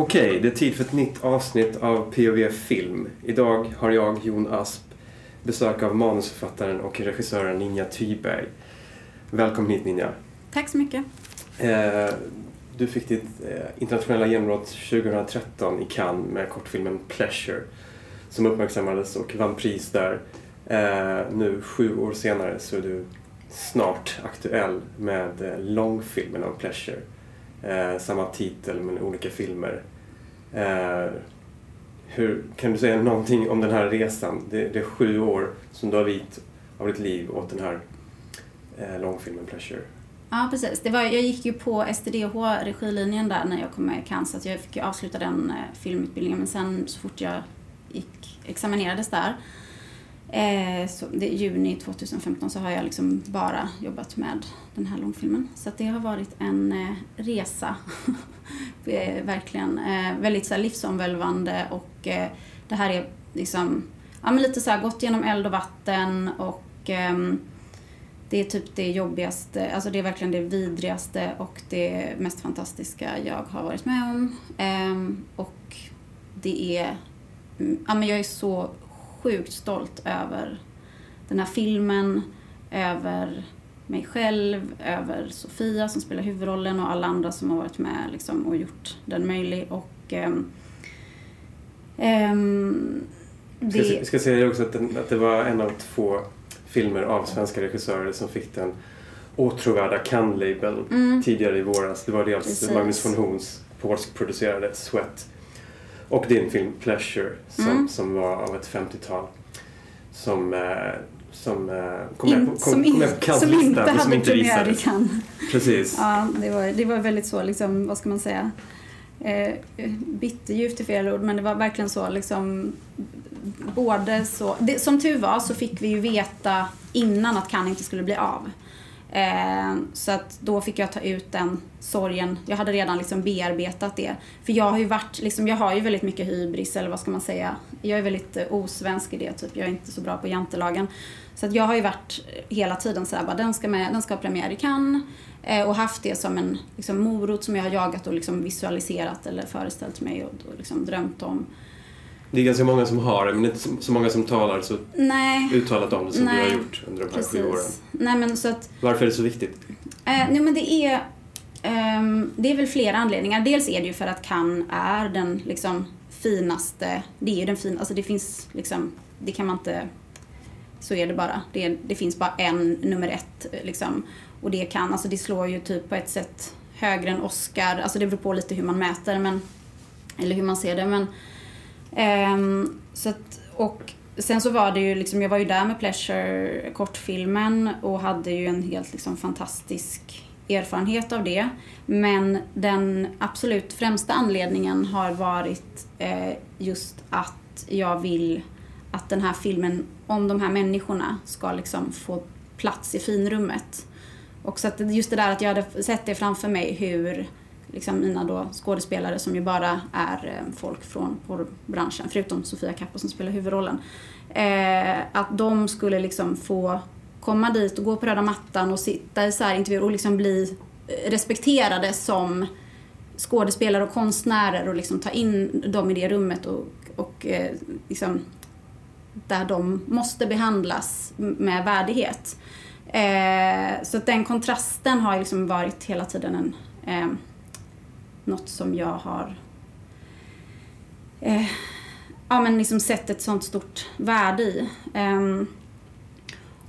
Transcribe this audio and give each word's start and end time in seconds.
Okej, 0.00 0.40
det 0.40 0.48
är 0.48 0.52
tid 0.52 0.74
för 0.74 0.84
ett 0.84 0.92
nytt 0.92 1.24
avsnitt 1.24 1.76
av 1.76 2.12
POV 2.14 2.48
Film. 2.48 3.08
Idag 3.24 3.74
har 3.76 3.90
jag, 3.90 4.18
Jon 4.24 4.52
Asp, 4.52 4.82
besök 5.42 5.82
av 5.82 5.96
manusförfattaren 5.96 6.80
och 6.80 7.00
regissören 7.00 7.58
Ninja 7.58 7.84
Thyberg. 7.84 8.44
Välkommen 9.30 9.70
hit 9.70 9.84
Ninja. 9.84 10.12
Tack 10.52 10.68
så 10.68 10.78
mycket. 10.78 11.04
Eh, 11.58 12.14
du 12.76 12.86
fick 12.86 13.08
ditt 13.08 13.24
eh, 13.48 13.66
internationella 13.78 14.26
genombrott 14.26 14.66
2013 14.66 15.82
i 15.82 15.84
Cannes 15.84 16.32
med 16.32 16.48
kortfilmen 16.48 16.98
Pleasure 17.08 17.62
som 18.30 18.46
uppmärksammades 18.46 19.16
och 19.16 19.34
vann 19.34 19.54
pris 19.54 19.90
där. 19.90 20.20
Eh, 20.66 21.32
nu 21.32 21.60
sju 21.62 21.98
år 21.98 22.12
senare 22.12 22.58
så 22.58 22.76
är 22.76 22.80
du 22.80 23.04
snart 23.50 24.20
aktuell 24.24 24.80
med 24.98 25.56
långfilmen 25.58 26.44
om 26.44 26.52
Pleasure. 26.58 26.98
Samma 27.98 28.26
titel 28.26 28.80
men 28.80 28.98
olika 28.98 29.30
filmer. 29.30 29.82
Eh, 30.54 31.12
hur, 32.06 32.44
kan 32.56 32.72
du 32.72 32.78
säga 32.78 33.02
någonting 33.02 33.50
om 33.50 33.60
den 33.60 33.70
här 33.70 33.86
resan? 33.86 34.42
Det, 34.50 34.68
det 34.68 34.78
är 34.78 34.84
sju 34.84 35.20
år 35.20 35.50
som 35.72 35.90
du 35.90 35.96
har 35.96 36.04
vigt 36.04 36.40
av 36.78 36.86
ditt 36.86 36.98
liv 36.98 37.30
åt 37.30 37.50
den 37.50 37.60
här 37.60 37.80
eh, 38.78 39.00
långfilmen 39.00 39.46
Pleasure. 39.46 39.80
Ja, 40.30 40.48
precis. 40.50 40.80
Det 40.80 40.90
var, 40.90 41.02
jag 41.02 41.22
gick 41.22 41.44
ju 41.44 41.52
på 41.52 41.86
STDH, 41.94 42.36
regilinjen 42.62 43.28
där, 43.28 43.44
när 43.44 43.60
jag 43.60 43.72
kom 43.72 43.84
med 43.84 43.98
i 43.98 44.08
Cannes, 44.08 44.30
så 44.30 44.36
att 44.36 44.44
jag 44.44 44.60
fick 44.60 44.76
ju 44.76 44.82
avsluta 44.82 45.18
den 45.18 45.50
eh, 45.50 45.76
filmutbildningen. 45.78 46.38
Men 46.38 46.46
sen 46.46 46.84
så 46.86 47.00
fort 47.00 47.20
jag 47.20 47.42
gick, 47.88 48.40
examinerades 48.46 49.08
där, 49.08 49.36
Eh, 50.32 50.88
så 50.88 51.06
det, 51.12 51.26
juni 51.26 51.76
2015, 51.76 52.50
så 52.50 52.58
har 52.58 52.70
jag 52.70 52.84
liksom 52.84 53.22
bara 53.26 53.68
jobbat 53.80 54.16
med 54.16 54.46
den 54.74 54.86
här 54.86 54.98
långfilmen. 54.98 55.48
Så 55.54 55.68
att 55.68 55.78
det 55.78 55.86
har 55.86 56.00
varit 56.00 56.36
en 56.38 56.72
eh, 56.72 56.94
resa, 57.16 57.76
eh, 58.84 59.24
verkligen. 59.24 59.78
Eh, 59.78 60.18
väldigt 60.20 60.46
så 60.46 60.54
här, 60.54 60.62
livsomvälvande 60.62 61.66
och 61.70 62.08
eh, 62.08 62.28
det 62.68 62.74
här 62.74 62.90
är 62.90 63.08
liksom, 63.32 63.82
ja 64.22 64.30
men 64.30 64.42
lite 64.42 64.60
så 64.60 64.70
här, 64.70 64.82
gått 64.82 65.02
genom 65.02 65.24
eld 65.24 65.46
och 65.46 65.52
vatten 65.52 66.30
och 66.38 66.64
ehm, 66.84 67.40
det 68.28 68.40
är 68.40 68.44
typ 68.44 68.76
det 68.76 68.90
jobbigaste, 68.90 69.74
alltså 69.74 69.90
det 69.90 69.98
är 69.98 70.02
verkligen 70.02 70.30
det 70.30 70.40
vidrigaste 70.40 71.30
och 71.38 71.62
det 71.68 72.14
mest 72.18 72.40
fantastiska 72.40 73.10
jag 73.24 73.44
har 73.50 73.62
varit 73.62 73.84
med 73.84 74.02
om. 74.02 74.36
Ehm, 74.56 75.24
och 75.36 75.76
det 76.42 76.76
är, 76.78 76.96
mm, 77.58 77.84
ja 77.88 77.94
men 77.94 78.08
jag 78.08 78.18
är 78.18 78.22
så 78.22 78.70
sjukt 79.22 79.52
stolt 79.52 80.02
över 80.04 80.58
den 81.28 81.38
här 81.38 81.46
filmen, 81.46 82.22
över 82.70 83.44
mig 83.86 84.06
själv, 84.12 84.74
över 84.84 85.28
Sofia 85.30 85.88
som 85.88 86.00
spelar 86.00 86.22
huvudrollen 86.22 86.80
och 86.80 86.90
alla 86.90 87.06
andra 87.06 87.32
som 87.32 87.50
har 87.50 87.56
varit 87.56 87.78
med 87.78 88.08
liksom, 88.12 88.46
och 88.46 88.56
gjort 88.56 88.96
den 89.04 89.26
möjlig. 89.26 89.66
Och, 89.70 89.90
ehm, 90.08 90.46
ehm, 91.98 93.00
Jag 93.60 93.72
ska, 93.72 93.82
jag 93.82 94.06
ska 94.06 94.18
säga 94.18 94.48
också 94.48 94.62
att, 94.62 94.72
den, 94.72 94.96
att 94.96 95.08
det 95.08 95.16
var 95.16 95.44
en 95.44 95.60
av 95.60 95.70
två 95.78 96.20
filmer 96.66 97.02
av 97.02 97.24
svenska 97.24 97.60
regissörer 97.62 98.12
som 98.12 98.28
fick 98.28 98.54
den 98.54 98.72
åtråvärda 99.36 99.98
Cannes-labeln 99.98 100.84
Mm. 100.90 101.22
tidigare 101.22 101.58
i 101.58 101.62
våras. 101.62 102.04
Det 102.04 102.12
var 102.12 102.24
dels 102.24 102.44
Precis. 102.46 102.70
Magnus 102.70 103.06
von 103.06 103.14
Horns 103.14 103.64
polskproducerade 103.80 104.74
Sweat 104.74 105.28
och 106.10 106.24
din 106.28 106.50
film 106.50 106.72
Pleasure 106.80 107.32
som, 107.48 107.64
Mm. 107.68 107.88
som 107.88 108.14
var 108.14 108.36
av 108.36 108.56
ett 108.56 108.68
50-tal 108.72 109.26
som, 110.12 110.54
eh, 110.54 110.60
som 111.32 111.70
eh, 111.70 112.16
kom, 112.16 112.28
in, 112.28 112.38
med 112.38 112.46
på, 112.46 112.56
kom, 112.56 112.72
som, 112.72 112.84
kom 112.84 112.98
med 112.98 113.20
på 113.20 113.32
som 113.32 113.52
inte 113.52 113.80
men 113.84 113.88
som 113.88 113.98
hade 113.98 114.16
inte 114.16 114.30
premiär 114.30 114.68
i. 114.68 114.74
Cannes. 114.74 115.10
Precis. 115.52 115.94
Ja, 115.98 116.28
det 116.40 116.50
var, 116.50 116.72
det 116.72 116.84
var 116.84 116.96
väldigt 116.96 117.26
så, 117.26 117.42
liksom, 117.42 117.86
vad 117.86 117.98
ska 117.98 118.08
man 118.08 118.18
säga, 118.18 118.50
eh, 119.20 119.54
bitterljuvt 120.06 120.80
är 120.80 120.84
fel 120.84 121.08
ord, 121.08 121.20
men 121.20 121.36
det 121.36 121.42
var 121.42 121.54
verkligen 121.54 121.90
så 121.90 122.08
liksom, 122.08 122.72
både 123.74 124.24
så, 124.24 124.56
det, 124.58 124.82
som 124.82 125.00
tur 125.00 125.18
var 125.18 125.40
så 125.40 125.54
fick 125.54 125.82
vi 125.82 125.88
ju 125.88 126.00
veta 126.00 126.66
innan 126.92 127.36
att 127.36 127.48
Cannes 127.48 127.68
inte 127.68 127.82
skulle 127.82 128.02
bli 128.02 128.14
av. 128.16 128.50
Eh, 129.12 129.76
så 129.92 130.12
att 130.12 130.38
då 130.40 130.60
fick 130.60 130.78
jag 130.78 130.92
ta 130.92 131.00
ut 131.00 131.32
den 131.32 131.62
sorgen. 131.80 132.38
Jag 132.46 132.56
hade 132.56 132.72
redan 132.72 132.98
liksom 132.98 133.22
bearbetat 133.22 133.96
det. 133.96 134.16
För 134.44 134.52
jag 134.52 134.70
har 134.70 134.78
ju 134.78 134.84
varit, 134.84 135.18
liksom, 135.18 135.48
jag 135.48 135.56
har 135.56 135.74
ju 135.74 135.80
väldigt 135.80 136.02
mycket 136.02 136.26
hybris, 136.26 136.76
eller 136.76 136.88
vad 136.88 137.00
ska 137.00 137.10
man 137.10 137.20
säga. 137.20 137.56
Jag 137.82 137.98
är 137.98 138.02
väldigt 138.02 138.36
eh, 138.36 138.44
osvensk 138.50 139.12
i 139.12 139.16
det, 139.16 139.32
typ. 139.32 139.56
Jag 139.56 139.66
är 139.66 139.70
inte 139.70 139.92
så 139.92 140.00
bra 140.00 140.16
på 140.16 140.28
jantelagen. 140.28 140.86
Så 141.34 141.46
att 141.46 141.54
jag 141.54 141.64
har 141.64 141.74
ju 141.74 141.80
varit 141.80 142.24
eh, 142.28 142.56
hela 142.56 142.76
tiden 142.76 143.06
såhär, 143.06 143.24
bara, 143.24 143.36
den 143.36 143.54
ska, 143.54 143.68
med, 143.68 143.92
den 143.92 144.02
ska 144.02 144.14
ha 144.14 144.20
premiär 144.20 144.50
i 144.50 144.56
Cannes. 144.56 145.02
Eh, 145.42 145.68
och 145.68 145.74
haft 145.74 146.02
det 146.02 146.18
som 146.18 146.38
en 146.38 146.58
liksom, 146.76 147.00
morot 147.00 147.44
som 147.44 147.56
jag 147.56 147.62
har 147.62 147.70
jagat 147.70 148.06
och 148.06 148.14
liksom, 148.14 148.42
visualiserat 148.42 149.26
eller 149.26 149.46
föreställt 149.46 150.00
mig 150.00 150.24
och, 150.24 150.30
och 150.30 150.58
liksom, 150.58 150.84
drömt 150.84 151.22
om. 151.22 151.46
Det 152.30 152.40
är 152.40 152.44
ganska 152.44 152.64
många 152.64 152.86
som 152.86 152.98
har 152.98 153.26
det, 153.26 153.34
men 153.34 153.44
inte 153.44 153.58
så, 153.80 153.92
många 153.92 154.10
som 154.10 154.24
talar 154.24 154.62
så 154.62 154.76
Nej, 154.94 155.50
uttalat 155.54 155.92
om 155.92 156.06
det 156.06 156.12
som 156.12 156.20
du 156.20 156.26
Nej, 156.32 156.44
har 156.50 156.56
gjort 156.56 156.82
under 156.88 157.04
de 157.04 157.14
här 157.14 157.22
sju 157.22 157.42
åren. 157.42 157.52
precis. 157.52 157.80
Nej 157.92 158.16
men 158.16 158.36
så 158.36 158.48
att 158.48 158.70
Varför 158.80 159.02
är 159.02 159.06
det 159.06 159.14
så 159.14 159.22
viktigt? 159.22 159.56
Eh, 160.04 160.26
nej 160.30 160.40
men 160.40 160.54
det 160.54 160.70
är, 160.72 161.06
ehm, 161.62 162.30
det 162.36 162.50
är 162.52 162.56
väl 162.56 162.66
flera 162.66 162.96
anledningar. 162.96 163.40
Dels 163.40 163.68
är 163.68 163.80
det 163.80 163.86
ju 163.86 163.92
för 163.92 164.06
att 164.06 164.22
Cannes 164.22 164.66
är 164.70 165.08
den 165.08 165.42
liksom 165.46 165.86
finaste, 166.10 167.02
det 167.18 167.30
är 167.32 167.36
ju 167.36 167.44
den 167.44 167.56
fin, 167.56 167.78
alltså 167.78 167.94
det 167.94 168.02
finns 168.02 168.48
liksom, 168.52 168.92
det 169.18 169.32
kan 169.32 169.46
man 169.46 169.58
inte, 169.58 169.88
så 170.80 170.94
är 170.94 171.06
det 171.06 171.14
bara. 171.14 171.40
Det, 171.52 171.76
det 171.86 171.94
finns 171.94 172.18
bara 172.18 172.34
en 172.38 172.72
nummer 172.72 173.08
ett 173.08 173.46
liksom. 173.64 174.02
Och 174.40 174.50
det 174.50 174.64
kan, 174.64 174.92
alltså 174.92 175.08
det 175.08 175.18
slår 175.18 175.48
ju 175.48 175.60
typ 175.60 175.88
på 175.88 175.94
ett 175.94 176.08
sätt 176.08 176.54
högre 176.74 177.10
än 177.10 177.20
Oscar, 177.22 177.78
alltså 177.82 177.98
det 177.98 178.06
beror 178.06 178.18
på 178.18 178.32
lite 178.32 178.54
hur 178.54 178.62
man 178.62 178.78
mäter 178.78 179.18
men, 179.18 179.42
eller 180.18 180.34
hur 180.34 180.42
man 180.42 180.56
ser 180.56 180.76
det 180.76 180.86
men, 180.86 181.06
Ehm, 181.96 182.80
så 182.92 183.08
att, 183.08 183.40
och 183.56 183.92
Sen 184.20 184.40
så 184.40 184.50
var 184.50 184.72
det 184.72 184.80
ju 184.80 184.94
liksom, 184.94 185.22
jag 185.22 185.28
var 185.28 185.38
ju 185.38 185.44
där 185.44 185.64
med 185.64 185.78
Pleasure 185.78 186.70
kortfilmen 186.70 187.70
och 187.82 188.00
hade 188.00 188.30
ju 188.30 188.46
en 188.46 188.62
helt 188.62 188.92
liksom 188.92 189.16
fantastisk 189.16 190.24
erfarenhet 190.48 191.12
av 191.12 191.24
det. 191.24 191.48
Men 191.86 192.38
den 192.54 193.06
absolut 193.18 193.72
främsta 193.72 194.12
anledningen 194.12 194.84
har 194.84 195.12
varit 195.12 195.86
eh, 195.98 196.32
just 196.58 197.04
att 197.10 197.66
jag 197.68 198.00
vill 198.00 198.42
att 198.90 199.08
den 199.08 199.20
här 199.20 199.32
filmen 199.32 199.86
om 200.06 200.28
de 200.28 200.40
här 200.40 200.50
människorna 200.50 201.18
ska 201.24 201.52
liksom 201.52 201.92
få 201.92 202.22
plats 202.56 202.94
i 202.94 202.98
finrummet. 202.98 203.86
Och 204.42 204.60
så 204.60 204.68
att 204.68 204.80
just 204.94 205.10
det 205.10 205.16
där 205.16 205.32
att 205.32 205.42
jag 205.42 205.48
hade 205.48 205.82
sett 205.82 206.06
det 206.06 206.14
framför 206.14 206.48
mig 206.48 206.72
hur 206.74 207.28
liksom 207.72 208.00
mina 208.00 208.24
då 208.24 208.48
skådespelare 208.52 209.18
som 209.18 209.34
ju 209.34 209.40
bara 209.40 209.80
är 209.92 210.26
eh, 210.26 210.52
folk 210.56 210.84
från 210.84 211.16
porrbranschen, 211.26 212.08
förutom 212.10 212.44
Sofia 212.44 212.72
Kappa 212.72 212.98
som 212.98 213.08
spelar 213.08 213.30
huvudrollen. 213.30 213.78
Eh, 214.34 214.98
att 215.12 215.38
de 215.38 215.68
skulle 215.68 215.98
liksom 215.98 216.36
få 216.36 216.80
komma 217.20 217.50
dit 217.50 217.78
och 217.78 217.84
gå 217.84 217.96
på 217.96 218.06
röda 218.06 218.22
mattan 218.22 218.72
och 218.72 218.80
sitta 218.80 219.26
i 219.26 219.32
så 219.32 219.44
här 219.44 219.54
intervjuer 219.54 219.84
och 219.84 219.90
liksom 219.90 220.16
bli 220.16 220.56
eh, 220.86 221.10
respekterade 221.10 221.92
som 221.92 222.46
skådespelare 223.16 223.82
och 223.82 223.92
konstnärer 223.92 224.68
och 224.68 224.74
liksom 224.74 225.00
ta 225.00 225.10
in 225.10 225.64
dem 225.66 225.90
i 225.90 225.94
det 225.94 226.08
rummet 226.08 226.46
och, 226.46 226.66
och 226.96 227.26
eh, 227.26 227.52
liksom 227.88 228.20
där 229.12 229.44
de 229.44 229.82
måste 229.86 230.26
behandlas 230.26 231.12
med 231.16 231.64
värdighet. 231.64 232.36
Eh, 232.86 233.82
så 233.82 233.96
att 233.96 234.06
den 234.06 234.24
kontrasten 234.24 235.00
har 235.00 235.18
liksom 235.18 235.46
varit 235.46 235.84
hela 235.84 236.04
tiden 236.04 236.34
en, 236.34 236.54
eh, 236.94 237.08
något 238.30 238.48
som 238.48 238.74
jag 238.74 238.86
har 238.92 239.34
eh, 241.20 241.46
ja, 242.28 242.40
men 242.40 242.58
liksom 242.58 242.80
sett 242.80 243.10
ett 243.10 243.22
sånt 243.22 243.44
stort 243.44 243.86
värde 243.96 244.42
i. 244.42 244.68
Ehm, 244.94 245.46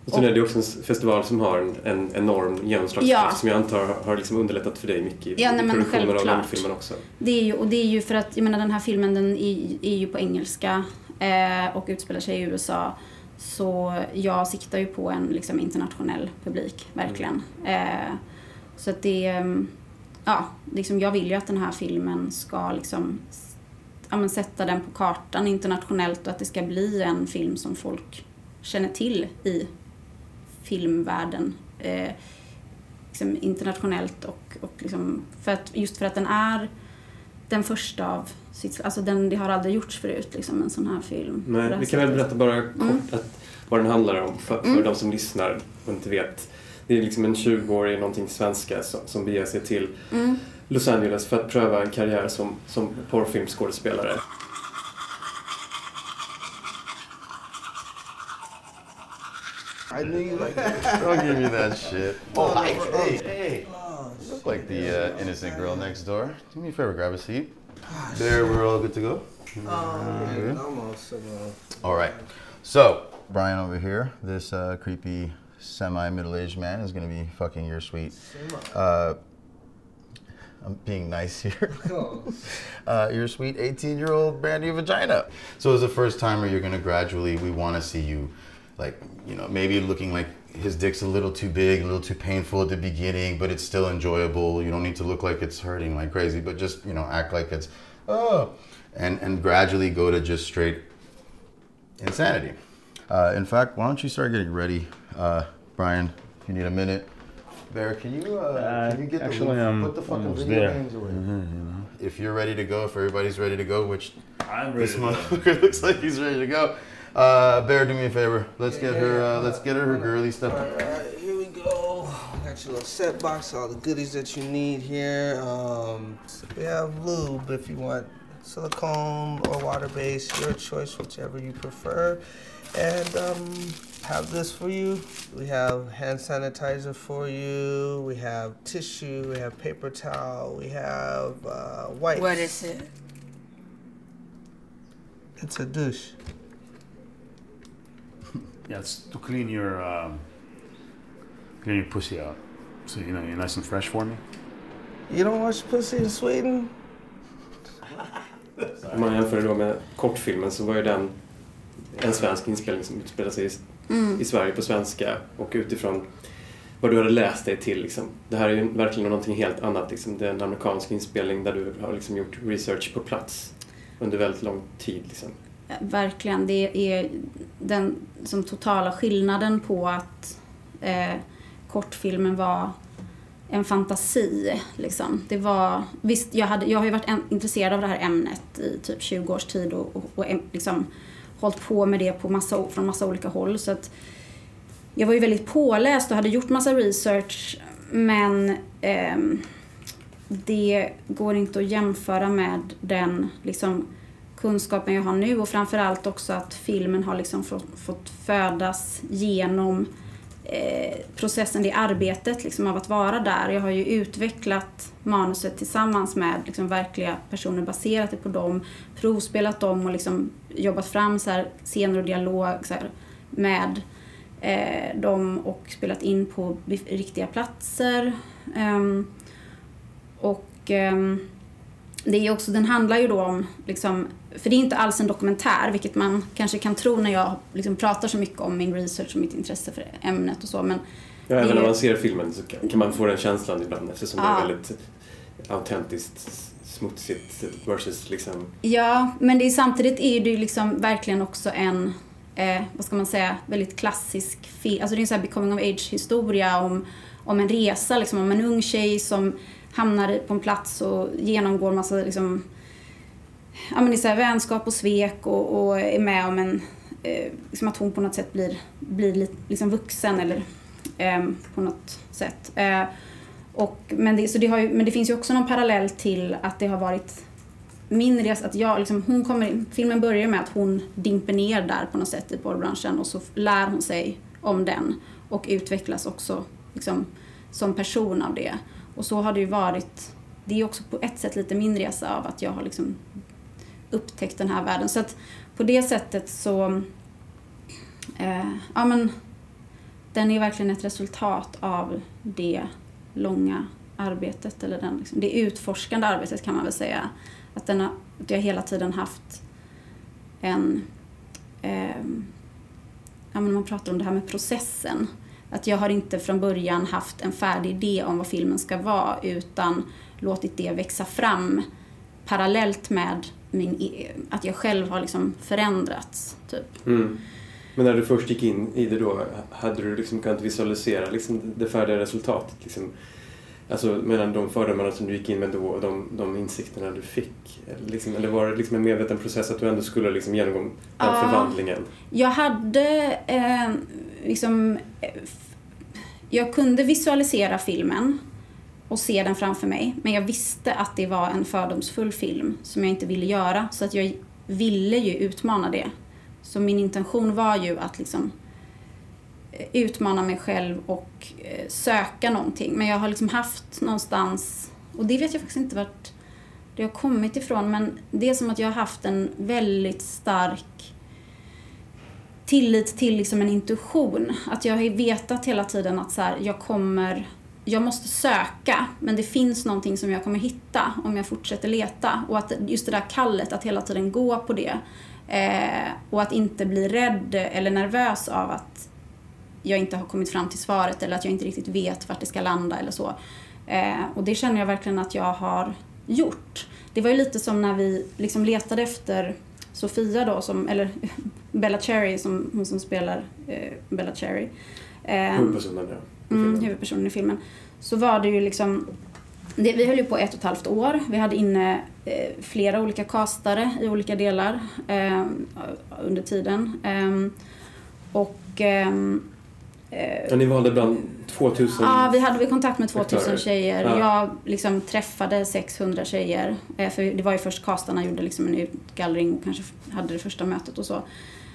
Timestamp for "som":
1.24-1.40, 3.40-3.50, 27.58-27.76, 44.96-45.12, 48.84-49.00, 49.06-49.26, 52.28-52.56, 52.68-52.90, 162.84-163.02, 178.24-178.44, 259.00-259.34, 287.52-287.74, 334.92-335.08, 352.64-352.84, 368.34-368.50, 379.98-380.12, 397.40-397.62, 400.42-400.68, 402.18-402.50, 402.66-402.80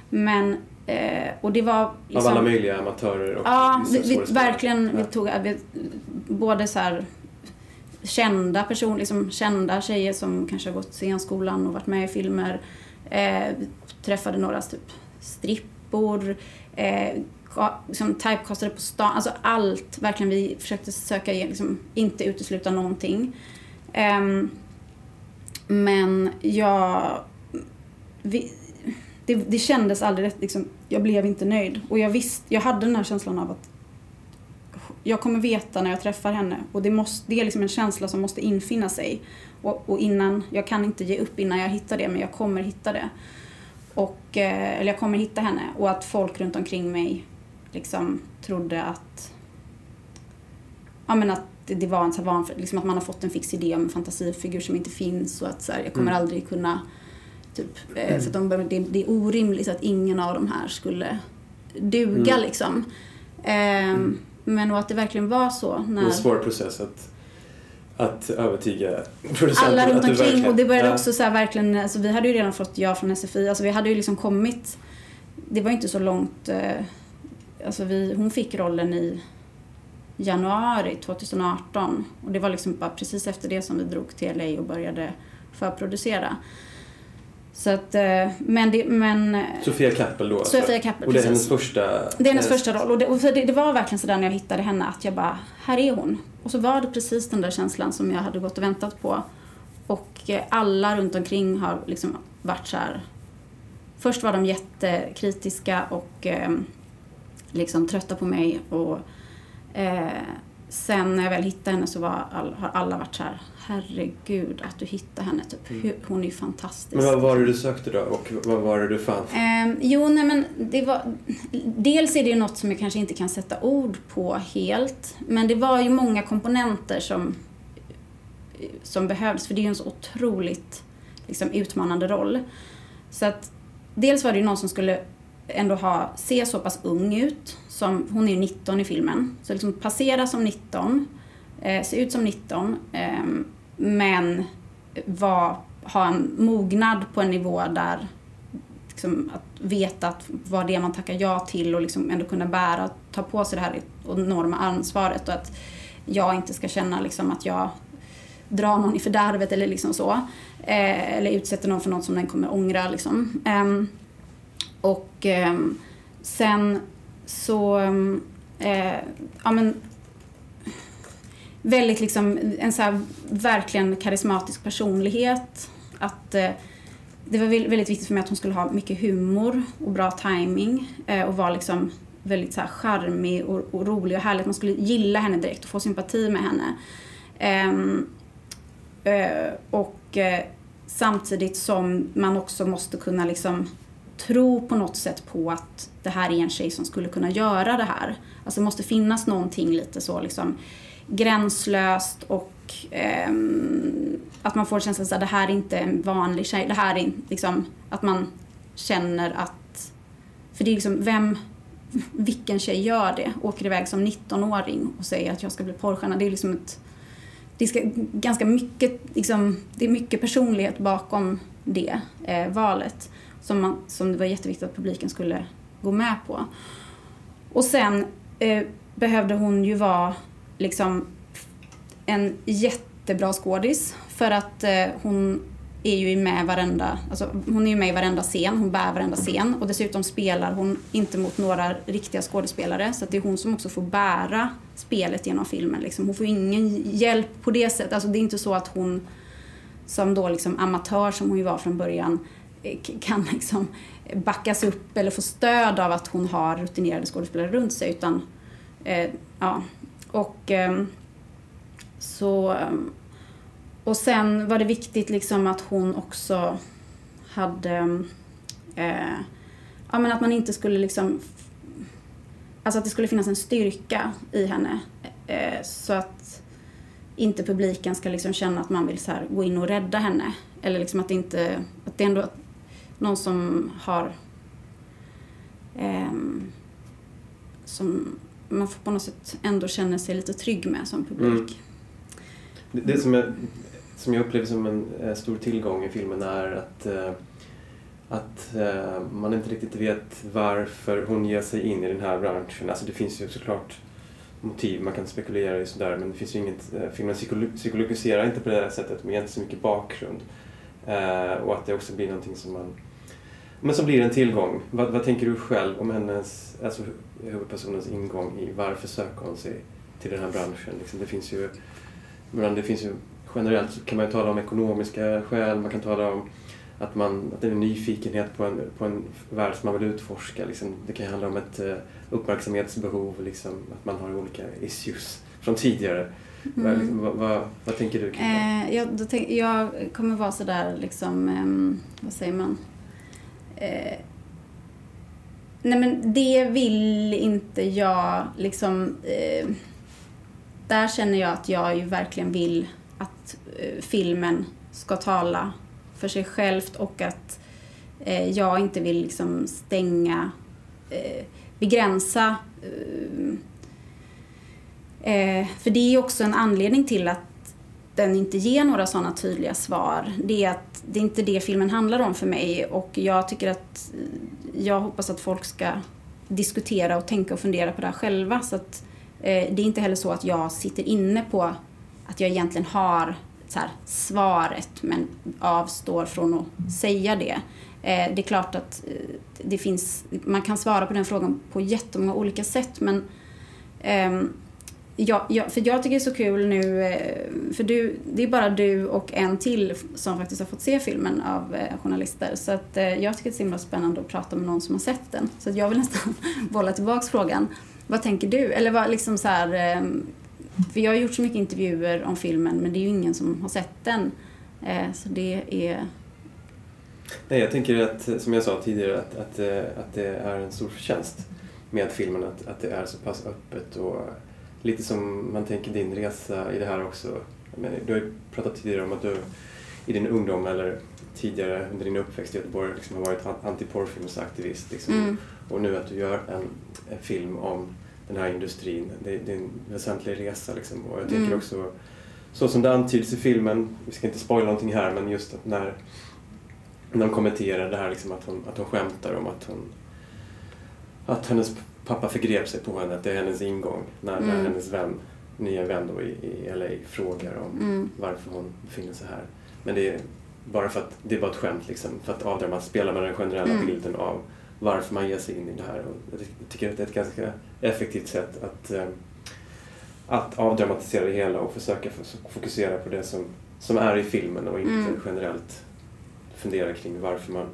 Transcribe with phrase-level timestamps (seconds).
[0.09, 0.56] Men,
[0.87, 1.90] eh, och det var...
[2.09, 4.85] Liksom, Av alla möjliga amatörer och Ja, vi, vi, verkligen.
[4.85, 4.90] Ja.
[4.97, 5.57] Vi tog vi,
[6.28, 7.05] både så här
[8.02, 12.61] kända personer, liksom kända tjejer som kanske har gått scenskolan och varit med i filmer.
[13.11, 13.55] Eh,
[14.02, 16.37] träffade några typ strippor,
[16.76, 17.23] eh,
[17.88, 19.12] liksom, typecastade på stan.
[19.14, 20.31] Alltså allt, verkligen.
[20.31, 23.33] Vi försökte söka, liksom, inte utesluta någonting.
[24.19, 24.50] Um,
[25.66, 27.21] men jag...
[28.23, 28.52] Vi,
[29.26, 30.33] det, det kändes aldrig.
[30.40, 31.81] Liksom, jag blev inte nöjd.
[31.88, 33.71] Och jag visste, jag hade den här känslan av att
[35.05, 36.57] jag kommer veta när jag träffar henne.
[36.73, 39.21] Och det, måste, det är liksom en känsla som måste infinna sig.
[39.62, 42.62] Och, och, innan, jag kan inte ge upp innan jag hittar det, men jag kommer
[42.62, 43.09] hitta det.
[43.95, 45.62] Och, eh, eller jag kommer hitta henne.
[45.78, 47.25] Och att folk runt omkring mig
[47.73, 49.33] liksom trodde att,
[51.07, 53.55] ja men att det, var en så van, liksom att man har fått en fix
[53.55, 56.23] idé om en fantasifigur som inte finns och att så här, jag kommer mm.
[56.23, 56.81] aldrig kunna
[57.56, 58.20] Typ, mm.
[58.20, 61.18] för de, det, det, är orimligt att ingen av de här skulle
[61.78, 62.46] duga mm.
[62.46, 62.84] liksom.
[63.42, 64.18] Eh, mm.
[64.44, 65.78] Men och att det verkligen var så.
[65.78, 66.04] När...
[66.04, 67.10] En svår process att,
[67.96, 69.64] att övertyga producenten.
[69.64, 70.16] Alla runt omkring.
[70.16, 70.46] Verkligen...
[70.46, 70.94] Och det började ja.
[70.94, 73.48] också så här, verkligen, alltså, vi hade ju redan fått ja från SFI.
[73.48, 74.78] Alltså vi hade ju liksom kommit,
[75.48, 76.82] det var inte så långt eh,
[77.66, 79.20] alltså vi, hon fick rollen i
[80.16, 84.60] januari 2018 och det var liksom bara precis efter det som vi drog till LA
[84.60, 85.12] och började
[85.52, 86.36] förproducera.
[87.58, 90.44] Så att, eh, men, det, men Sofia Kappel då?
[90.44, 90.78] Sofia alltså.
[90.82, 91.80] Kappel, Och det är hennes första?
[92.18, 92.90] Det är hennes första roll.
[92.90, 95.38] Och, det, och det, det, var verkligen sådär när jag hittade henne att jag bara,
[95.64, 96.18] här är hon.
[96.42, 99.22] Och så var det precis den där känslan som jag hade gått och väntat på.
[99.86, 103.00] Och eh, alla runt omkring har liksom varit så här.
[103.98, 106.50] Först var de jättekritiska och eh,
[107.52, 108.60] liksom trötta på mig.
[108.68, 108.98] Och,
[109.75, 110.08] eh,
[110.68, 114.62] sen när jag väl hittade henne så var all, har alla varit så här, herregud
[114.68, 115.42] att du hittade henne.
[115.44, 115.70] Typ.
[115.70, 115.96] Mm.
[116.06, 116.92] Hon är ju fantastisk.
[116.92, 119.25] Men vad var det du sökte då och vad var det du fann?
[119.32, 121.02] Eh, jo, nej men det var...
[121.76, 125.16] Dels är det ju något som jag kanske inte kan sätta ord på helt.
[125.28, 127.35] Men det var ju många komponenter som,
[128.82, 129.46] som behövdes.
[129.46, 130.82] För det är ju en så otroligt
[131.26, 132.38] liksom, utmanande roll.
[133.11, 133.52] Så att
[133.94, 135.00] dels var det ju någon som skulle
[135.48, 137.58] ändå ha, se så pass ung ut.
[137.68, 139.36] Som, hon är ju 19 i filmen.
[139.42, 141.06] Så liksom passera som 19,
[141.62, 143.24] eh, se ut som 19, eh,
[143.76, 144.44] men
[145.06, 148.06] var, ha en mognad på en nivå där
[148.88, 152.46] liksom, att veta att vad det är man tackar ja till och liksom ändå kunna
[152.46, 155.58] bära, och ta på sig det här enorma ansvaret och att
[156.06, 157.68] jag inte ska känna liksom att jag
[158.48, 160.10] drar någon i fördärvet eller liksom så.
[160.62, 163.42] Eh, eller utsätter någon för något som den kommer ångra liksom.
[163.44, 163.88] Ehm,
[164.87, 165.55] och eh,
[166.23, 166.81] sen
[167.26, 167.81] så,
[168.59, 168.95] eh,
[169.45, 169.75] ja men
[171.62, 173.00] väldigt liksom, en så här
[173.31, 175.71] verkligen karismatisk personlighet.
[175.99, 176.50] Att eh,
[177.25, 180.93] det var väldigt viktigt för mig att hon skulle ha mycket humor och bra timing
[181.07, 181.90] eh, och vara liksom
[182.23, 184.45] väldigt så här charmig och, och rolig och härlig.
[184.45, 186.76] Man skulle gilla henne direkt och få sympati med henne.
[187.38, 188.07] Ehm,
[189.05, 190.45] eh, och eh,
[190.87, 193.69] samtidigt som man också måste kunna liksom
[194.16, 197.76] tro på något sätt på att det här är en tjej som skulle kunna göra
[197.76, 198.16] det här.
[198.44, 200.58] Alltså det måste finnas någonting lite så liksom
[201.06, 202.52] gränslöst och
[202.90, 203.30] eh,
[204.42, 206.64] att man får känslan att det här är inte en vanlig tjej.
[206.68, 208.26] Det här är liksom att man
[208.75, 209.92] känner att,
[210.52, 211.38] för det är liksom, vem,
[212.12, 213.32] vilken tjej gör det?
[213.42, 216.16] Åker iväg som 19-åring och säger att jag ska bli porrstjärna.
[216.16, 216.80] Det är liksom ett,
[217.58, 217.80] det ska
[218.12, 223.11] ganska mycket, liksom, det är mycket personlighet bakom det eh, valet
[223.46, 225.46] som, man, som det var jätteviktigt att publiken skulle
[225.82, 226.44] gå med på.
[227.52, 228.06] Och sen
[228.38, 228.62] eh,
[228.94, 230.14] behövde hon ju vara
[230.58, 231.06] liksom
[232.06, 235.40] en jättebra skådis för att eh, hon
[235.82, 239.16] är ju med varenda, alltså hon är ju med i varenda scen, hon bär varenda
[239.16, 243.38] scen och dessutom spelar hon inte mot några riktiga skådespelare så att det är hon
[243.38, 245.80] som också får bära spelet genom filmen.
[245.80, 246.06] Liksom.
[246.06, 249.06] Hon får ingen hjälp på det sättet, alltså det är inte så att hon
[249.86, 252.18] som då liksom amatör som hon ju var från början eh,
[253.00, 253.68] kan liksom
[254.14, 258.23] backas upp eller få stöd av att hon har rutinerade skådespelare runt sig utan
[258.85, 259.62] eh, ja.
[260.11, 260.82] Och eh,
[261.99, 262.70] så eh,
[263.85, 266.58] och sen var det viktigt liksom att hon också
[267.28, 268.04] hade
[268.75, 269.18] eh,
[269.92, 271.20] ja men att man inte skulle liksom
[272.62, 274.78] alltså att det skulle finnas en styrka i henne
[275.26, 276.42] eh, så att
[277.16, 280.32] inte publiken ska liksom känna att man vill så här gå in och rädda henne
[280.62, 282.28] eller liksom att det inte att det ändå
[282.98, 284.12] någon som har
[285.76, 286.12] eh,
[287.64, 291.28] som man får på något sätt ändå känna sig lite trygg med som publik.
[291.32, 291.46] Mm.
[292.72, 293.24] Det, det som jag,
[293.96, 297.10] som jag upplever som en eh, stor tillgång i filmen är att, eh,
[298.08, 302.70] att eh, man inte riktigt vet varför hon ger sig in i den här branschen.
[302.70, 303.78] Alltså det finns ju såklart
[304.40, 307.14] motiv man kan spekulera i sådär men det finns ju inget, eh, filmen
[307.56, 310.20] psykologiserar inte på det här sättet ger inte så mycket bakgrund.
[310.86, 312.72] Eh, och att det också blir någonting som man
[313.60, 314.60] men som blir en tillgång.
[314.70, 316.82] Vad, vad tänker du själv om hennes, alltså
[317.25, 319.54] huvudpersonens ingång i varför söker hon sig
[320.00, 320.75] till den här branschen?
[320.78, 321.48] Liksom det finns ju,
[322.30, 322.92] det finns ju
[323.34, 326.22] generellt kan man tala om ekonomiska skäl, man kan tala om
[326.78, 329.88] att, man, att det är en nyfikenhet på en, på en värld som man vill
[329.88, 330.44] utforska.
[330.44, 330.75] Liksom.
[330.86, 331.75] Det kan handla om ett uh,
[332.10, 336.12] uppmärksamhetsbehov, liksom, att man har olika issues från tidigare.
[336.56, 336.78] Mm.
[336.78, 338.68] Liksom, vad, vad, vad, tänker du kring det?
[338.68, 342.59] Eh, jag, tänk, jag kommer vara sådär, liksom, eh, vad säger man?
[343.57, 343.99] Eh,
[345.62, 348.97] nej men det vill inte jag liksom...
[349.05, 349.49] Eh,
[350.69, 352.66] där känner jag att jag ju verkligen vill
[352.99, 355.53] att eh, filmen ska tala
[355.97, 357.40] för sig självt och att
[358.05, 360.31] eh, jag inte vill liksom stänga,
[360.90, 361.25] eh,
[361.59, 362.37] begränsa.
[362.62, 363.29] Eh,
[365.12, 367.21] eh, för det är ju också en anledning till att
[367.96, 370.12] den inte ger några sådana tydliga svar.
[370.24, 373.50] Det är att det är inte det filmen handlar om för mig och jag tycker
[373.50, 375.72] att eh, jag hoppas att folk ska
[376.28, 378.40] diskutera och tänka och fundera på det här själva.
[378.40, 378.85] Så att,
[379.20, 381.42] eh, det är inte heller så att jag sitter inne på
[382.06, 383.14] att jag egentligen har
[383.48, 387.40] så här, svaret men avstår från att säga det.
[387.82, 391.61] Eh, det är klart att eh, det finns, man kan svara på den frågan på
[391.61, 393.04] jättemånga olika sätt men
[393.80, 394.32] ehm,
[394.98, 398.28] Ja, ja, för jag tycker det är så kul nu, eh, för du, det är
[398.28, 402.30] bara du och en till som faktiskt har fått se filmen av eh, journalister.
[402.35, 404.74] Så att eh, jag tycker det är så himla spännande att prata med någon som
[404.74, 405.30] har sett den.
[405.38, 406.14] Så jag vill nästan
[406.50, 407.48] bolla tillbaks frågan.
[407.87, 408.52] Vad tänker du?
[408.52, 409.82] Eller vad liksom så här,
[410.72, 413.42] för jag har gjort så mycket intervjuer om filmen men det är ju ingen som
[413.42, 414.12] har sett den.
[414.94, 415.85] Så det är...
[417.28, 419.38] Nej, jag tänker att, som jag sa tidigare, att, att,
[419.78, 421.18] att det är en stor förtjänst
[421.70, 424.00] med filmen, att, att det är så pass öppet och
[424.66, 427.20] lite som man tänker din resa i det här också.
[427.55, 429.16] Men du har ju pratat tidigare om att du
[429.87, 430.79] i din ungdom eller
[431.14, 434.72] tidigare under din uppväxt i Göteborg liksom har varit antiporrfilmsaktivist.
[434.72, 434.94] Liksom.
[434.94, 435.16] Mm.
[435.48, 436.42] Och nu att du gör en,
[436.90, 437.68] en film om
[438.09, 438.90] den här industrin.
[439.05, 440.85] Det, det är en väsentlig resa liksom.
[440.85, 441.38] Och jag tänker mm.
[441.38, 441.72] också,
[442.33, 445.44] så som det antyds i filmen, vi ska inte spoila någonting här, men just att
[445.44, 445.74] när,
[446.92, 449.59] när de kommenterar det här liksom att, hon, att hon skämtar om att hon
[451.07, 454.29] att hennes pappa förgrep sig på henne, att det är hennes ingång när, mm.
[454.29, 454.94] när hennes vän,
[455.37, 457.90] nya vän då i, i LA frågar om mm.
[458.01, 459.22] varför hon befinner sig här.
[459.62, 460.01] Men det är
[460.44, 463.14] bara för att det är bara ett skämt liksom, för att avdrama, spela med den
[463.14, 463.66] generella mm.
[463.66, 464.20] bilden av
[464.59, 465.79] varför man ger sig in i det här.
[465.79, 468.88] Och jag tycker att det är ett ganska effektivt sätt att, eh,
[470.09, 471.90] att avdramatisera det hela och försöka
[472.29, 473.25] fokusera på det som,
[473.61, 475.01] som är i filmen och inte mm.
[475.07, 475.64] generellt
[476.37, 477.46] fundera kring varför man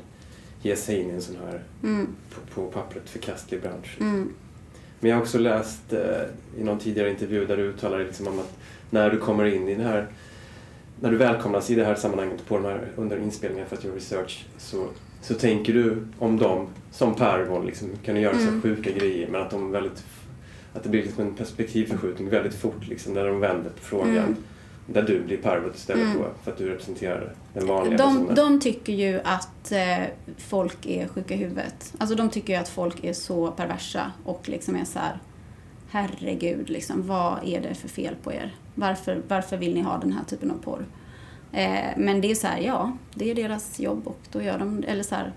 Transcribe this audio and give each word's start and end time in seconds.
ger 0.62 0.76
sig 0.76 1.00
in 1.00 1.10
i 1.10 1.12
en 1.12 1.22
sån 1.22 1.36
här 1.46 1.62
mm. 1.82 2.06
på, 2.30 2.40
på, 2.54 2.70
pappret 2.70 3.10
förkastlig 3.10 3.62
bransch. 3.62 3.96
Mm. 4.00 4.28
Men 5.00 5.10
jag 5.10 5.16
har 5.16 5.22
också 5.22 5.38
läst 5.38 5.92
eh, 5.92 6.00
i 6.58 6.64
någon 6.64 6.78
tidigare 6.78 7.10
intervju 7.10 7.46
där 7.46 7.56
du 7.56 7.62
uttalar 7.62 7.98
liksom 7.98 8.28
om 8.28 8.38
att 8.38 8.58
när 8.90 9.10
du 9.10 9.18
kommer 9.18 9.44
in 9.44 9.68
i 9.68 9.74
det 9.74 9.82
här 9.82 10.06
när 11.00 11.10
du 11.10 11.16
välkomnas 11.16 11.70
i 11.70 11.74
det 11.74 11.84
här 11.84 11.94
sammanhanget 11.94 12.46
på 12.46 12.56
de 12.56 12.64
här, 12.64 12.88
under 12.96 13.16
inspelningen 13.18 13.66
för 13.66 13.76
att 13.76 13.84
göra 13.84 13.96
research 13.96 14.46
så 14.58 14.86
så 15.22 15.34
tänker 15.34 15.72
du 15.72 16.06
om 16.18 16.38
dem 16.38 16.68
som 16.90 17.14
Pervon, 17.14 17.66
liksom, 17.66 17.88
kan 18.04 18.20
göra 18.20 18.36
mm. 18.36 18.46
så 18.46 18.68
sjuka 18.68 18.90
grejer 18.90 19.28
men 19.28 19.42
att 19.42 19.50
de 19.50 19.70
väldigt 19.70 20.04
att 20.74 20.82
det 20.82 20.88
blir 20.88 21.02
liksom 21.02 21.26
en 21.26 21.34
perspektivförskjutning 21.34 22.28
väldigt 22.28 22.54
fort 22.54 22.88
liksom, 22.88 23.14
när 23.14 23.26
de 23.26 23.40
vänder 23.40 23.70
på 23.70 23.80
frågan. 23.80 24.16
Mm. 24.16 24.36
Där 24.86 25.02
du 25.02 25.20
blir 25.20 25.36
Pervot 25.36 25.76
istället 25.76 26.04
mm. 26.04 26.18
då, 26.18 26.24
för 26.44 26.52
att 26.52 26.58
du 26.58 26.68
representerar 26.68 27.34
den 27.54 27.66
vanliga 27.66 27.98
de. 27.98 28.34
De 28.34 28.60
tycker 28.60 28.92
ju 28.92 29.20
att 29.24 29.72
eh, 29.72 30.04
folk 30.38 30.86
är 30.86 31.08
sjuka 31.08 31.34
i 31.34 31.36
huvudet. 31.36 31.94
Alltså 31.98 32.16
de 32.16 32.30
tycker 32.30 32.52
ju 32.52 32.58
att 32.58 32.68
folk 32.68 33.04
är 33.04 33.12
så 33.12 33.50
perversa 33.50 34.12
och 34.24 34.48
liksom 34.48 34.76
är 34.76 34.84
så 34.84 34.98
här 34.98 35.18
herregud, 35.92 36.70
liksom, 36.70 37.06
vad 37.06 37.38
är 37.44 37.60
det 37.60 37.74
för 37.74 37.88
fel 37.88 38.14
på 38.22 38.32
er? 38.32 38.54
Varför, 38.74 39.22
varför 39.28 39.56
vill 39.56 39.74
ni 39.74 39.80
ha 39.80 39.98
den 39.98 40.12
här 40.12 40.24
typen 40.24 40.50
av 40.50 40.54
porr? 40.54 40.86
Eh, 41.52 41.96
men 41.96 42.20
det 42.20 42.30
är 42.30 42.34
så 42.34 42.46
här, 42.46 42.58
ja, 42.58 42.96
det 43.14 43.30
är 43.30 43.34
deras 43.34 43.80
jobb 43.80 44.06
och 44.06 44.18
då 44.32 44.42
gör 44.42 44.58
de, 44.58 44.84
eller 44.86 45.02
så 45.02 45.14
här, 45.14 45.32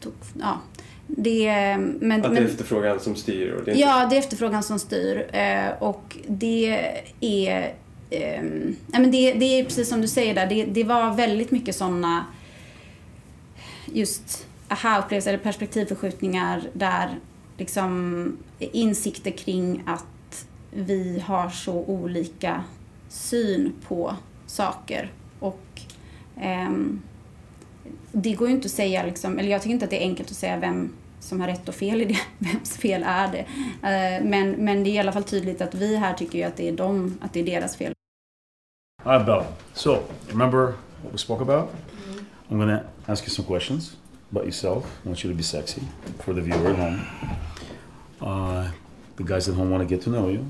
to, 0.00 0.10
ja. 0.40 0.60
Det, 1.06 1.76
men, 2.00 2.24
Att 2.24 2.34
det 2.34 2.40
är 2.40 2.44
efterfrågan 2.44 3.00
som 3.00 3.16
styr 3.16 3.52
och 3.52 3.64
det 3.64 3.70
är 3.70 3.74
inte... 3.74 3.86
Ja, 3.86 4.06
det 4.10 4.16
är 4.16 4.18
efterfrågan 4.18 4.62
som 4.62 4.78
styr. 4.78 5.36
Eh, 5.36 5.82
och 5.82 6.16
det 6.26 6.92
är 7.20 7.74
eh, 8.10 8.42
men 8.86 9.10
det, 9.10 9.32
det 9.32 9.44
är 9.44 9.64
precis 9.64 9.88
som 9.88 10.00
du 10.00 10.08
säger 10.08 10.34
där, 10.34 10.46
det, 10.46 10.64
det 10.64 10.84
var 10.84 11.14
väldigt 11.14 11.50
mycket 11.50 11.76
sådana 11.76 12.26
just 13.86 14.46
aha-upplevelser 14.68 15.30
eller 15.32 15.44
perspektivförskjutningar 15.44 16.62
där 16.72 17.18
liksom 17.58 18.36
insikter 18.58 19.30
kring 19.30 19.82
att 19.86 20.46
vi 20.70 21.22
har 21.26 21.48
så 21.48 21.72
olika 21.74 22.64
syn 23.08 23.72
på 23.88 24.16
saker. 24.46 25.12
Och 25.38 25.80
eh, 26.40 26.70
det 28.12 28.32
går 28.32 28.48
ju 28.48 28.54
inte 28.54 28.66
att 28.66 28.72
säga, 28.72 29.06
liksom, 29.06 29.38
eller 29.38 29.50
jag 29.50 29.62
tycker 29.62 29.74
inte 29.74 29.84
att 29.84 29.90
det 29.90 30.02
är 30.02 30.08
enkelt 30.08 30.30
att 30.30 30.36
säga 30.36 30.58
vem 30.58 30.92
som 31.24 31.40
har 31.40 31.48
rätt 31.48 31.68
och 31.68 31.74
fel 31.74 32.00
i 32.00 32.04
det. 32.04 32.18
Vems 32.38 32.76
fel 32.76 33.02
är 33.06 33.32
det? 33.32 33.38
Eh, 33.88 34.24
men, 34.24 34.50
men 34.50 34.84
det 34.84 34.90
är 34.90 34.92
i 34.92 34.98
alla 34.98 35.12
fall 35.12 35.24
tydligt 35.24 35.60
att 35.60 35.74
vi 35.74 35.96
här 35.96 36.14
tycker 36.14 36.38
ju 36.38 36.44
att 36.44 36.56
det 36.56 36.68
är, 36.68 36.72
dem, 36.72 37.18
att 37.20 37.32
det 37.32 37.40
är 37.40 37.44
deras 37.44 37.76
fel. 37.76 37.92
All 39.02 39.12
right, 39.12 39.26
Bella. 39.26 39.46
So, 39.74 40.02
remember 40.28 40.74
what 41.02 41.12
we 41.12 41.18
spoke 41.18 41.42
about? 41.42 41.70
I'm 42.50 42.58
gonna 42.58 42.84
ask 43.06 43.24
you 43.24 43.30
some 43.30 43.46
questions 43.46 43.96
about 44.30 44.44
yourself. 44.44 44.84
I 45.04 45.08
want 45.08 45.24
you 45.24 45.32
to 45.32 45.36
be 45.36 45.42
sexy 45.42 45.82
for 46.18 46.34
the 46.34 46.40
viewer 46.40 46.70
at 46.70 46.76
home. 46.76 47.00
Uh, 48.20 48.70
the 49.16 49.24
guys 49.24 49.48
at 49.48 49.54
home 49.54 49.70
want 49.70 49.88
to 49.88 49.94
get 49.94 50.04
to 50.04 50.10
know 50.10 50.28
you. 50.28 50.46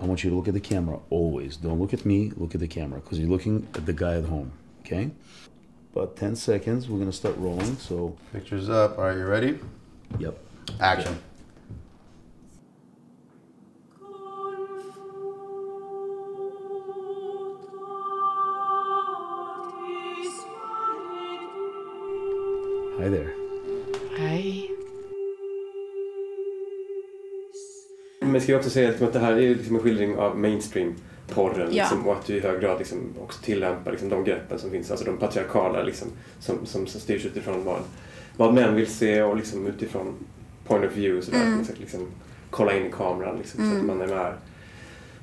I 0.00 0.06
want 0.06 0.24
you 0.24 0.30
to 0.30 0.36
look 0.36 0.48
at 0.48 0.54
the 0.54 0.60
camera 0.60 0.98
always. 1.10 1.56
Don't 1.56 1.78
look 1.78 1.92
at 1.94 2.04
me, 2.04 2.32
look 2.36 2.54
at 2.54 2.60
the 2.60 2.68
camera 2.68 3.00
because 3.00 3.18
you're 3.18 3.28
looking 3.28 3.66
at 3.74 3.86
the 3.86 3.92
guy 3.92 4.16
at 4.16 4.24
home. 4.24 4.50
Okay? 4.80 5.10
About 5.94 6.16
10 6.16 6.36
seconds, 6.36 6.88
we're 6.88 6.98
gonna 6.98 7.12
start 7.12 7.36
rolling. 7.38 7.76
So, 7.76 8.16
Pictures 8.32 8.68
up. 8.68 8.98
All 8.98 9.04
right, 9.04 9.16
you 9.16 9.26
ready? 9.26 9.58
Yep. 10.18 10.34
Action. 10.80 11.14
Hi 22.98 23.08
there. 23.10 23.30
Hej. 24.18 24.70
Men 28.20 28.40
ska 28.40 28.52
jag 28.52 28.58
också 28.58 28.70
säga 28.70 28.88
liksom 28.88 29.06
att 29.06 29.12
det 29.12 29.18
här 29.18 29.32
är 29.32 29.54
liksom 29.54 29.76
en 29.76 29.82
skildring 29.82 30.16
av 30.16 30.38
mainstream-porren 30.38 31.68
Ja. 31.72 31.82
liksom, 31.82 32.06
och 32.08 32.12
att 32.12 32.26
du 32.26 32.36
i 32.36 32.40
hög 32.40 32.60
grad 32.60 32.78
liksom 32.78 33.14
också 33.22 33.42
tillämpar 33.42 33.90
liksom, 33.90 34.08
de 34.08 34.24
greppen 34.24 34.58
som 34.58 34.70
finns, 34.70 34.90
alltså 34.90 35.06
de 35.06 35.16
patriarkala 35.16 35.82
liksom, 35.82 36.08
som, 36.38 36.66
som, 36.66 36.86
som 36.86 37.00
styrs 37.00 37.26
utifrån 37.26 37.64
vad, 37.64 37.80
vad 38.40 38.54
män 38.54 38.74
vill 38.74 38.86
se 38.86 39.22
och 39.22 39.36
liksom, 39.36 39.66
utifrån 39.66 40.14
point 40.66 40.84
of 40.84 40.96
view. 40.96 41.22
Sådär, 41.26 41.46
Mm. 41.46 41.58
liksom, 41.58 41.74
liksom, 41.78 42.06
kolla 42.50 42.76
in 42.76 42.86
i 42.86 42.90
kameran 42.90 43.36
liksom, 43.38 43.70
så 43.70 43.78
att 43.78 43.84
man 43.84 44.00
är 44.00 44.06
med 44.06 44.32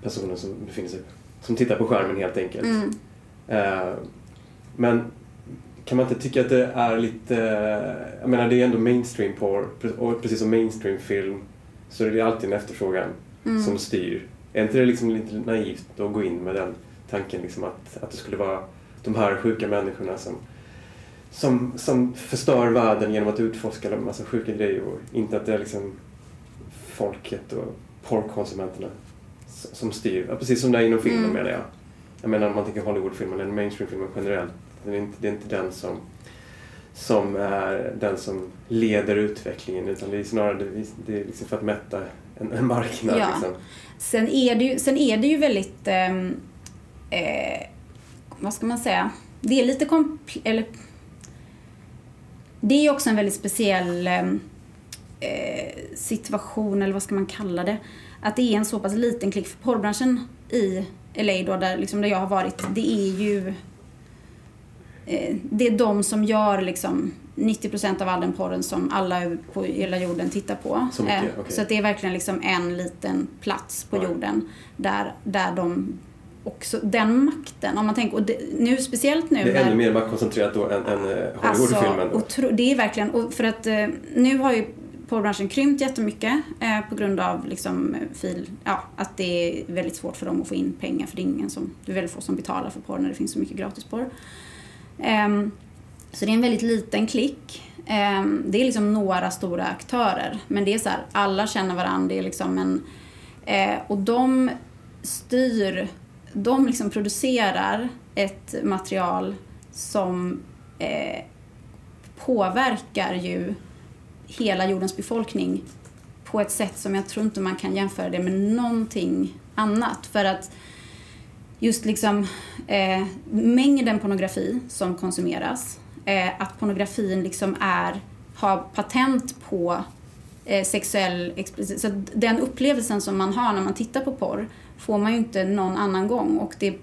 personen 0.03 0.37
som 0.37 0.53
befinner 0.65 0.89
sig, 0.89 0.99
som 1.41 1.55
tittar 1.55 1.75
på 1.75 1.85
skärmen 1.87 2.17
helt 2.17 2.37
enkelt. 2.37 2.65
Mm. 2.67 2.93
Eh, 3.47 3.93
men 4.75 5.03
kan 5.85 5.97
man 5.97 6.07
inte 6.07 6.21
tycka 6.21 6.41
att 6.41 6.49
det 6.49 6.65
är 6.65 6.97
lite, 6.97 7.35
jag 8.21 8.29
menar 8.29 8.49
det 8.49 8.61
är 8.61 8.65
ändå 8.65 8.79
mainstream 8.79 9.33
porr 9.39 9.67
och 9.97 10.21
precis 10.21 10.39
som 10.39 10.49
mainstream 10.49 10.97
film 10.97 11.39
så 11.89 12.05
är 12.05 12.11
det 12.11 12.21
alltid 12.21 12.49
en 12.49 12.57
efterfrågan 12.57 13.09
Mm. 13.45 13.63
som 13.63 13.77
styr. 13.77 14.27
Är 14.53 14.63
inte 14.63 14.77
det 14.77 14.85
liksom 14.85 15.09
lite 15.09 15.35
naivt 15.35 15.99
att 15.99 16.13
gå 16.13 16.23
in 16.23 16.37
med 16.37 16.55
den 16.55 16.73
tanken 17.09 17.41
liksom 17.41 17.63
att, 17.63 17.97
att 18.03 18.11
det 18.11 18.17
skulle 18.17 18.37
vara 18.37 18.59
de 19.03 19.15
här 19.15 19.35
sjuka 19.35 19.67
människorna 19.67 20.17
som, 20.17 20.33
som, 21.31 21.73
som 21.75 22.13
förstör 22.13 22.67
världen 22.71 23.13
genom 23.13 23.29
att 23.29 23.39
utforska 23.39 23.93
en 23.93 24.05
massa 24.05 24.23
sjuka 24.25 24.51
grejer 24.51 24.81
och 24.81 24.99
inte 25.13 25.37
att 25.37 25.45
det 25.45 25.53
är 25.53 25.59
liksom 25.59 25.93
folket 26.87 27.53
och 27.53 27.75
porrkonsumenterna 28.07 28.87
som 29.49 29.91
styr. 29.91 30.25
Ja, 30.29 30.35
precis 30.35 30.61
som 30.61 30.71
det 30.71 30.77
är 30.77 30.81
inom 30.81 30.99
filmen 30.99 31.23
Mm. 31.23 31.33
menar 31.33 31.49
jag. 31.49 31.61
Jag 32.21 32.29
menar 32.29 32.47
om 32.47 32.55
man 32.55 32.65
tänker 32.65 32.81
Hollywoodfilmen 32.81 33.39
eller 33.39 33.51
mainstreamfilmen 33.51 34.07
generellt. 34.15 34.51
Det 34.85 34.91
är 34.91 34.95
inte, 34.95 35.17
det 35.21 35.27
är 35.27 35.31
inte 35.31 35.55
den 35.55 35.71
som, 35.71 35.97
som 36.93 37.35
är 37.35 37.93
den 37.99 38.17
som 38.17 38.47
leder 38.67 39.15
utvecklingen 39.15 39.87
utan 39.87 40.11
det 40.11 40.17
är 40.17 40.23
snarare 40.23 40.53
det, 40.53 40.85
det 41.05 41.21
är 41.21 41.25
liksom 41.25 41.47
för 41.47 41.57
att 41.57 41.63
mätta 41.63 42.01
en, 42.35 42.51
en 42.51 42.65
marknad. 42.65 43.17
Ja. 43.19 43.27
Liksom. 43.33 43.53
Sen 43.97 44.27
är 44.27 44.55
det 44.55 44.63
ju, 44.63 44.79
sen 44.79 44.97
är 44.97 45.17
det 45.17 45.27
ju 45.27 45.37
väldigt, 45.37 45.87
ehm, 45.87 46.35
eh, 47.09 47.67
vad 48.39 48.53
ska 48.53 48.65
man 48.65 48.77
säga, 48.77 49.11
det 49.41 49.61
är 49.61 49.65
lite 49.65 49.85
kompl- 49.85 50.41
eller 50.43 50.65
det 52.67 52.75
är 52.75 52.81
ju 52.81 52.89
också 52.89 53.09
en 53.09 53.15
väldigt 53.15 53.35
speciell 53.35 54.07
ehm, 54.07 54.39
eh, 55.19 55.73
situation, 55.95 56.81
eller 56.81 56.93
vad 56.93 57.03
ska 57.03 57.15
man 57.15 57.25
kalla 57.25 57.63
det? 57.63 57.77
Att 58.21 58.35
det 58.35 58.41
är 58.41 58.57
en 58.57 58.65
så 58.65 58.79
pass 58.79 58.93
liten 58.95 59.31
klick 59.31 59.47
för 59.47 59.57
porrbranschen 59.57 60.27
i 60.49 60.85
LA 61.13 61.43
då, 61.53 61.57
där, 61.57 61.77
liksom, 61.77 62.01
där 62.01 62.09
jag 62.09 62.17
har 62.19 62.27
varit, 62.27 62.63
det 62.75 62.91
är 62.91 63.11
ju 63.19 63.53
eh, 65.05 65.35
det 65.43 65.67
är 65.67 65.77
de 65.77 66.03
som 66.03 66.23
gör 66.23 66.61
liksom 66.61 67.11
90% 67.35 68.01
av 68.01 68.09
all 68.09 68.21
den 68.21 68.33
porren 68.33 68.63
som 68.63 68.91
alla 68.93 69.37
på 69.53 69.63
hela 69.63 69.97
jorden 69.99 70.29
tittar 70.29 70.55
på. 70.55 70.87
Så 70.93 71.03
mycket, 71.03 71.23
Eh, 71.23 71.29
okej. 71.39 71.53
Så 71.53 71.63
det 71.69 71.77
är 71.77 71.81
verkligen 71.81 72.13
liksom 72.13 72.41
en 72.43 72.77
liten 72.77 73.27
plats 73.41 73.83
på 73.83 73.97
Ja. 73.97 74.03
jorden 74.03 74.49
där, 74.77 75.13
där 75.23 75.51
de 75.55 75.99
också, 76.47 76.79
den 76.83 77.25
makten, 77.25 77.77
om 77.77 77.85
man 77.85 77.95
tänker, 77.95 78.15
och 78.17 78.23
det, 78.23 78.37
nu 78.59 78.77
speciellt 78.77 79.29
nu 79.31 79.43
Det 79.43 79.49
är 79.49 79.53
när- 79.53 79.61
ännu 79.61 79.75
mer 79.75 79.93
maktkoncentrerat 79.93 80.53
då 80.53 80.69
än, 80.69 80.85
än 80.85 81.11
eh, 81.11 81.25
Hollywoodfilmen. 81.35 82.09
Alltså, 82.13 82.41
det 82.51 82.71
är 82.71 82.75
verkligen, 82.75 83.11
och 83.11 83.33
för 83.33 83.43
att 83.43 83.67
eh, 83.67 83.87
nu 84.15 84.37
har 84.37 84.53
ju 84.53 84.65
porrbranschen 85.09 85.47
krympt 85.47 85.81
jättemycket 85.81 86.33
eh, 86.59 86.89
på 86.89 86.95
grund 86.95 87.19
av 87.19 87.45
liksom, 87.45 87.95
eh, 87.95 88.01
fil, 88.13 88.49
ja, 88.63 88.83
att 88.95 89.17
det 89.17 89.23
är 89.61 89.73
väldigt 89.73 89.95
svårt 89.95 90.17
för 90.17 90.25
dem 90.25 90.41
att 90.41 90.47
få 90.47 90.55
in 90.55 90.73
pengar 90.79 91.07
för 91.07 91.15
det 91.15 91.21
är, 91.21 91.23
ingen 91.23 91.49
som, 91.49 91.71
det 91.85 91.91
är 91.91 91.95
väldigt 91.95 92.11
få 92.13 92.21
som 92.21 92.35
betalar 92.35 92.69
för 92.69 92.79
porr 92.79 92.97
när 92.99 93.09
det 93.09 93.15
finns 93.15 93.31
så 93.31 93.39
mycket 93.39 93.57
gratisporr. 93.57 94.09
Ehm, 94.99 95.51
så 96.11 96.25
det 96.25 96.31
är 96.31 96.35
en 96.35 96.41
väldigt 96.41 96.61
liten 96.61 97.07
klick. 97.07 97.63
Ehm, 97.85 98.43
det 98.47 98.61
är 98.61 98.65
liksom 98.65 98.93
några 98.93 99.31
stora 99.31 99.65
aktörer, 99.65 100.37
men 100.47 100.65
det 100.65 100.73
är 100.73 100.79
så 100.79 100.89
här, 100.89 100.99
alla 101.11 101.47
känner 101.47 101.75
varandra. 101.75 102.07
Det 102.07 102.19
är 102.19 102.23
liksom 102.23 102.57
en, 102.57 102.83
eh, 103.45 103.75
och 103.87 103.97
de 103.97 104.49
styr, 105.01 105.87
de 106.43 106.67
liksom 106.67 106.89
producerar 106.89 107.89
ett 108.15 108.55
material 108.63 109.35
som 109.71 110.39
eh, 110.79 111.23
påverkar 112.17 113.13
ju 113.13 113.53
hela 114.27 114.69
jordens 114.69 114.97
befolkning 114.97 115.63
på 116.25 116.41
ett 116.41 116.51
sätt 116.51 116.77
som 116.77 116.95
jag 116.95 117.07
tror 117.07 117.25
inte 117.25 117.39
man 117.39 117.55
kan 117.55 117.75
jämföra 117.75 118.09
det 118.09 118.19
med 118.19 118.33
någonting 118.33 119.33
annat. 119.55 120.05
För 120.05 120.25
att 120.25 120.51
just 121.59 121.85
liksom 121.85 122.27
eh, 122.67 123.05
mängden 123.31 123.99
pornografi 123.99 124.59
som 124.69 124.95
konsumeras, 124.95 125.79
eh, 126.05 126.41
att 126.41 126.59
pornografin 126.59 127.23
liksom 127.23 127.55
är, 127.59 128.01
har 128.35 128.57
patent 128.57 129.35
på 129.49 129.83
eh, 130.45 130.63
sexuell 130.65 131.45
så 131.77 132.03
den 132.13 132.39
upplevelsen 132.39 133.01
som 133.01 133.17
man 133.17 133.33
har 133.33 133.53
när 133.53 133.61
man 133.61 133.73
tittar 133.73 134.01
på 134.01 134.11
porr 134.11 134.47
får 134.77 134.97
man 134.97 135.11
ju 135.11 135.17
inte 135.17 135.43
någon 135.43 135.77
annan 135.77 136.07
gång 136.07 136.37
och 136.37 136.55
det 136.59 136.73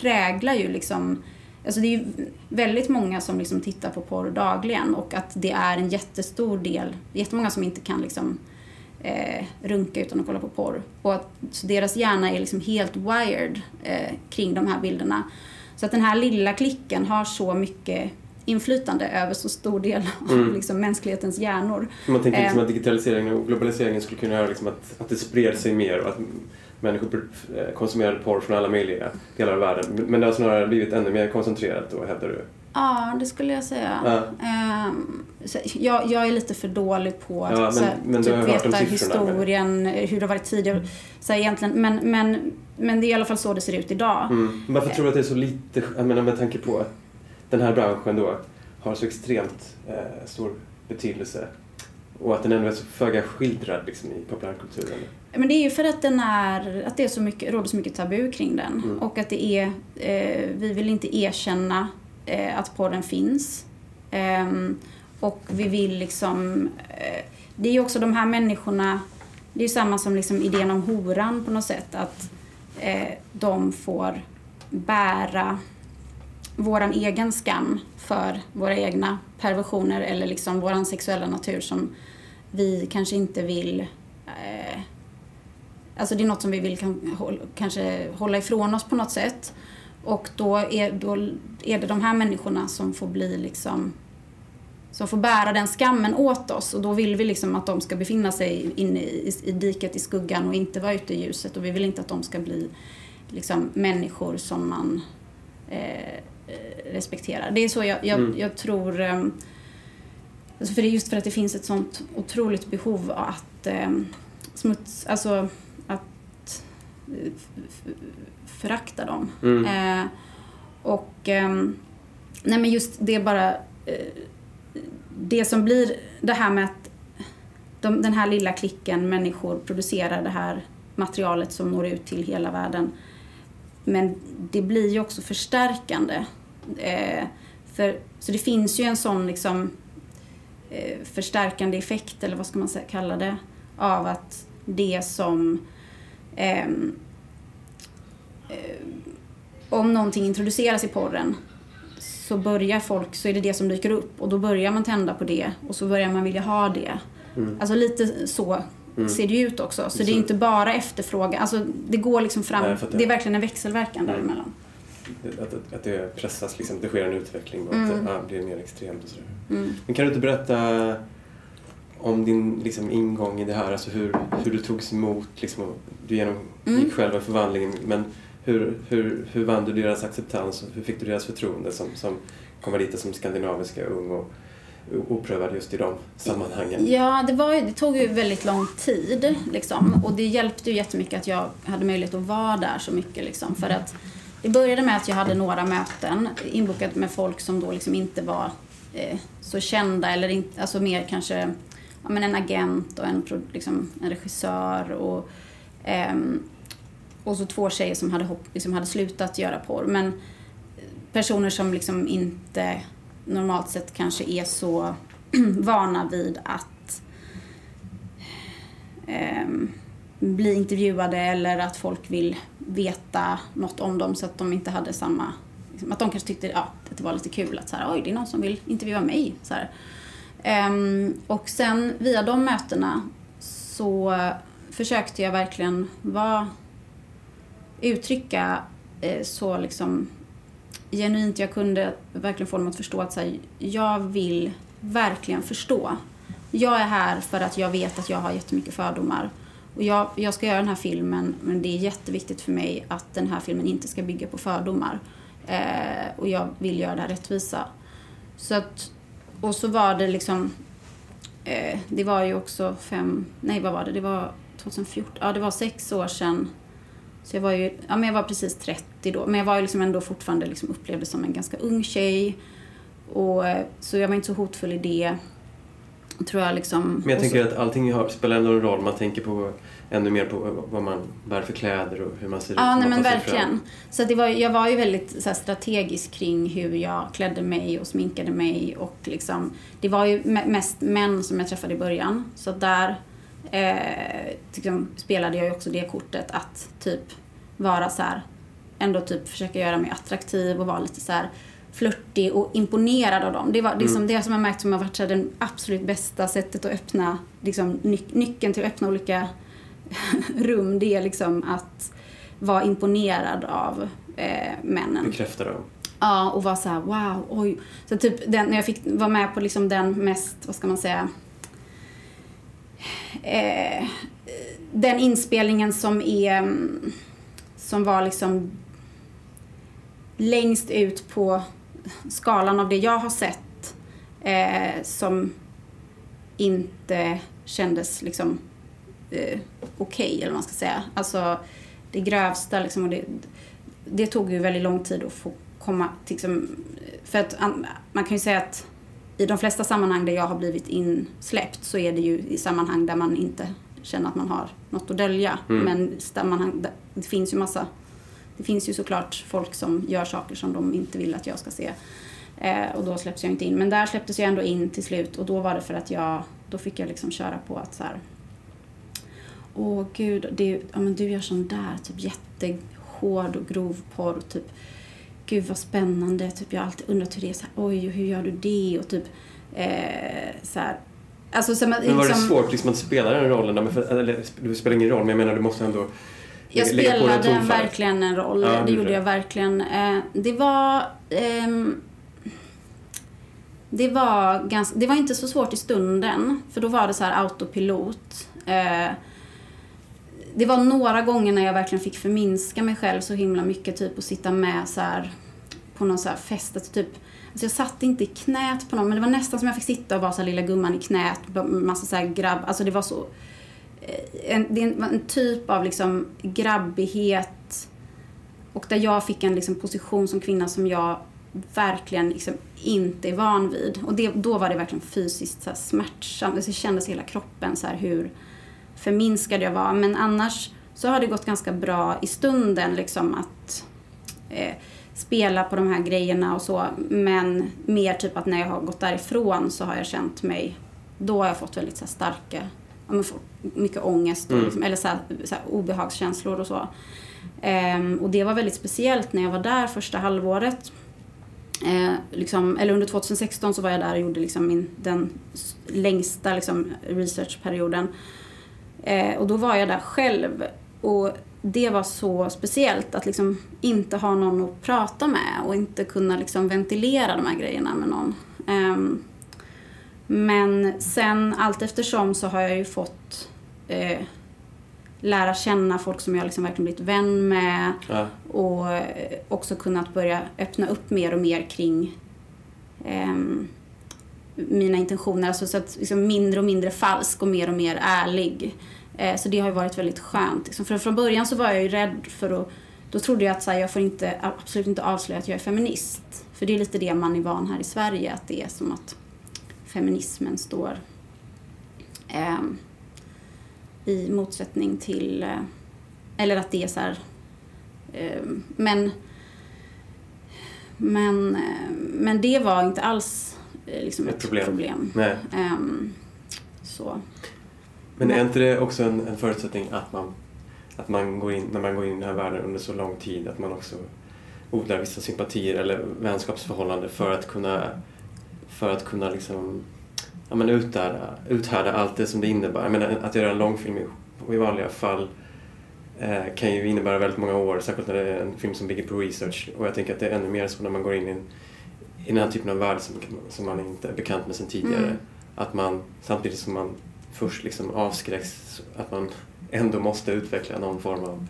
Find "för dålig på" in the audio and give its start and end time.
36.54-37.44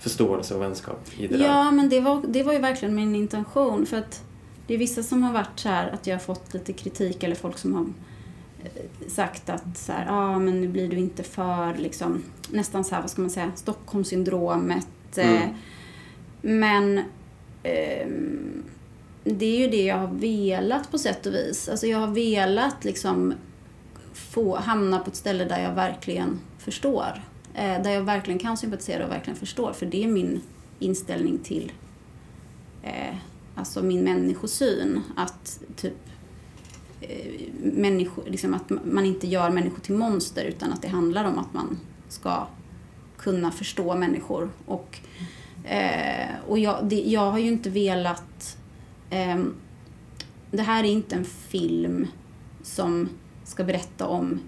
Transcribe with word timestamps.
förståelse 0.00 0.54
och 0.54 0.62
vänskap 0.62 1.08
i 1.18 1.26
det 1.26 1.36
där. 1.36 1.44
Ja, 1.44 1.70
men 1.70 1.88
det 1.88 2.00
var, 2.00 2.22
det 2.28 2.42
var 2.42 2.52
ju 2.52 2.58
verkligen 2.58 2.94
min 2.94 3.14
intention. 3.14 3.86
För 3.86 3.96
att 3.96 4.22
det 4.70 4.74
är 4.74 4.78
vissa 4.78 5.02
som 5.02 5.22
har 5.22 5.32
varit 5.32 5.60
så 5.60 5.68
här 5.68 5.90
att 5.90 6.06
jag 6.06 6.14
har 6.14 6.20
fått 6.20 6.54
lite 6.54 6.72
kritik 6.72 7.22
eller 7.22 7.34
folk 7.34 7.58
som 7.58 7.74
har 7.74 7.86
eh, 8.64 9.08
sagt 9.08 9.48
att 9.50 9.78
så 9.78 9.92
här, 9.92 10.06
ah, 10.10 10.38
men 10.38 10.60
nu 10.60 10.68
blir 10.68 10.88
du 10.88 10.96
inte 10.96 11.22
för 11.22 11.74
liksom 11.74 12.22
nästan 12.50 12.84
så 12.84 12.94
här, 12.94 13.02
vad 13.02 13.10
ska 13.10 13.20
man 13.22 13.30
säga, 13.30 13.52
Stockholmssyndromet. 13.54 15.18
eh, 15.18 15.30
Mm. 15.30 15.54
Men 16.40 17.02
ehm, 17.62 18.62
det 19.24 19.44
är 19.46 19.58
ju 19.58 19.68
det 19.68 19.84
jag 19.84 19.96
har 19.96 20.08
velat 20.08 20.90
på 20.90 20.98
sätt 20.98 21.26
och 21.26 21.34
vis. 21.34 21.68
Alltså 21.68 21.86
jag 21.86 21.98
har 21.98 22.14
velat 22.14 22.84
liksom 22.84 23.34
få 24.12 24.56
hamna 24.56 24.98
på 24.98 25.10
ett 25.10 25.16
ställe 25.16 25.44
där 25.44 25.62
jag 25.62 25.74
verkligen 25.74 26.40
förstår. 26.58 27.22
Eh, 27.54 27.82
där 27.82 27.90
jag 27.90 28.02
verkligen 28.02 28.38
kan 28.38 28.56
sympatisera 28.56 29.04
och 29.04 29.10
verkligen 29.12 29.38
förstår. 29.38 29.72
För 29.72 29.86
det 29.86 30.04
är 30.04 30.08
min 30.08 30.40
inställning 30.78 31.38
till 31.38 31.72
eh, 32.82 33.14
alltså 33.54 33.82
min 33.82 34.04
människosyn. 34.04 35.02
Att 35.16 35.60
typ 35.76 35.96
eh, 37.00 37.52
människor, 37.62 38.24
liksom 38.26 38.54
att 38.54 38.70
man 38.84 39.04
inte 39.04 39.26
gör 39.26 39.50
människor 39.50 39.80
till 39.80 39.94
monster 39.94 40.44
utan 40.44 40.72
att 40.72 40.82
det 40.82 40.88
handlar 40.88 41.24
om 41.24 41.38
att 41.38 41.54
man 41.54 41.78
ska 42.08 42.46
kunna 43.18 43.50
förstå 43.50 43.94
människor. 43.94 44.50
Och, 44.66 44.98
eh, 45.64 46.28
och 46.48 46.58
jag, 46.58 46.88
det, 46.88 47.00
jag 47.00 47.30
har 47.30 47.38
ju 47.38 47.48
inte 47.48 47.70
velat... 47.70 48.56
Eh, 49.10 49.44
det 50.50 50.62
här 50.62 50.84
är 50.84 50.88
inte 50.88 51.16
en 51.16 51.24
film 51.24 52.06
som 52.62 53.08
ska 53.44 53.64
berätta 53.64 54.06
om 54.06 54.40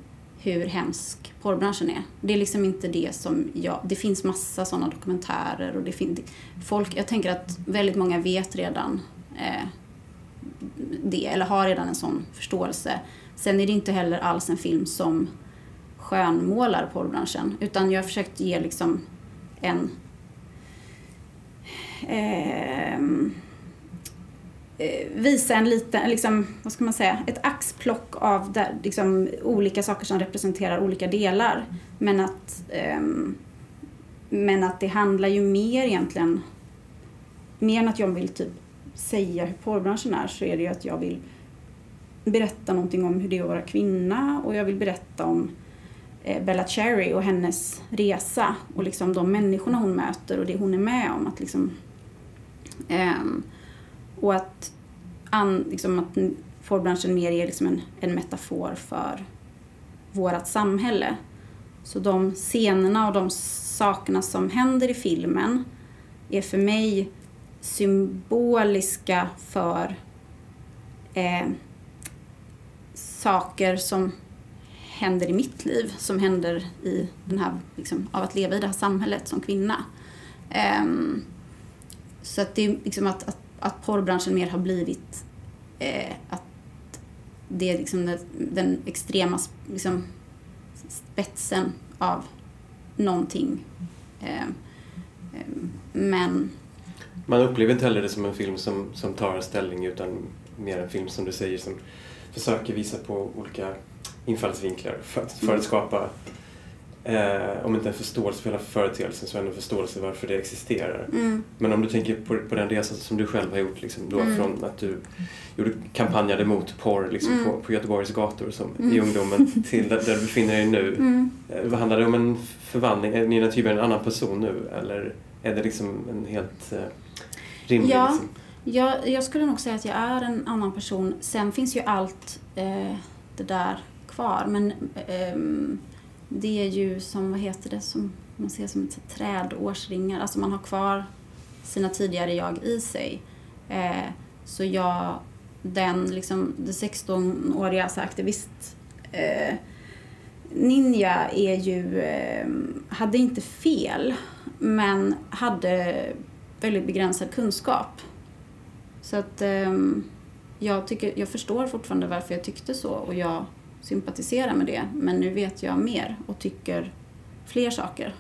hur 0.43 0.67
hemsk 0.67 1.35
porrbranschen 1.43 1.91
är. 1.91 2.03
Det 2.21 2.35
är 2.35 2.39
liksom 2.39 2.65
inte 2.65 2.89
det 2.89 3.15
som 3.15 3.51
jag... 3.55 3.81
Det 3.85 3.97
finns 3.97 4.25
massa 4.25 4.65
sådana 4.65 4.89
dokumentärer 4.89 5.77
och 5.77 5.83
det 5.83 5.93
finns... 5.93 6.21
Folk, 6.65 6.97
jag 6.97 7.07
tänker 7.07 7.31
att 7.31 7.59
väldigt 7.67 7.97
många 7.97 8.19
vet 8.19 8.57
redan 8.57 9.01
eh, 9.39 9.67
det, 11.05 11.27
eller 11.27 11.47
har 11.47 11.67
redan 11.67 11.89
en 11.89 11.95
sån 11.95 12.27
förståelse. 12.33 13.01
Sen 13.37 13.61
är 13.61 13.67
det 13.67 13.73
inte 13.73 13.93
heller 13.93 14.19
alls 14.19 14.51
en 14.51 14.57
film 14.57 14.87
som 14.87 15.29
skönmålar 15.97 16.91
porrbranschen, 16.93 17.57
utan 17.61 17.91
jag 17.91 18.03
har 18.03 18.07
försökt 18.09 18.41
ge 18.41 18.61
liksom 18.61 19.01
en... 19.61 19.91
eh, 22.09 23.01
Eh, 24.83 25.07
visa 25.15 25.55
en 25.55 25.71
liten, 25.71 26.11
liksom, 26.11 26.47
vad 26.63 26.73
ska 26.73 26.85
man 26.85 26.93
säga, 26.93 27.19
ett 27.27 27.39
axplock 27.43 28.15
av 28.17 28.53
där, 28.53 28.75
liksom, 28.83 29.29
olika 29.43 29.83
saker 29.83 30.07
som 30.07 30.19
representerar 30.19 30.81
olika 30.81 31.07
delar. 31.07 31.65
Men 31.99 32.21
att, 32.21 32.65
um, 32.99 33.35
men 34.29 34.65
att 34.65 34.81
det 34.81 34.87
handlar 34.87 35.29
ju 35.29 35.41
mer 35.41 35.85
egentligen, 35.85 36.43
mer 37.59 37.81
än 37.81 37.89
att 37.89 37.99
jag 37.99 38.09
vill 38.09 38.29
typ 38.29 38.49
säga 38.95 39.45
hur 39.45 39.55
porrbranschen 39.55 40.15
är 40.15 40.27
så 40.27 40.45
är 40.45 40.57
det 40.57 40.63
ju 40.63 40.69
att 40.69 40.85
jag 40.85 40.99
vill 40.99 41.19
berätta 42.25 42.73
någonting 42.73 43.05
om 43.05 43.21
hur 43.21 43.29
det 43.29 43.39
är 43.39 43.43
att 43.43 43.49
vara 43.49 43.63
kvinna 43.63 44.43
och 44.45 44.55
jag 44.55 44.65
vill 44.65 44.77
berätta 44.77 45.25
om 45.25 45.51
eh, 46.25 46.45
Bella 46.45 46.65
Cherry 46.65 47.13
och 47.13 47.23
hennes 47.23 47.83
resa 47.91 48.57
och 48.75 48.83
liksom 48.83 49.13
de 49.13 49.33
människorna 49.33 49.79
hon 49.79 49.95
möter 49.95 50.39
och 50.39 50.47
det 50.47 50.57
hon 50.57 50.75
är 50.75 50.79
med 50.79 51.11
om. 51.13 51.27
Att 51.27 51.41
liksom, 51.41 51.71
um, 52.89 53.43
och 54.23 54.35
att, 54.35 54.73
an, 55.31 55.65
liksom 55.71 55.99
att 55.99 56.19
fårbranschen 56.63 57.15
mer 57.15 57.31
är 57.31 57.47
liksom 57.47 57.67
en, 57.67 57.81
en 58.01 58.15
metafor 58.15 58.75
för 58.75 59.25
vårt 60.13 60.47
samhälle. 60.47 61.17
Så 61.85 61.99
de 61.99 62.33
scenerna 62.33 63.09
och 63.09 63.15
de 63.15 63.31
sakerna 63.31 64.23
som 64.23 64.51
händer 64.51 64.91
i 64.91 64.95
filmen 64.95 65.65
är 66.31 66.43
för 66.43 66.59
mig 66.59 67.11
symboliska 67.61 69.29
för 69.39 69.97
eh, 71.15 71.49
saker 72.95 73.77
som 73.77 74.13
händer 74.79 75.31
i 75.31 75.33
mitt 75.33 75.65
liv, 75.65 75.95
som 75.99 76.19
händer 76.19 76.67
i 76.83 77.09
den 77.25 77.39
här, 77.39 77.53
liksom, 77.77 78.09
av 78.13 78.23
att 78.23 78.35
leva 78.35 78.57
i 78.57 78.61
det 78.61 78.67
här 78.67 78.75
samhället 78.75 79.29
som 79.29 79.41
kvinna. 79.41 79.85
Eh, 80.51 80.85
så 82.23 82.43
att 82.43 82.55
det 82.55 82.65
är 82.65 82.79
liksom 82.85 83.07
att, 83.07 83.29
att, 83.29 83.42
att 83.63 83.87
porrbranschen 83.87 84.35
mer 84.35 84.51
har 84.51 84.59
blivit 84.59 85.25
eh, 85.79 86.13
att 86.29 86.43
det 87.49 87.71
är 87.71 87.79
liksom 87.79 88.07
den, 88.07 88.19
den 88.39 88.83
extrema 88.87 89.39
liksom, 89.73 90.05
spetsen 90.89 91.73
av 91.99 92.25
någonting. 92.97 93.65
Eh, 94.21 94.43
eh, 94.43 95.47
men... 95.93 96.51
Man 97.27 97.41
upplever 97.41 97.73
inte 97.73 97.85
heller 97.85 98.03
det 98.03 98.09
som 98.09 98.25
en 98.25 98.35
film 98.35 98.57
som, 98.57 98.91
som 98.95 99.15
tar 99.15 99.41
ställning 99.41 99.87
utan 99.87 100.19
mer 100.57 100.79
en 100.79 100.89
film 100.89 101.09
som 101.09 101.25
du 101.25 101.33
säger 101.33 101.59
som 101.59 101.75
försöker 102.33 102.75
visa 102.75 102.99
på 102.99 103.31
olika 103.37 103.75
infallsvinklar 104.27 104.99
för, 105.03 105.27
för 105.27 105.57
att 105.57 105.65
skapa 105.65 106.11
Eh, 107.05 107.65
om 107.65 107.75
inte 107.75 107.89
en 107.89 107.95
förståelse 107.95 108.43
för 108.43 108.51
hela 108.51 108.63
företeelsen 108.63 109.29
så 109.29 109.39
ändå 109.39 109.51
en 109.51 109.55
förståelse 109.57 110.01
varför 110.01 110.27
det 110.29 110.37
existerar. 110.37 111.09
Mm. 111.13 111.45
Men 111.59 111.73
om 111.73 111.83
du 111.83 111.89
tänker 111.89 112.15
på, 112.15 112.37
på 112.49 112.55
den 112.55 112.69
resan 112.69 112.97
som 112.97 113.17
du 113.17 113.27
själv 113.27 113.51
har 113.51 113.59
gjort, 113.59 113.83
liksom, 113.83 114.03
då 114.09 114.21
Mm. 114.21 114.37
från 114.37 114.65
att 114.65 114.79
du 114.79 114.97
gjorde 115.57 115.71
kampanjade 115.93 116.45
mot 116.45 116.79
porr 116.79 117.09
liksom, 117.13 117.33
Mm. 117.33 117.45
på, 117.45 117.61
på 117.61 117.73
Göteborgs 117.73 118.11
gator 118.11 118.51
som, 118.51 118.71
Mm. 118.79 118.93
i 118.97 119.01
ungdomen 119.01 119.63
till 119.71 119.89
där, 119.89 119.97
där 119.97 120.15
du 120.15 120.21
befinner 120.21 120.55
dig 120.55 120.67
nu. 120.67 120.95
Mm. 120.95 121.31
Eh, 121.49 121.73
handlar 121.79 122.01
det 122.01 122.07
om 122.07 122.15
en 122.15 122.39
förvandling? 122.63 123.15
Är 123.15 123.27
Nina 123.27 123.51
Thyberg 123.51 123.73
en 123.73 123.79
annan 123.81 124.05
person 124.05 124.41
nu 124.41 124.69
eller 124.79 125.15
är 125.43 125.55
det 125.55 125.63
liksom 125.63 125.99
en 126.11 126.27
helt 126.27 126.73
eh, 126.73 126.79
rimlig... 127.67 127.95
Ja. 127.95 128.09
Liksom? 128.11 128.29
Jag, 128.65 129.09
jag 129.09 129.25
skulle 129.25 129.47
nog 129.47 129.61
säga 129.61 129.75
att 129.75 129.85
jag 129.85 129.97
är 129.97 130.23
en 130.23 130.47
annan 130.49 130.73
person. 130.73 131.15
Sen 131.21 131.53
finns 131.53 131.77
ju 131.77 131.81
allt 131.81 132.41
eh, 132.55 132.95
det 133.37 133.45
där 133.45 133.79
kvar. 134.09 134.45
Men 134.49 134.73
ehm, 135.07 135.79
det 136.37 136.67
är 136.67 136.69
ju 136.69 137.01
som, 137.01 137.31
vad 137.31 137.41
heter 137.41 137.71
det, 137.71 137.81
som 137.81 138.13
man 138.37 138.51
ser 138.51 138.67
som 138.67 138.85
ett 138.85 139.17
träd, 139.17 139.55
årsringar. 139.61 140.21
Alltså 140.21 140.39
man 140.39 140.53
har 140.53 140.59
kvar 140.59 141.05
sina 141.63 141.89
tidigare 141.89 142.35
jag 142.35 142.59
i 142.63 142.81
sig. 142.81 143.23
Eh, 143.69 144.11
så 144.45 144.65
jag, 144.65 145.19
den 145.63 146.05
liksom, 146.05 146.55
det 146.57 146.73
16-åriga 146.73 147.83
alltså 147.83 148.01
aktivist 148.01 148.77
eh, 149.13 149.55
Ninja 150.55 151.29
är 151.29 151.55
ju, 151.55 152.01
eh, 152.01 152.47
hade 152.89 153.19
inte 153.19 153.41
fel, 153.41 154.15
men 154.59 155.15
hade 155.31 156.07
väldigt 156.61 156.87
begränsad 156.87 157.31
kunskap. 157.31 158.01
Så 159.03 159.17
att 159.17 159.43
ehm, 159.43 160.05
jag, 160.59 160.87
tycker, 160.87 161.13
jag 161.17 161.29
förstår 161.29 161.67
fortfarande 161.67 162.07
varför 162.07 162.35
jag 162.35 162.45
tyckte 162.45 162.75
så 162.75 162.91
och 162.91 163.15
jag 163.15 163.45
sympatisera 163.83 164.55
med 164.55 164.67
det. 164.67 164.83
Men 164.95 165.21
nu 165.21 165.31
vet 165.31 165.63
jag 165.63 165.79
mer 165.79 166.17
och 166.27 166.39
tycker 166.39 166.93
fler 167.47 167.71
saker. 167.71 168.15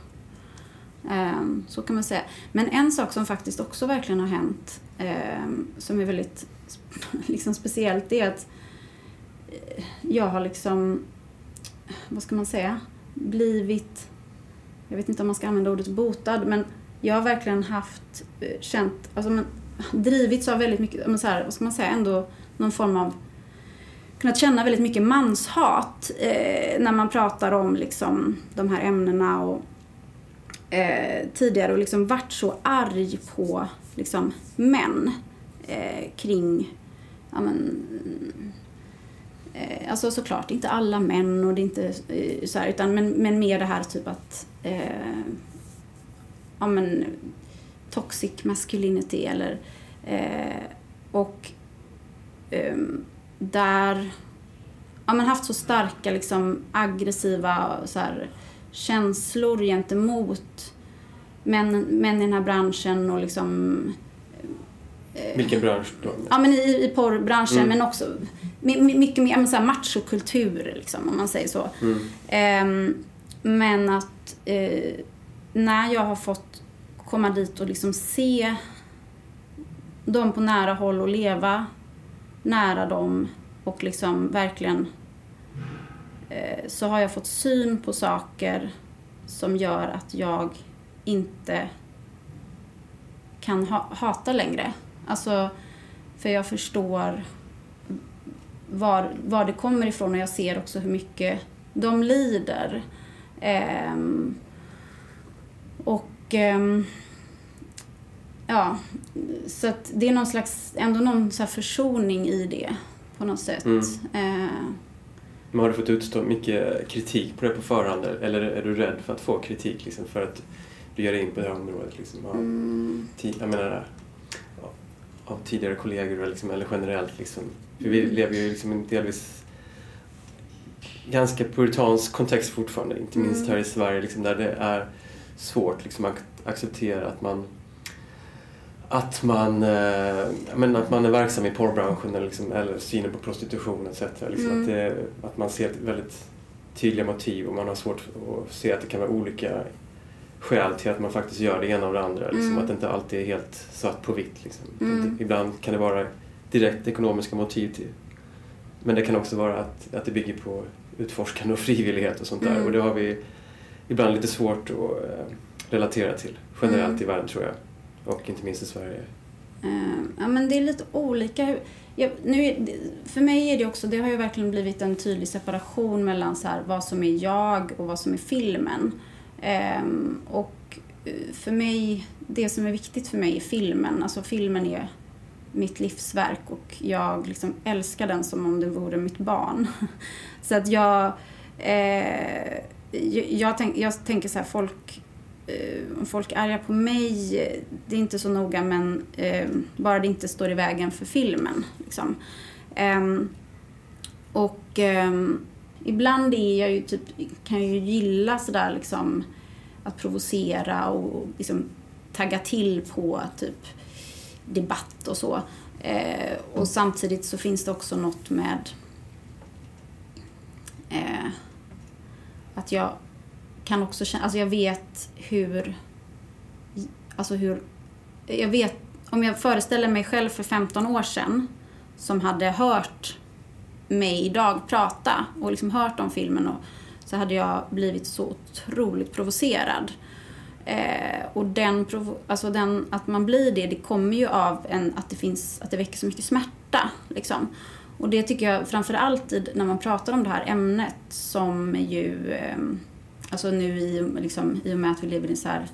Ehm, 1.10 1.64
så 1.68 1.82
kan 1.82 1.94
man 1.94 2.04
säga. 2.04 2.22
Men 2.52 2.68
en 2.68 2.92
sak 2.92 3.12
som 3.12 3.26
faktiskt 3.26 3.60
också 3.60 3.86
verkligen 3.86 4.20
har 4.20 4.26
hänt 4.26 4.80
ehm, 4.98 5.66
som 5.78 6.00
är 6.00 6.04
väldigt 6.04 6.46
liksom 7.26 7.54
speciellt 7.54 8.08
det 8.08 8.20
är 8.20 8.28
att 8.28 8.46
eh, 9.48 9.84
jag 10.00 10.26
har 10.26 10.40
liksom, 10.40 11.04
vad 12.08 12.22
ska 12.22 12.34
man 12.34 12.46
säga, 12.46 12.80
blivit, 13.14 14.08
jag 14.88 14.96
vet 14.96 15.08
inte 15.08 15.22
om 15.22 15.26
man 15.26 15.34
ska 15.34 15.48
använda 15.48 15.70
ordet 15.70 15.88
botad, 15.88 16.46
men 16.46 16.64
jag 17.00 17.14
har 17.14 17.22
verkligen 17.22 17.62
haft, 17.62 18.24
eh, 18.40 18.60
känt, 18.60 19.10
alltså 19.14 19.30
men, 19.30 19.46
drivits 19.92 20.48
av 20.48 20.58
väldigt 20.58 20.80
mycket, 20.80 21.06
men 21.06 21.18
så 21.18 21.26
här, 21.26 21.44
vad 21.44 21.52
ska 21.52 21.64
man 21.64 21.72
säga, 21.72 21.88
ändå 21.88 22.28
någon 22.56 22.72
form 22.72 22.96
av 22.96 23.14
kunnat 24.22 24.38
känna 24.38 24.64
väldigt 24.64 24.80
mycket 24.80 25.02
manshat 25.02 26.10
eh, 26.18 26.80
när 26.80 26.92
man 26.92 27.08
pratar 27.08 27.52
om 27.52 27.76
liksom, 27.76 28.36
de 28.54 28.68
här 28.68 28.80
ämnena 28.80 29.42
och 29.42 29.62
eh, 30.70 31.26
tidigare 31.34 31.72
och 31.72 31.78
liksom 31.78 32.06
varit 32.06 32.32
så 32.32 32.54
arg 32.62 33.18
på 33.36 33.66
liksom, 33.94 34.32
män 34.56 35.10
eh, 35.66 36.10
kring 36.16 36.78
ja, 37.30 37.40
men, 37.40 37.82
eh, 39.54 39.90
alltså 39.90 40.10
såklart 40.10 40.50
inte 40.50 40.68
alla 40.68 41.00
män 41.00 41.44
och 41.44 41.54
det 41.54 41.60
är 41.60 41.64
inte 41.64 41.94
eh, 42.08 42.46
så 42.46 42.58
här, 42.58 42.68
utan 42.68 42.94
men, 42.94 43.10
men 43.10 43.38
mer 43.38 43.58
det 43.58 43.64
här 43.64 43.82
typ 43.82 44.08
att 44.08 44.46
eh, 44.62 45.18
ja 46.58 46.66
men 46.66 47.04
toxic 47.90 48.44
masculinity 48.44 49.24
eller 49.24 49.58
eh, 50.06 50.62
och 51.12 51.50
ehm, 52.50 53.04
där 53.50 54.10
ja, 55.06 55.14
men 55.14 55.26
haft 55.26 55.44
så 55.44 55.54
starka 55.54 56.10
liksom 56.10 56.62
aggressiva 56.72 57.76
så 57.84 57.98
här, 57.98 58.30
känslor 58.70 59.58
gentemot 59.58 60.74
män, 61.42 61.80
män 61.80 62.16
i 62.16 62.24
den 62.24 62.32
här 62.32 62.40
branschen 62.40 63.10
och 63.10 63.20
liksom 63.20 63.78
eh, 65.14 65.36
Vilken 65.36 65.60
bransch 65.60 65.92
då? 66.02 66.10
Ja 66.30 66.38
men 66.38 66.52
i, 66.52 66.84
i 66.84 66.92
porrbranschen 66.94 67.58
Mm. 67.58 67.68
men 67.68 67.82
också 67.82 68.04
my, 68.60 68.82
my, 68.82 68.98
mycket 68.98 69.24
mer 69.24 69.46
så 69.46 69.56
här 69.56 69.64
machokultur 69.64 70.72
liksom 70.76 71.08
om 71.08 71.16
man 71.16 71.28
säger 71.28 71.48
så. 71.48 71.70
Mm. 71.82 71.98
Ehm, 72.28 73.04
men 73.42 73.88
att 73.88 74.36
eh, 74.44 74.94
när 75.52 75.92
jag 75.94 76.00
har 76.00 76.16
fått 76.16 76.62
komma 77.06 77.30
dit 77.30 77.60
och 77.60 77.66
liksom 77.66 77.92
se 77.92 78.54
dem 80.04 80.32
på 80.32 80.40
nära 80.40 80.74
håll 80.74 81.00
och 81.00 81.08
leva 81.08 81.66
nära 82.42 82.86
dem 82.86 83.28
och 83.64 83.84
liksom 83.84 84.30
verkligen 84.30 84.86
eh, 86.28 86.68
så 86.68 86.88
har 86.88 87.00
jag 87.00 87.12
fått 87.12 87.26
syn 87.26 87.82
på 87.82 87.92
saker 87.92 88.70
som 89.26 89.56
gör 89.56 89.88
att 89.88 90.14
jag 90.14 90.50
inte 91.04 91.68
kan 93.40 93.66
ha, 93.66 93.88
hata 93.90 94.32
längre. 94.32 94.72
Alltså, 95.06 95.50
för 96.18 96.28
jag 96.28 96.46
förstår 96.46 97.22
var, 98.70 99.10
var 99.26 99.44
det 99.44 99.52
kommer 99.52 99.86
ifrån 99.86 100.12
och 100.12 100.18
jag 100.18 100.28
ser 100.28 100.58
också 100.58 100.78
hur 100.78 100.90
mycket 100.90 101.40
de 101.74 102.02
lider. 102.02 102.82
Eh, 103.40 103.94
och 105.84 106.34
eh, 106.34 106.58
ja, 108.52 108.78
så 109.46 109.66
att 109.68 109.90
det 109.94 110.08
är 110.08 110.12
någon 110.12 110.26
slags, 110.26 110.72
ändå 110.76 111.00
någon 111.00 111.30
så 111.30 111.46
försoning 111.46 112.28
i 112.28 112.46
det 112.46 112.76
på 113.18 113.24
något 113.24 113.40
sätt. 113.40 113.64
Mm. 113.64 113.78
Eh, 114.12 114.50
Men 115.50 115.60
har 115.60 115.68
du 115.68 115.74
fått 115.74 115.90
utstå 115.90 116.22
mycket 116.22 116.88
kritik 116.88 117.36
på 117.38 117.44
det 117.44 117.50
på 117.50 117.62
förhand 117.62 118.04
eller 118.04 118.40
är 118.40 118.62
du 118.62 118.74
rädd 118.74 118.96
för 119.04 119.12
att 119.12 119.20
få 119.20 119.38
kritik 119.38 119.84
liksom, 119.84 120.04
för 120.04 120.22
att 120.22 120.42
du 120.96 121.02
ger 121.02 121.12
dig 121.12 121.20
in 121.22 121.30
på 121.30 121.40
det 121.40 121.46
här 121.48 121.54
området? 121.54 121.98
Liksom, 121.98 122.26
av, 122.26 122.36
mm, 122.36 123.08
jag 123.38 123.48
menar, 123.48 123.86
av, 125.24 125.38
tidigare 125.44 125.74
kollegor 125.74 126.16
eller, 126.16 126.26
liksom, 126.30 126.50
eller 126.50 126.66
generellt. 126.70 127.18
Liksom. 127.18 127.42
För 127.78 127.88
vi 127.88 128.06
lever 128.06 128.34
ju 128.36 128.48
liksom 128.48 128.72
en 128.72 128.86
delvis 128.86 129.42
ganska 131.10 131.44
puritansk 131.44 132.12
kontext 132.12 132.50
fortfarande, 132.50 132.98
inte 133.00 133.18
minst 133.18 133.38
Mm. 133.40 133.50
här 133.50 133.58
i 133.58 133.64
Sverige 133.64 134.00
liksom, 134.00 134.22
där 134.22 134.34
det 134.36 134.50
är 134.52 134.86
svårt 135.36 135.84
liksom, 135.84 136.04
att 136.04 136.22
acceptera 136.44 137.06
att 137.06 137.20
man 137.22 137.44
att 138.92 139.22
man, 139.22 139.62
eh, 139.62 140.26
menar, 140.56 140.80
att 140.80 140.90
man 140.90 141.04
är 141.04 141.10
verksam 141.10 141.46
i 141.46 141.50
porrbranschen 141.50 142.14
eller, 142.14 142.26
liksom, 142.26 142.52
eller 142.52 142.78
synen 142.78 143.12
på 143.12 143.18
prostitution 143.18 143.86
etc. 143.90 144.00
Liksom, 144.28 144.50
Mm. 144.50 144.60
att, 144.60 144.66
det, 144.66 144.96
att 145.22 145.36
man 145.36 145.50
ser 145.50 145.70
väldigt 145.84 146.24
tydliga 146.74 147.04
motiv 147.06 147.46
och 147.46 147.54
man 147.54 147.68
har 147.68 147.74
svårt 147.74 148.08
att 148.46 148.52
se 148.52 148.72
att 148.72 148.80
det 148.80 148.86
kan 148.86 149.00
vara 149.00 149.10
olika 149.10 149.60
skäl 150.40 150.74
till 150.74 150.90
att 150.90 151.00
man 151.00 151.10
faktiskt 151.12 151.40
gör 151.40 151.60
det 151.60 151.66
ena 151.66 151.86
och 151.86 151.92
det 151.92 152.00
andra. 152.00 152.24
Liksom, 152.30 152.46
Mm. 152.46 152.58
Att 152.58 152.66
det 152.66 152.72
inte 152.72 152.88
alltid 152.88 153.20
är 153.20 153.24
helt 153.24 153.54
svart 153.72 154.02
på 154.02 154.12
vitt. 154.12 154.44
Liksom. 154.44 154.66
Mm. 154.80 155.16
Det- 155.16 155.22
Ibland 155.24 155.52
kan 155.60 155.74
det 155.74 155.80
vara 155.80 156.06
direkt 156.50 156.88
ekonomiska 156.88 157.36
motiv 157.36 157.74
till. 157.74 157.88
Men 158.84 158.94
det 158.94 159.02
kan 159.02 159.16
också 159.16 159.36
vara 159.36 159.56
att, 159.58 159.94
att 159.94 160.04
det 160.04 160.10
bygger 160.10 160.36
på 160.36 160.62
utforskande 160.98 161.52
och 161.52 161.58
frivillighet 161.58 162.20
och 162.20 162.26
sånt 162.26 162.42
där. 162.42 162.50
Mm. 162.50 162.64
Och 162.66 162.72
det 162.72 162.80
har 162.80 162.94
vi 162.94 163.18
ibland 163.88 164.14
lite 164.14 164.26
svårt 164.28 164.70
att 164.70 164.76
eh, 164.76 165.24
relatera 165.70 166.12
till 166.18 166.38
generellt 166.62 166.88
Mm. 166.88 167.02
i 167.02 167.04
världen 167.04 167.28
tror 167.28 167.44
jag. 167.44 167.52
Och 168.04 168.28
inte 168.28 168.44
minst 168.44 168.62
i 168.62 168.66
Sverige. 168.66 169.00
Eh, 169.62 170.02
ja, 170.18 170.28
men 170.28 170.48
det 170.48 170.56
är 170.56 170.60
lite 170.60 170.84
olika. 170.92 171.56
Jag, 171.96 172.10
nu 172.24 172.66
för 173.04 173.20
mig 173.20 173.48
är 173.48 173.58
det 173.58 173.66
också, 173.66 173.86
det 173.86 173.98
har 173.98 174.08
ju 174.08 174.16
verkligen 174.16 174.50
blivit 174.50 174.82
en 174.82 174.96
tydlig 174.96 175.28
separation 175.28 176.04
mellan 176.04 176.36
så 176.36 176.48
här, 176.48 176.62
vad 176.66 176.84
som 176.84 177.02
är 177.02 177.22
jag 177.22 177.72
och 177.76 177.86
vad 177.86 178.00
som 178.00 178.12
är 178.12 178.18
filmen. 178.18 178.92
Ehm, 179.40 180.20
och 180.30 180.78
eh, 181.04 181.32
för 181.32 181.52
mig, 181.52 182.06
det 182.18 182.48
som 182.48 182.66
är 182.66 182.72
viktigt 182.72 183.08
för 183.08 183.18
mig 183.18 183.36
är 183.36 183.40
filmen. 183.40 184.02
Alltså 184.02 184.22
filmen 184.22 184.66
är 184.66 184.88
mitt 185.52 185.80
livsverk 185.80 186.40
och 186.46 186.76
jag 186.78 187.28
liksom 187.28 187.54
älskar 187.64 188.06
den 188.06 188.24
som 188.24 188.46
om 188.46 188.60
det 188.60 188.66
vore 188.66 188.96
mitt 188.96 189.18
barn. 189.18 189.68
Så 190.42 190.54
att 190.54 190.68
jag, 190.68 191.12
eh, 191.58 192.58
jag, 193.28 193.58
tänk, 193.58 193.76
jag 193.76 194.04
tänker 194.04 194.28
så 194.28 194.38
här, 194.38 194.46
folk, 194.46 195.01
Eh, 195.46 195.98
om 195.98 196.06
folk 196.06 196.32
är 196.32 196.36
arga 196.36 196.58
på 196.58 196.72
mig, 196.72 197.38
eh, 197.40 197.60
det 197.86 197.96
är 197.96 198.00
inte 198.00 198.18
så 198.18 198.28
noga 198.28 198.62
men 198.64 199.06
eh, 199.16 199.48
bara 199.76 199.98
det 199.98 200.06
inte 200.06 200.28
står 200.28 200.50
i 200.50 200.54
vägen 200.54 200.90
för 200.90 201.04
filmen. 201.04 201.64
Liksom. 201.78 202.16
Ehm, 202.74 203.28
och 204.32 204.78
ehm, 204.78 205.46
ibland 205.84 206.34
är 206.34 206.60
jag 206.60 206.72
ju 206.72 206.82
typ, 206.82 207.00
kan 207.44 207.62
jag 207.62 207.68
ju 207.68 207.78
gilla 207.78 208.38
sådär 208.38 208.72
liksom 208.74 209.24
att 209.84 209.96
provocera 209.96 210.88
och 210.88 211.26
liksom 211.38 211.64
tagga 212.12 212.38
till 212.38 212.82
på 212.94 213.20
typ 213.36 213.66
debatt 214.44 215.08
och 215.08 215.16
så. 215.16 215.42
Eh, 215.80 216.38
och 216.54 216.68
samtidigt 216.68 217.24
så 217.24 217.38
finns 217.38 217.64
det 217.64 217.70
också 217.70 217.96
något 217.96 218.30
med 218.30 218.70
eh, 220.88 221.26
att 222.54 222.72
jag 222.72 222.92
kan 223.64 223.82
också 223.82 224.04
känna, 224.04 224.24
alltså 224.24 224.38
jag 224.38 224.46
vet 224.46 225.08
hur, 225.14 225.74
alltså 227.16 227.34
hur, 227.34 227.62
jag 228.26 228.48
vet, 228.48 228.76
om 229.10 229.24
jag 229.24 229.40
föreställer 229.40 229.88
mig 229.88 230.04
själv 230.04 230.28
för 230.28 230.42
15 230.42 230.86
år 230.86 231.02
sedan 231.02 231.48
som 231.96 232.20
hade 232.20 232.50
hört 232.50 233.18
mig 233.88 234.26
idag 234.26 234.60
prata 234.68 235.26
och 235.40 235.50
liksom 235.50 235.70
hört 235.70 236.00
om 236.00 236.10
filmen 236.10 236.48
och 236.48 236.64
så 237.04 237.16
hade 237.16 237.34
jag 237.34 237.64
blivit 237.70 238.06
så 238.06 238.24
otroligt 238.24 239.12
provocerad. 239.12 239.92
Eh, 240.64 241.26
och 241.32 241.46
den, 241.46 241.86
alltså 242.26 242.50
den, 242.50 242.86
att 242.90 243.06
man 243.06 243.26
blir 243.26 243.52
det, 243.52 243.66
det 243.66 243.76
kommer 243.76 244.16
ju 244.16 244.26
av 244.26 244.66
en, 244.68 244.92
att, 244.96 245.10
det 245.10 245.16
finns, 245.16 245.60
att 245.62 245.70
det 245.70 245.76
väcker 245.76 245.98
så 245.98 246.06
mycket 246.06 246.24
smärta. 246.24 246.90
Liksom. 247.08 247.48
Och 247.98 248.08
det 248.08 248.22
tycker 248.22 248.50
jag 248.50 248.68
framförallt 248.68 249.32
när 249.54 249.64
man 249.64 249.78
pratar 249.78 250.12
om 250.12 250.24
det 250.24 250.30
här 250.30 250.44
ämnet 250.46 250.94
som 251.08 251.74
ju, 251.74 252.32
eh, 252.32 252.56
alltså 253.32 253.50
nu 253.50 253.78
i, 253.78 254.10
liksom, 254.20 254.60
i 254.64 254.74
och 254.74 254.78
med 254.78 254.90
att 254.90 255.02
vi 255.02 255.06
lever 255.06 255.30
i 255.30 255.36
så 255.36 255.48
här 255.48 255.66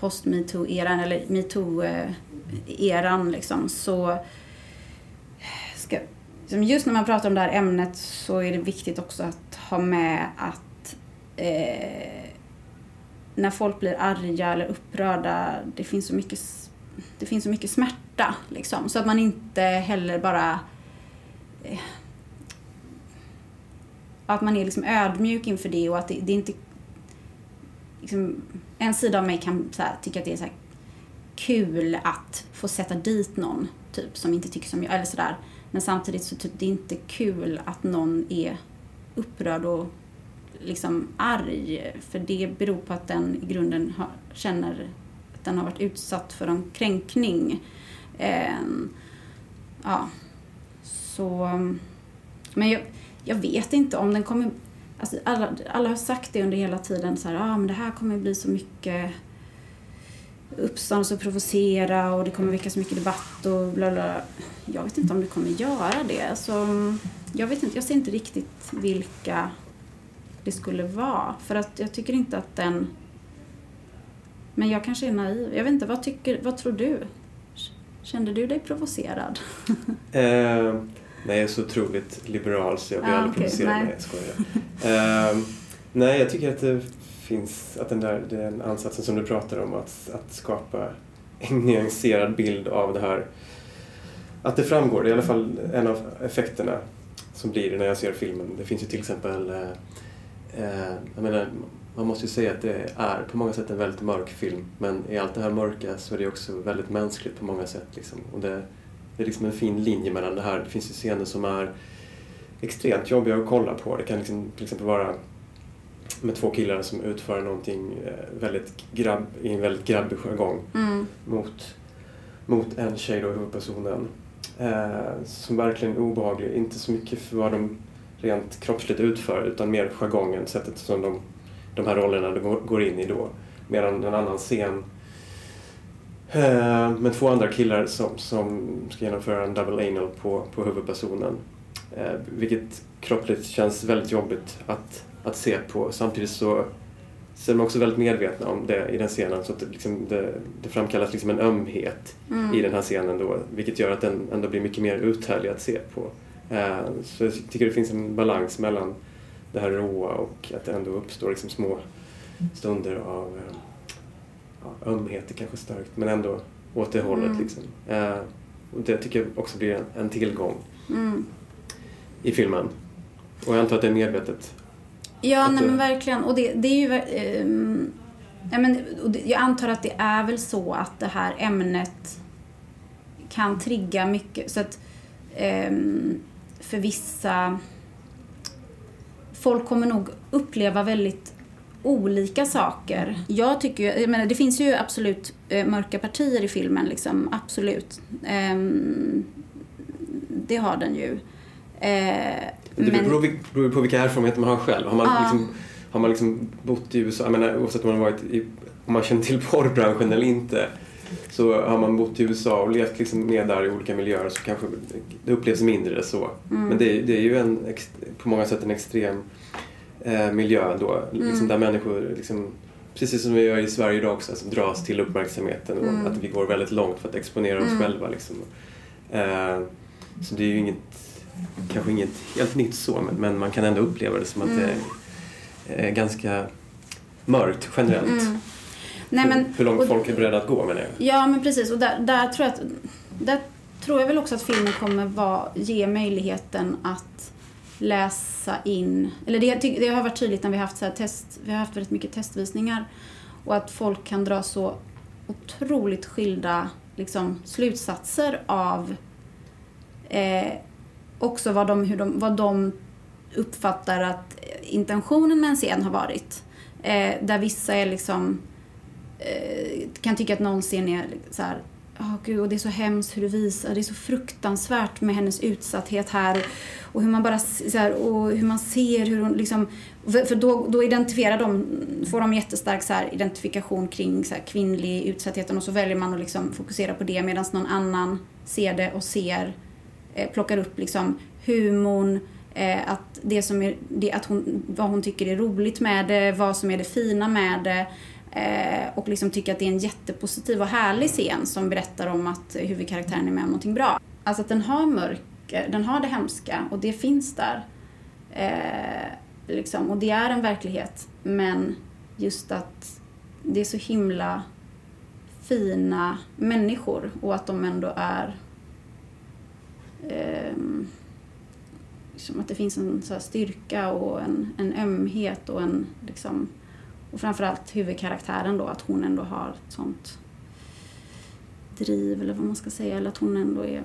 post-metoo-eran, 0.00 1.00
eller 1.00 1.26
metoo-eran 1.26 3.30
liksom, 3.30 3.68
så 3.68 4.18
ska, 5.76 5.98
liksom 6.40 6.62
just 6.62 6.86
när 6.86 6.92
man 6.92 7.04
pratar 7.04 7.28
om 7.28 7.34
det 7.34 7.40
här 7.40 7.52
ämnet 7.52 7.96
så 7.96 8.38
är 8.38 8.52
det 8.52 8.58
viktigt 8.58 8.98
också 8.98 9.22
att 9.22 9.58
ha 9.70 9.78
med 9.78 10.26
att 10.36 10.96
eh, 11.36 12.22
när 13.34 13.50
folk 13.50 13.80
blir 13.80 13.96
arga 13.98 14.52
eller 14.52 14.66
upprörda, 14.66 15.54
det 15.76 15.84
finns 15.84 16.06
så 16.06 16.14
mycket, 16.14 16.40
det 17.18 17.26
finns 17.26 17.44
så 17.44 17.50
mycket 17.50 17.70
smärta. 17.70 18.34
Liksom. 18.48 18.88
Så 18.88 18.98
att 18.98 19.06
man 19.06 19.18
inte 19.18 19.62
heller 19.62 20.18
bara... 20.18 20.60
Eh, 21.64 21.78
att 24.26 24.40
man 24.40 24.56
är 24.56 24.64
liksom 24.64 24.84
ödmjuk 24.84 25.46
inför 25.46 25.68
det 25.68 25.88
och 25.88 25.98
att 25.98 26.08
det, 26.08 26.18
det 26.22 26.32
är 26.32 26.36
inte... 26.36 26.52
Liksom, 28.02 28.42
en 28.78 28.94
sida 28.94 29.18
av 29.18 29.26
mig 29.26 29.38
kan 29.38 29.68
så 29.72 29.82
här, 29.82 29.96
tycka 30.02 30.18
att 30.18 30.24
det 30.24 30.32
är 30.32 30.36
så 30.36 30.46
kul 31.36 31.98
att 32.04 32.46
få 32.52 32.68
sätta 32.68 32.94
dit 32.94 33.36
någon 33.36 33.68
typ 33.92 34.18
som 34.18 34.34
inte 34.34 34.48
tycker 34.48 34.68
som 34.68 34.82
jag, 34.82 34.94
eller 34.94 35.04
sådär. 35.04 35.36
Men 35.70 35.82
samtidigt 35.82 36.24
så 36.24 36.36
typ, 36.36 36.52
det 36.58 36.66
är 36.66 36.70
inte 36.70 36.96
kul 36.96 37.60
att 37.64 37.82
någon 37.82 38.26
är 38.28 38.56
upprörd 39.14 39.64
och 39.64 39.86
liksom 40.60 41.08
arg. 41.16 41.92
För 42.00 42.18
det 42.18 42.58
beror 42.58 42.76
på 42.76 42.92
att 42.92 43.08
den 43.08 43.36
i 43.42 43.46
grunden 43.46 43.92
har, 43.96 44.08
känner 44.32 44.88
att 45.34 45.44
den 45.44 45.58
har 45.58 45.64
varit 45.64 45.80
utsatt 45.80 46.32
för 46.32 46.46
en 46.46 46.70
kränkning. 46.72 47.60
Eh, 48.18 48.60
ja, 49.82 50.08
så... 50.82 51.48
Men 52.54 52.70
jag, 52.70 52.82
jag 53.24 53.36
vet 53.36 53.72
inte 53.72 53.96
om 53.96 54.12
den 54.12 54.22
kommer... 54.22 54.50
Alltså 55.02 55.18
alla, 55.24 55.48
alla 55.72 55.88
har 55.88 55.96
sagt 55.96 56.32
det 56.32 56.42
under 56.42 56.56
hela 56.56 56.78
tiden 56.78 57.16
så 57.16 57.28
här, 57.28 57.36
ah, 57.36 57.58
men 57.58 57.66
det 57.66 57.72
här 57.72 57.90
kommer 57.90 58.18
bli 58.18 58.34
så 58.34 58.50
mycket 58.50 59.10
uppståndelse 60.56 61.14
och 61.14 61.20
provocera 61.20 62.14
och 62.14 62.24
det 62.24 62.30
kommer 62.30 62.52
väcka 62.52 62.70
så 62.70 62.78
mycket 62.78 62.98
debatt 62.98 63.46
och 63.46 63.72
bla 63.72 63.90
bla. 63.90 64.22
Jag 64.66 64.82
vet 64.82 64.98
inte 64.98 65.14
om 65.14 65.20
det 65.20 65.26
kommer 65.26 65.48
göra 65.48 66.02
det. 66.08 66.22
Alltså, 66.22 66.66
jag, 67.32 67.46
vet 67.46 67.62
inte, 67.62 67.76
jag 67.76 67.84
ser 67.84 67.94
inte 67.94 68.10
riktigt 68.10 68.70
vilka 68.72 69.50
det 70.44 70.52
skulle 70.52 70.82
vara. 70.82 71.34
För 71.44 71.54
att 71.54 71.78
jag 71.78 71.92
tycker 71.92 72.12
inte 72.12 72.38
att 72.38 72.56
den... 72.56 72.86
Men 74.54 74.68
jag 74.68 74.84
kanske 74.84 75.06
är 75.06 75.12
naiv. 75.12 75.54
Jag 75.54 75.64
vet 75.64 75.72
inte, 75.72 75.86
vad, 75.86 76.02
tycker, 76.02 76.40
vad 76.42 76.56
tror 76.56 76.72
du? 76.72 76.98
Kände 78.02 78.32
du 78.32 78.46
dig 78.46 78.58
provocerad? 78.58 79.38
eh, 80.12 80.74
nej, 81.26 81.36
jag 81.36 81.44
är 81.44 81.48
så 81.48 81.62
otroligt 81.62 82.28
liberal 82.28 82.78
så 82.78 82.94
jag 82.94 83.02
blir 83.02 83.12
ah, 83.12 83.16
aldrig 83.16 83.30
okay. 83.30 83.42
provocerad. 83.42 83.84
Nej, 83.84 83.92
jag 83.92 84.02
skojar. 84.02 85.30
eh, 85.30 85.38
nej, 85.92 86.20
jag 86.20 86.30
tycker 86.30 86.48
att 86.48 86.60
det 86.60 86.80
finns, 87.22 87.76
att 87.80 87.88
den 87.88 88.00
där 88.00 88.22
den 88.30 88.62
ansatsen 88.62 89.04
som 89.04 89.16
du 89.16 89.24
pratar 89.24 89.58
om, 89.58 89.74
att, 89.74 90.10
att 90.12 90.32
skapa 90.32 90.88
en 91.38 91.58
nyanserad 91.60 92.36
bild 92.36 92.68
av 92.68 92.94
det 92.94 93.00
här. 93.00 93.26
Att 94.42 94.56
det 94.56 94.62
framgår, 94.62 95.02
det 95.02 95.08
är 95.08 95.10
i 95.10 95.12
alla 95.12 95.22
fall 95.22 95.60
en 95.72 95.86
av 95.86 95.98
effekterna 96.24 96.78
som 97.34 97.50
blir 97.50 97.78
när 97.78 97.86
jag 97.86 97.96
ser 97.96 98.12
filmen. 98.12 98.50
Det 98.58 98.64
finns 98.64 98.82
ju 98.82 98.86
till 98.86 98.98
exempel 98.98 99.50
eh, 99.50 99.60
eh, 100.64 100.94
jag 101.14 101.22
menar, 101.22 101.48
man 101.96 102.06
måste 102.06 102.24
ju 102.24 102.28
säga 102.28 102.50
att 102.50 102.62
det 102.62 102.90
är 102.96 103.22
på 103.30 103.36
många 103.36 103.52
sätt 103.52 103.70
en 103.70 103.78
väldigt 103.78 104.00
mörk 104.00 104.28
film 104.28 104.64
men 104.78 105.02
i 105.08 105.18
allt 105.18 105.34
det 105.34 105.40
här 105.40 105.50
mörka 105.50 105.98
så 105.98 106.14
är 106.14 106.18
det 106.18 106.26
också 106.26 106.58
väldigt 106.58 106.90
mänskligt 106.90 107.38
på 107.38 107.44
många 107.44 107.66
sätt. 107.66 107.86
Liksom. 107.94 108.18
Och 108.32 108.40
det, 108.40 108.62
det 109.22 109.24
är 109.24 109.26
liksom 109.26 109.46
en 109.46 109.52
fin 109.52 109.84
linje 109.84 110.12
mellan 110.12 110.34
det 110.34 110.42
här. 110.42 110.58
Det 110.58 110.70
finns 110.70 110.90
ju 110.90 110.94
scener 110.94 111.24
som 111.24 111.44
är 111.44 111.72
extremt 112.60 113.10
jobbiga 113.10 113.36
att 113.36 113.46
kolla 113.46 113.74
på. 113.74 113.96
Det 113.96 114.02
kan 114.02 114.18
liksom, 114.18 114.52
till 114.56 114.64
exempel 114.64 114.86
vara 114.86 115.14
med 116.20 116.34
två 116.34 116.50
killar 116.50 116.82
som 116.82 117.00
utför 117.00 117.42
någonting 117.42 117.98
eh, 118.06 118.40
väldigt 118.40 118.74
grabb, 118.92 119.26
i 119.42 119.52
en 119.52 119.60
väldigt 119.60 119.84
grabbig 119.84 120.18
jargong 120.18 120.60
mm. 120.74 121.06
mot, 121.26 121.74
mot 122.46 122.78
en 122.78 122.96
tjej 122.96 123.20
då, 123.20 123.28
huvudpersonen. 123.28 124.08
Eh, 124.58 125.24
som 125.24 125.56
verkligen 125.56 125.96
är 125.96 126.00
obehaglig. 126.00 126.52
Inte 126.52 126.78
så 126.78 126.92
mycket 126.92 127.18
för 127.18 127.36
vad 127.36 127.52
de 127.52 127.76
rent 128.18 128.60
kroppsligt 128.60 129.00
utför 129.00 129.42
utan 129.42 129.70
mer 129.70 129.88
jargongen, 129.88 130.46
sättet 130.46 130.78
som 130.78 131.02
de, 131.02 131.20
de 131.74 131.86
här 131.86 131.96
rollerna 131.96 132.38
går 132.66 132.82
in 132.82 132.98
i 132.98 133.06
då. 133.06 133.28
Medan 133.68 134.04
en 134.04 134.14
annan 134.14 134.38
scen 134.38 134.84
med 136.98 137.12
två 137.14 137.28
andra 137.28 137.48
killar 137.48 137.86
som, 137.86 138.18
som 138.18 138.70
ska 138.90 139.04
genomföra 139.04 139.44
en 139.44 139.54
double 139.54 139.88
anal 139.88 140.08
på, 140.22 140.46
på 140.54 140.64
huvudpersonen. 140.64 141.36
Eh, 141.96 142.12
vilket 142.38 142.82
kroppsligt 143.00 143.46
känns 143.46 143.84
väldigt 143.84 144.12
jobbigt 144.12 144.58
att, 144.66 145.04
att 145.24 145.36
se 145.36 145.58
på. 145.68 145.92
Samtidigt 145.92 146.30
så, 146.30 146.64
så 147.34 147.52
är 147.52 147.56
de 147.56 147.62
också 147.62 147.78
väldigt 147.78 147.98
medvetna 147.98 148.48
om 148.48 148.66
det 148.66 148.88
i 148.88 148.98
den 148.98 149.08
scenen 149.08 149.44
så 149.44 149.52
att 149.52 149.58
det, 149.58 149.66
liksom, 149.66 150.06
det, 150.08 150.34
det 150.62 150.68
framkallas 150.68 151.12
liksom 151.12 151.30
en 151.30 151.40
ömhet 151.40 152.16
mm. 152.30 152.54
i 152.54 152.62
den 152.62 152.72
här 152.72 152.82
scenen 152.82 153.18
då 153.18 153.38
vilket 153.54 153.78
gör 153.78 153.90
att 153.90 154.00
den 154.00 154.20
ändå 154.32 154.48
blir 154.48 154.60
mycket 154.60 154.82
mer 154.82 154.96
uthärdlig 154.96 155.50
att 155.50 155.60
se 155.60 155.78
på. 155.94 156.02
Eh, 156.54 156.78
så 157.04 157.24
jag 157.24 157.32
tycker 157.50 157.66
det 157.66 157.72
finns 157.72 157.90
en 157.90 158.16
balans 158.16 158.58
mellan 158.58 158.94
det 159.52 159.60
här 159.60 159.70
råa 159.70 160.14
och 160.14 160.52
att 160.56 160.64
det 160.64 160.72
ändå 160.72 160.90
uppstår 160.90 161.30
liksom 161.30 161.50
små 161.50 161.78
stunder 162.54 162.96
av 162.96 163.26
eh, 163.26 163.56
ja, 164.64 164.90
ömhet, 164.90 165.30
är 165.30 165.34
kanske 165.34 165.56
starkt, 165.56 165.90
men 165.94 166.08
ändå 166.08 166.40
åt 166.74 166.92
det 166.92 167.00
hållet. 167.00 167.26
Mm. 167.26 167.42
Liksom. 167.42 167.62
Eh, 167.88 168.18
och 168.72 168.80
det 168.80 168.96
tycker 168.96 169.18
jag 169.18 169.28
också 169.36 169.58
blir 169.58 169.74
en, 169.74 169.84
en 169.96 170.08
tillgång 170.08 170.54
mm. 170.90 171.24
i 172.22 172.32
filmen. 172.32 172.68
Och 173.46 173.54
jag 173.54 173.60
antar 173.60 173.76
att 173.76 173.82
det 173.82 173.88
är 173.88 173.94
medvetet. 173.94 174.54
Ja, 175.20 175.48
nej, 175.48 175.66
men 175.66 175.76
verkligen. 175.76 176.24
Och 176.24 176.34
det, 176.34 176.52
det 176.54 176.68
är 176.68 176.80
ju... 176.80 176.92
Eh, 176.92 177.46
ja, 178.52 178.58
men, 178.58 178.84
jag 179.24 179.40
antar 179.40 179.68
att 179.68 179.82
det 179.82 179.94
är 179.98 180.24
väl 180.26 180.38
så 180.38 180.74
att 180.74 180.98
det 180.98 181.06
här 181.06 181.34
ämnet 181.38 182.20
kan 183.28 183.58
trigga 183.58 184.06
mycket. 184.06 184.50
Så 184.50 184.60
att, 184.60 184.78
um, 185.68 186.20
för 186.60 186.78
vissa... 186.78 187.58
Folk 189.32 189.66
kommer 189.66 189.86
nog 189.86 190.08
uppleva 190.30 190.82
väldigt 190.82 191.31
olika 191.82 192.46
saker. 192.46 193.18
Jag 193.28 193.60
tycker 193.60 194.00
jag 194.00 194.10
menar 194.10 194.26
det 194.26 194.34
finns 194.34 194.60
ju 194.60 194.74
absolut 194.74 195.34
eh, 195.48 195.66
mörka 195.66 195.98
partier 195.98 196.44
i 196.44 196.48
filmen 196.48 196.86
liksom, 196.86 197.28
absolut. 197.32 198.00
Ehm, 198.26 199.24
det 200.28 200.56
har 200.56 200.76
den 200.76 200.94
ju. 200.94 201.18
Eh, 201.80 202.48
det 202.76 202.92
men... 202.92 203.04
beror, 203.04 203.38
beror 203.54 203.70
på 203.70 203.80
vilka 203.80 204.02
erfarenheter 204.02 204.40
man 204.40 204.50
har 204.50 204.56
själv. 204.56 204.86
Har 204.86 204.96
man, 204.96 205.06
ah. 205.06 205.20
liksom, 205.20 205.48
har 205.90 206.00
man 206.00 206.10
liksom 206.10 206.48
bott 206.62 206.94
i 206.94 206.98
USA, 206.98 207.24
jag 207.24 207.32
menar 207.32 207.56
oavsett 207.56 207.84
om 207.84 207.90
man 207.90 207.98
har 207.98 208.10
varit 208.10 208.24
i, 208.24 208.46
om 208.86 208.92
man 208.92 209.02
känner 209.02 209.22
till 209.22 209.40
porrbranschen 209.50 210.12
eller 210.12 210.26
inte, 210.26 210.68
Så 211.30 211.62
har 211.62 211.78
man 211.78 211.96
bott 211.96 212.20
i 212.20 212.22
USA 212.22 212.62
och 212.62 212.70
levt 212.70 212.98
liksom 212.98 213.26
med 213.26 213.48
där 213.48 213.64
i 213.64 213.70
olika 213.70 213.96
miljöer 213.96 214.28
så 214.28 214.42
kanske 214.42 214.66
det 215.24 215.32
upplevs 215.32 215.60
mindre 215.60 216.02
så. 216.02 216.30
Mm. 216.50 216.68
Men 216.68 216.78
det 216.78 216.98
är, 216.98 217.02
det 217.02 217.16
är 217.16 217.22
ju 217.22 217.38
en, 217.38 217.58
på 218.18 218.28
många 218.28 218.44
sätt 218.44 218.62
en 218.62 218.70
extrem 218.70 219.22
eh, 220.04 220.32
miljö 220.32 220.76
då. 220.80 221.02
Mm. 221.12 221.26
Liksom 221.28 221.48
där 221.48 221.58
människor, 221.58 222.12
liksom, 222.16 222.46
precis 222.94 223.22
som 223.22 223.34
vi 223.34 223.42
gör 223.42 223.58
i 223.58 223.66
Sverige 223.70 223.98
idag 223.98 224.12
också, 224.14 224.32
alltså, 224.32 224.46
dras 224.48 224.84
till 224.84 225.00
uppmärksamheten 225.00 225.78
Mm. 225.78 226.06
och 226.06 226.12
att 226.12 226.18
vi 226.18 226.28
går 226.28 226.46
väldigt 226.46 226.70
långt 226.70 226.98
för 226.98 227.08
att 227.08 227.14
exponera 227.14 227.58
oss 227.62 227.68
Mm. 227.68 227.78
själva. 227.82 228.08
Liksom. 228.08 228.36
Eh, 229.12 229.60
så 230.28 230.34
det 230.34 230.42
är 230.44 230.48
ju 230.48 230.58
inget, 230.58 230.76
kanske 231.72 231.90
inget 231.90 232.10
helt 232.36 232.54
nytt 232.54 232.74
så, 232.74 233.00
men, 233.02 233.14
men 233.14 233.38
man 233.38 233.50
kan 233.50 233.64
ändå 233.64 233.80
uppleva 233.80 234.18
det 234.18 234.24
som 234.24 234.42
att 234.42 234.48
det 234.48 234.70
är 235.74 235.84
eh, 235.88 235.94
ganska 235.94 236.46
mörkt 237.24 237.68
generellt. 237.76 238.22
Mm. 238.22 238.38
Nej, 239.10 239.26
men, 239.28 239.38
hur, 239.38 239.52
hur 239.56 239.64
långt 239.64 239.80
och- 239.80 239.88
folk 239.88 240.08
är 240.08 240.14
beredda 240.16 240.36
att 240.36 240.46
gå 240.46 240.66
menar 240.66 240.80
jag. 240.80 241.06
Ja, 241.06 241.26
men 241.26 241.42
precis. 241.42 241.70
Och 241.70 241.78
där, 241.78 241.98
där, 242.00 242.28
tror 242.28 242.46
jag 242.48 242.54
att, 242.54 242.60
där 243.18 243.38
tror 243.84 244.00
jag 244.00 244.06
väl 244.06 244.18
också 244.18 244.34
att 244.34 244.42
filmen 244.42 244.72
kommer 244.80 245.06
vara, 245.06 245.48
ge 245.54 245.86
möjligheten 245.86 246.76
att 246.82 247.32
läsa 247.82 248.56
in... 248.64 249.10
Eller 249.26 249.38
det, 249.38 249.54
det 249.54 249.88
har 249.88 250.02
varit 250.02 250.16
tydligt 250.16 250.42
när 250.42 250.50
vi 250.50 250.56
har 250.56 250.64
haft, 250.66 250.76
så 250.76 250.84
här 250.84 250.92
test, 250.92 251.40
vi 251.44 251.52
har 251.52 251.58
haft 251.58 251.76
väldigt 251.76 251.90
mycket 251.90 252.12
testvisningar. 252.12 252.84
Och 253.44 253.56
att 253.56 253.70
folk 253.70 254.04
kan 254.04 254.24
dra 254.24 254.42
så 254.42 254.74
otroligt 255.26 256.06
skilda 256.06 256.70
liksom, 256.96 257.40
slutsatser 257.44 258.42
av 258.46 258.96
eh, 260.08 260.52
också 261.18 261.52
vad 261.52 261.66
de, 261.66 261.84
hur 261.84 261.96
de, 261.96 262.18
vad 262.18 262.36
de 262.36 262.72
uppfattar 263.34 264.00
att 264.00 264.44
intentionen 264.62 265.40
med 265.40 265.50
en 265.50 265.56
scen 265.56 265.82
har 265.82 265.90
varit. 265.90 266.44
Eh, 266.82 267.14
där 267.22 267.38
vissa 267.38 267.74
är 267.74 267.86
liksom 267.86 268.40
eh, 269.18 269.88
kan 270.00 270.16
tycka 270.16 270.34
att 270.34 270.40
någon 270.40 270.62
scen 270.62 270.88
är 270.88 271.06
så 271.30 271.42
här, 271.42 271.62
oh, 271.98 272.14
gud, 272.24 272.40
och 272.40 272.48
det 272.48 272.54
är 272.54 272.58
så 272.58 272.68
hemskt 272.68 273.16
hur 273.16 273.22
du 273.22 273.28
visar, 273.28 273.74
det 273.74 273.80
är 273.80 273.82
så 273.82 273.94
fruktansvärt 273.94 275.00
med 275.00 275.14
hennes 275.14 275.40
utsatthet 275.40 276.10
här. 276.10 276.36
Och, 276.36 276.42
och 276.92 277.02
hur 277.02 277.08
man 277.08 277.22
bara 277.22 277.38
så 277.38 277.78
här, 277.78 277.92
och 277.92 278.30
hur 278.30 278.46
man 278.46 278.58
ser 278.58 279.06
hur 279.06 279.20
hon 279.20 279.32
liksom, 279.32 279.68
för 280.04 280.34
då, 280.34 280.66
då 280.68 280.82
identifierar 280.82 281.38
de, 281.38 281.66
får 282.10 282.20
de 282.20 282.34
jättestark 282.34 282.82
så 282.82 282.92
här, 282.92 283.14
identifikation 283.14 283.88
kring 283.88 284.24
så 284.24 284.34
här, 284.34 284.42
kvinnlig 284.42 285.02
utsattheten. 285.02 285.56
Och 285.56 285.62
så 285.62 285.72
väljer 285.72 285.96
man 285.96 286.14
att 286.14 286.20
liksom 286.20 286.52
fokusera 286.52 286.94
på 286.94 287.04
det 287.04 287.22
medan 287.22 287.44
någon 287.52 287.66
annan 287.66 288.18
ser 288.44 288.74
det 288.74 288.92
och 288.92 289.04
ser, 289.04 289.56
eh, 290.14 290.30
plockar 290.30 290.58
upp 290.58 290.78
liksom 290.78 291.18
humorn, 291.44 292.20
eh, 292.54 292.92
att 292.92 293.20
det 293.22 293.42
som 293.42 293.62
är, 293.62 293.76
det, 293.88 294.12
att 294.12 294.24
hon, 294.24 294.62
vad 294.66 294.90
hon 294.90 295.02
tycker 295.02 295.26
är 295.26 295.36
roligt 295.36 295.80
med 295.80 296.08
det, 296.08 296.32
vad 296.32 296.56
som 296.56 296.70
är 296.70 296.78
det 296.78 296.84
fina 296.84 297.28
med 297.28 297.64
det. 297.64 297.86
Eh, 298.32 298.88
och 298.94 299.08
liksom 299.08 299.30
tycker 299.30 299.52
att 299.52 299.58
det 299.58 299.64
är 299.64 299.72
en 299.72 299.78
jättepositiv 299.78 300.60
och 300.60 300.66
härlig 300.66 301.10
scen 301.10 301.46
som 301.46 301.68
berättar 301.68 302.06
om 302.06 302.26
att 302.26 302.56
huvudkaraktären 302.58 303.28
är 303.28 303.32
med 303.32 303.44
om 303.44 303.48
någonting 303.48 303.74
bra. 303.74 304.00
Alltså 304.24 304.42
att 304.42 304.48
den 304.48 304.62
har 304.62 304.86
mörker, 304.86 305.64
eh, 305.64 305.70
den 305.70 305.84
har 305.84 306.00
det 306.00 306.06
hemska 306.06 306.68
och 306.70 306.78
det 306.78 306.92
finns 306.92 307.36
där. 307.36 307.66
Eh, 308.32 309.12
liksom, 309.46 309.90
och 309.90 309.96
det 309.96 310.10
är 310.10 310.30
en 310.30 310.42
verklighet. 310.42 311.08
Men 311.22 311.76
just 312.16 312.52
att 312.52 313.00
det 313.42 313.60
är 313.60 313.64
så 313.64 313.76
himla 313.76 314.42
fina 315.42 316.18
människor 316.36 317.10
och 317.20 317.34
att 317.34 317.46
de 317.46 317.64
ändå 317.64 317.92
är 317.96 318.36
eh, 320.08 320.56
liksom 322.12 322.40
att 322.40 322.48
det 322.48 322.54
finns 322.54 322.78
en 322.78 323.02
så 323.02 323.12
här 323.12 323.20
styrka 323.20 323.92
och 323.92 324.20
en, 324.20 324.54
en 324.58 324.72
ömhet 324.72 325.48
och 325.48 325.62
en 325.62 325.86
liksom 326.06 326.48
och 327.12 327.20
framförallt 327.20 327.76
huvudkaraktären 327.76 328.58
då, 328.58 328.66
att 328.66 328.80
hon 328.80 329.04
ändå 329.04 329.22
har 329.22 329.48
ett 329.48 329.72
sånt 329.72 330.18
driv 331.78 332.22
eller 332.22 332.34
vad 332.34 332.46
man 332.46 332.56
ska 332.56 332.70
säga, 332.70 332.96
eller 332.96 333.08
att 333.10 333.18
hon 333.18 333.36
ändå 333.36 333.64
är... 333.64 333.82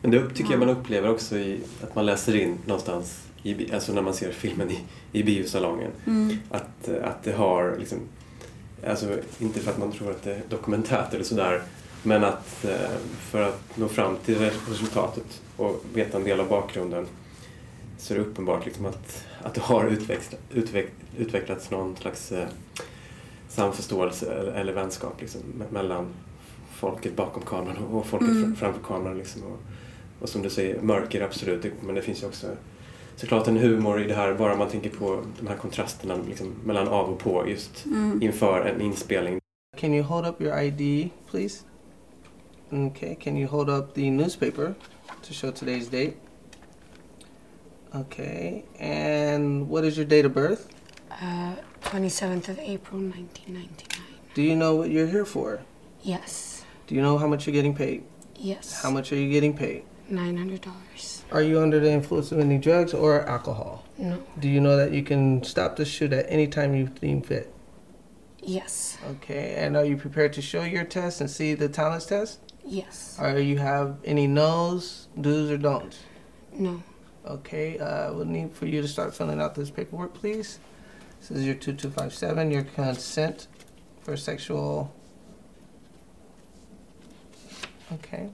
Men 0.00 0.10
det 0.10 0.28
tycker 0.28 0.52
jag 0.52 0.62
Ja. 0.62 0.66
man 0.66 0.76
upplever 0.76 1.10
också 1.10 1.38
i 1.38 1.60
att 1.82 1.94
man 1.94 2.06
läser 2.06 2.36
in 2.36 2.58
någonstans, 2.66 3.20
i, 3.42 3.72
alltså 3.72 3.92
när 3.92 4.02
man 4.02 4.14
ser 4.14 4.32
filmen 4.32 4.70
i, 4.70 4.78
i 5.12 5.22
biosalongen. 5.22 5.90
Mm. 6.06 6.36
Att, 6.50 6.88
att 6.88 7.22
det 7.22 7.32
har 7.32 7.76
liksom, 7.78 7.98
alltså 8.86 9.18
inte 9.38 9.60
för 9.60 9.70
att 9.70 9.78
man 9.78 9.92
tror 9.92 10.10
att 10.10 10.22
det 10.22 10.34
är 10.34 10.42
dokumentärt 10.48 11.14
eller 11.14 11.24
sådär, 11.24 11.62
men 12.02 12.24
att 12.24 12.64
eh, 12.64 12.96
för 13.20 13.42
att 13.42 13.76
nå 13.76 13.88
fram 13.88 14.16
till 14.24 14.38
resultatet 14.68 15.42
och 15.56 15.84
veta 15.94 16.18
en 16.18 16.24
del 16.24 16.40
av 16.40 16.48
bakgrunden 16.48 17.06
så 17.98 18.14
är 18.14 18.18
det 18.18 18.24
uppenbart 18.24 18.64
liksom 18.64 18.86
att, 18.86 19.24
att 19.44 19.54
det 19.54 19.60
har 19.60 19.84
utvecklat, 19.86 20.40
utveck, 20.50 20.86
utvecklats 21.18 21.70
någon 21.70 21.96
slags 21.96 22.32
eh, 22.32 22.48
samförståelse 23.48 24.32
eller, 24.34 24.52
eller 24.52 24.72
vänskap 24.72 25.20
liksom, 25.20 25.40
me- 25.58 25.72
mellan 25.72 26.06
folket 26.72 27.16
bakom 27.16 27.42
kameran 27.42 27.76
och 27.84 28.06
folket 28.06 28.28
Mm. 28.28 28.52
fr- 28.52 28.56
framför 28.56 28.80
kameran. 28.82 29.18
Liksom, 29.18 29.42
och, 29.42 29.58
och 30.20 30.28
som 30.28 30.42
du 30.42 30.50
säger, 30.50 30.80
mörker 30.80 31.20
absolut, 31.22 31.64
men 31.82 31.94
det 31.94 32.02
finns 32.02 32.22
ju 32.22 32.26
också 32.26 32.46
såklart 33.16 33.48
en 33.48 33.56
humor 33.56 34.00
i 34.02 34.06
det 34.08 34.14
här, 34.14 34.34
bara 34.34 34.56
man 34.56 34.68
tänker 34.68 34.90
på 34.90 35.24
de 35.40 35.46
här 35.46 35.56
kontrasterna 35.56 36.16
liksom, 36.28 36.54
mellan 36.64 36.88
av 36.88 37.08
och 37.10 37.18
på 37.18 37.48
just 37.48 37.86
Mm. 37.86 38.22
inför 38.22 38.60
en 38.66 38.80
inspelning. 38.80 39.38
Can 39.76 39.94
you 39.94 40.02
hold 40.04 40.26
up 40.26 40.40
your 40.40 40.58
ID, 40.62 41.10
please? 41.30 41.64
Okay, 42.70 43.14
can 43.14 43.36
you 43.36 43.48
hold 43.48 43.70
up 43.70 43.94
the 43.94 44.10
newspaper 44.10 44.74
to 45.26 45.32
show 45.32 45.50
today's 45.50 45.90
date? 45.90 46.12
Okay, 47.94 48.64
and 48.78 49.68
what 49.68 49.84
is 49.84 49.96
your 49.96 50.06
date 50.06 50.24
of 50.24 50.32
birth? 50.32 50.68
Uh, 51.10 51.56
27th 51.82 52.48
of 52.48 52.58
April, 52.58 53.00
1999. 53.00 54.02
Do 54.32 54.42
you 54.42 54.56
know 54.56 54.74
what 54.74 54.90
you're 54.90 55.06
here 55.06 55.26
for? 55.26 55.60
Yes. 56.02 56.64
Do 56.86 56.94
you 56.94 57.02
know 57.02 57.18
how 57.18 57.26
much 57.26 57.46
you're 57.46 57.52
getting 57.52 57.74
paid? 57.74 58.04
Yes. 58.36 58.82
How 58.82 58.90
much 58.90 59.12
are 59.12 59.16
you 59.16 59.30
getting 59.30 59.54
paid? 59.54 59.84
$900. 60.10 61.22
Are 61.32 61.42
you 61.42 61.60
under 61.60 61.80
the 61.80 61.90
influence 61.90 62.32
of 62.32 62.38
any 62.38 62.58
drugs 62.58 62.94
or 62.94 63.28
alcohol? 63.28 63.84
No. 63.98 64.22
Do 64.38 64.48
you 64.48 64.60
know 64.60 64.76
that 64.76 64.92
you 64.92 65.02
can 65.02 65.42
stop 65.42 65.76
the 65.76 65.84
shoot 65.84 66.12
at 66.12 66.26
any 66.28 66.46
time 66.46 66.74
you 66.74 66.86
deem 66.86 67.20
fit? 67.20 67.52
Yes. 68.42 68.96
Okay, 69.10 69.54
and 69.56 69.76
are 69.76 69.84
you 69.84 69.96
prepared 69.96 70.32
to 70.32 70.42
show 70.42 70.62
your 70.64 70.84
test 70.84 71.20
and 71.20 71.30
see 71.30 71.54
the 71.54 71.68
talents 71.68 72.06
test? 72.06 72.40
Yes. 72.64 73.16
Are 73.18 73.38
you 73.38 73.58
have 73.58 73.98
any 74.04 74.26
no's, 74.26 75.08
do's, 75.20 75.50
or 75.50 75.58
don'ts? 75.58 75.98
No. 76.52 76.82
Okay, 77.24 77.78
uh, 77.78 78.12
we'll 78.12 78.24
need 78.24 78.52
for 78.52 78.66
you 78.66 78.82
to 78.82 78.88
start 78.88 79.14
filling 79.14 79.40
out 79.40 79.54
this 79.54 79.70
paperwork, 79.70 80.14
please. 80.14 80.58
This 81.20 81.30
is 81.30 81.46
your 81.46 81.54
2257, 81.54 82.50
your 82.50 82.64
consent 82.64 83.46
for 84.02 84.16
sexual. 84.16 84.92
Okay. 87.92 88.28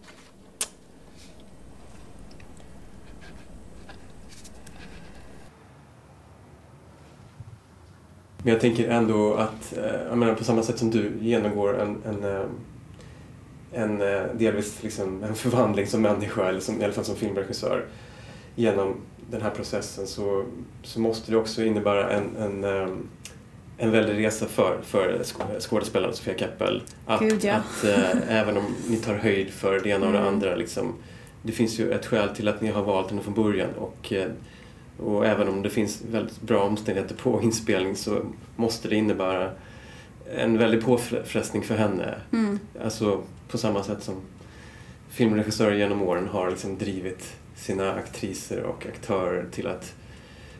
Men 8.42 8.52
jag 8.52 8.60
tänker 8.60 8.88
ändå 8.90 9.34
att, 9.34 9.76
eh, 9.76 10.02
jag 10.08 10.18
menar 10.18 10.34
på 10.34 10.44
samma 10.44 10.62
sätt 10.62 10.78
som 10.78 10.90
du 10.90 11.12
genomgår 11.20 11.80
en, 11.80 12.02
en, 12.04 12.24
eh, 12.24 12.44
en 13.72 14.00
eh, 14.00 14.24
delvis 14.34 14.82
liksom 14.82 15.24
en 15.24 15.34
förvandling 15.34 15.86
som 15.86 16.02
människa, 16.02 16.48
eller 16.48 16.60
som, 16.60 16.80
i 16.80 16.84
alla 16.84 16.92
fall 16.92 17.04
som 17.04 17.16
filmregissör, 17.16 17.86
genom 18.58 18.94
den 19.30 19.42
här 19.42 19.50
processen 19.50 20.06
så, 20.06 20.44
så 20.82 21.00
måste 21.00 21.30
det 21.30 21.36
också 21.36 21.64
innebära 21.64 22.10
en, 22.10 22.36
en, 22.36 22.64
eh, 22.64 22.88
en 23.78 23.90
väldig 23.90 24.24
resa 24.26 24.46
för, 24.46 24.78
för 24.82 25.18
sk- 25.22 25.60
skådespelaren 25.60 26.14
Sofia 26.14 26.38
Keppel. 26.38 26.82
Att, 27.06 27.20
Gud, 27.20 27.44
ja. 27.44 27.54
att 27.54 27.84
eh, 27.84 28.36
även 28.38 28.56
om 28.56 28.64
ni 28.88 28.96
tar 28.96 29.14
höjd 29.14 29.50
för 29.50 29.80
det 29.80 29.88
ena 29.90 30.06
och 30.06 30.12
det 30.12 30.18
Mm. 30.18 30.34
andra, 30.34 30.56
liksom, 30.56 30.94
det 31.42 31.52
finns 31.52 31.78
ju 31.80 31.92
ett 31.92 32.06
skäl 32.06 32.28
till 32.28 32.48
att 32.48 32.60
ni 32.60 32.68
har 32.70 32.82
valt 32.82 33.10
henne 33.10 33.22
från 33.22 33.34
början. 33.34 33.70
Och, 33.78 34.12
eh, 34.12 34.28
och 34.98 35.26
även 35.26 35.48
om 35.48 35.62
det 35.62 35.70
finns 35.70 36.02
väldigt 36.10 36.40
bra 36.40 36.62
omständigheter 36.62 37.14
på 37.14 37.42
inspelning 37.42 37.96
så 37.96 38.22
måste 38.56 38.88
det 38.88 38.96
innebära 38.96 39.50
en 40.36 40.58
väldig 40.58 40.84
påfrestning 40.84 41.62
för 41.62 41.76
henne. 41.76 42.14
Mm. 42.32 42.58
Alltså 42.84 43.22
på 43.48 43.58
samma 43.58 43.82
sätt 43.82 44.02
som 44.02 44.14
filmregissörer 45.08 45.74
genom 45.76 46.02
åren 46.02 46.28
har 46.28 46.50
liksom 46.50 46.78
drivit 46.78 47.34
sina 47.58 47.92
aktriser 47.94 48.62
och 48.62 48.86
aktörer 48.86 49.46
till 49.52 49.66
att 49.66 49.94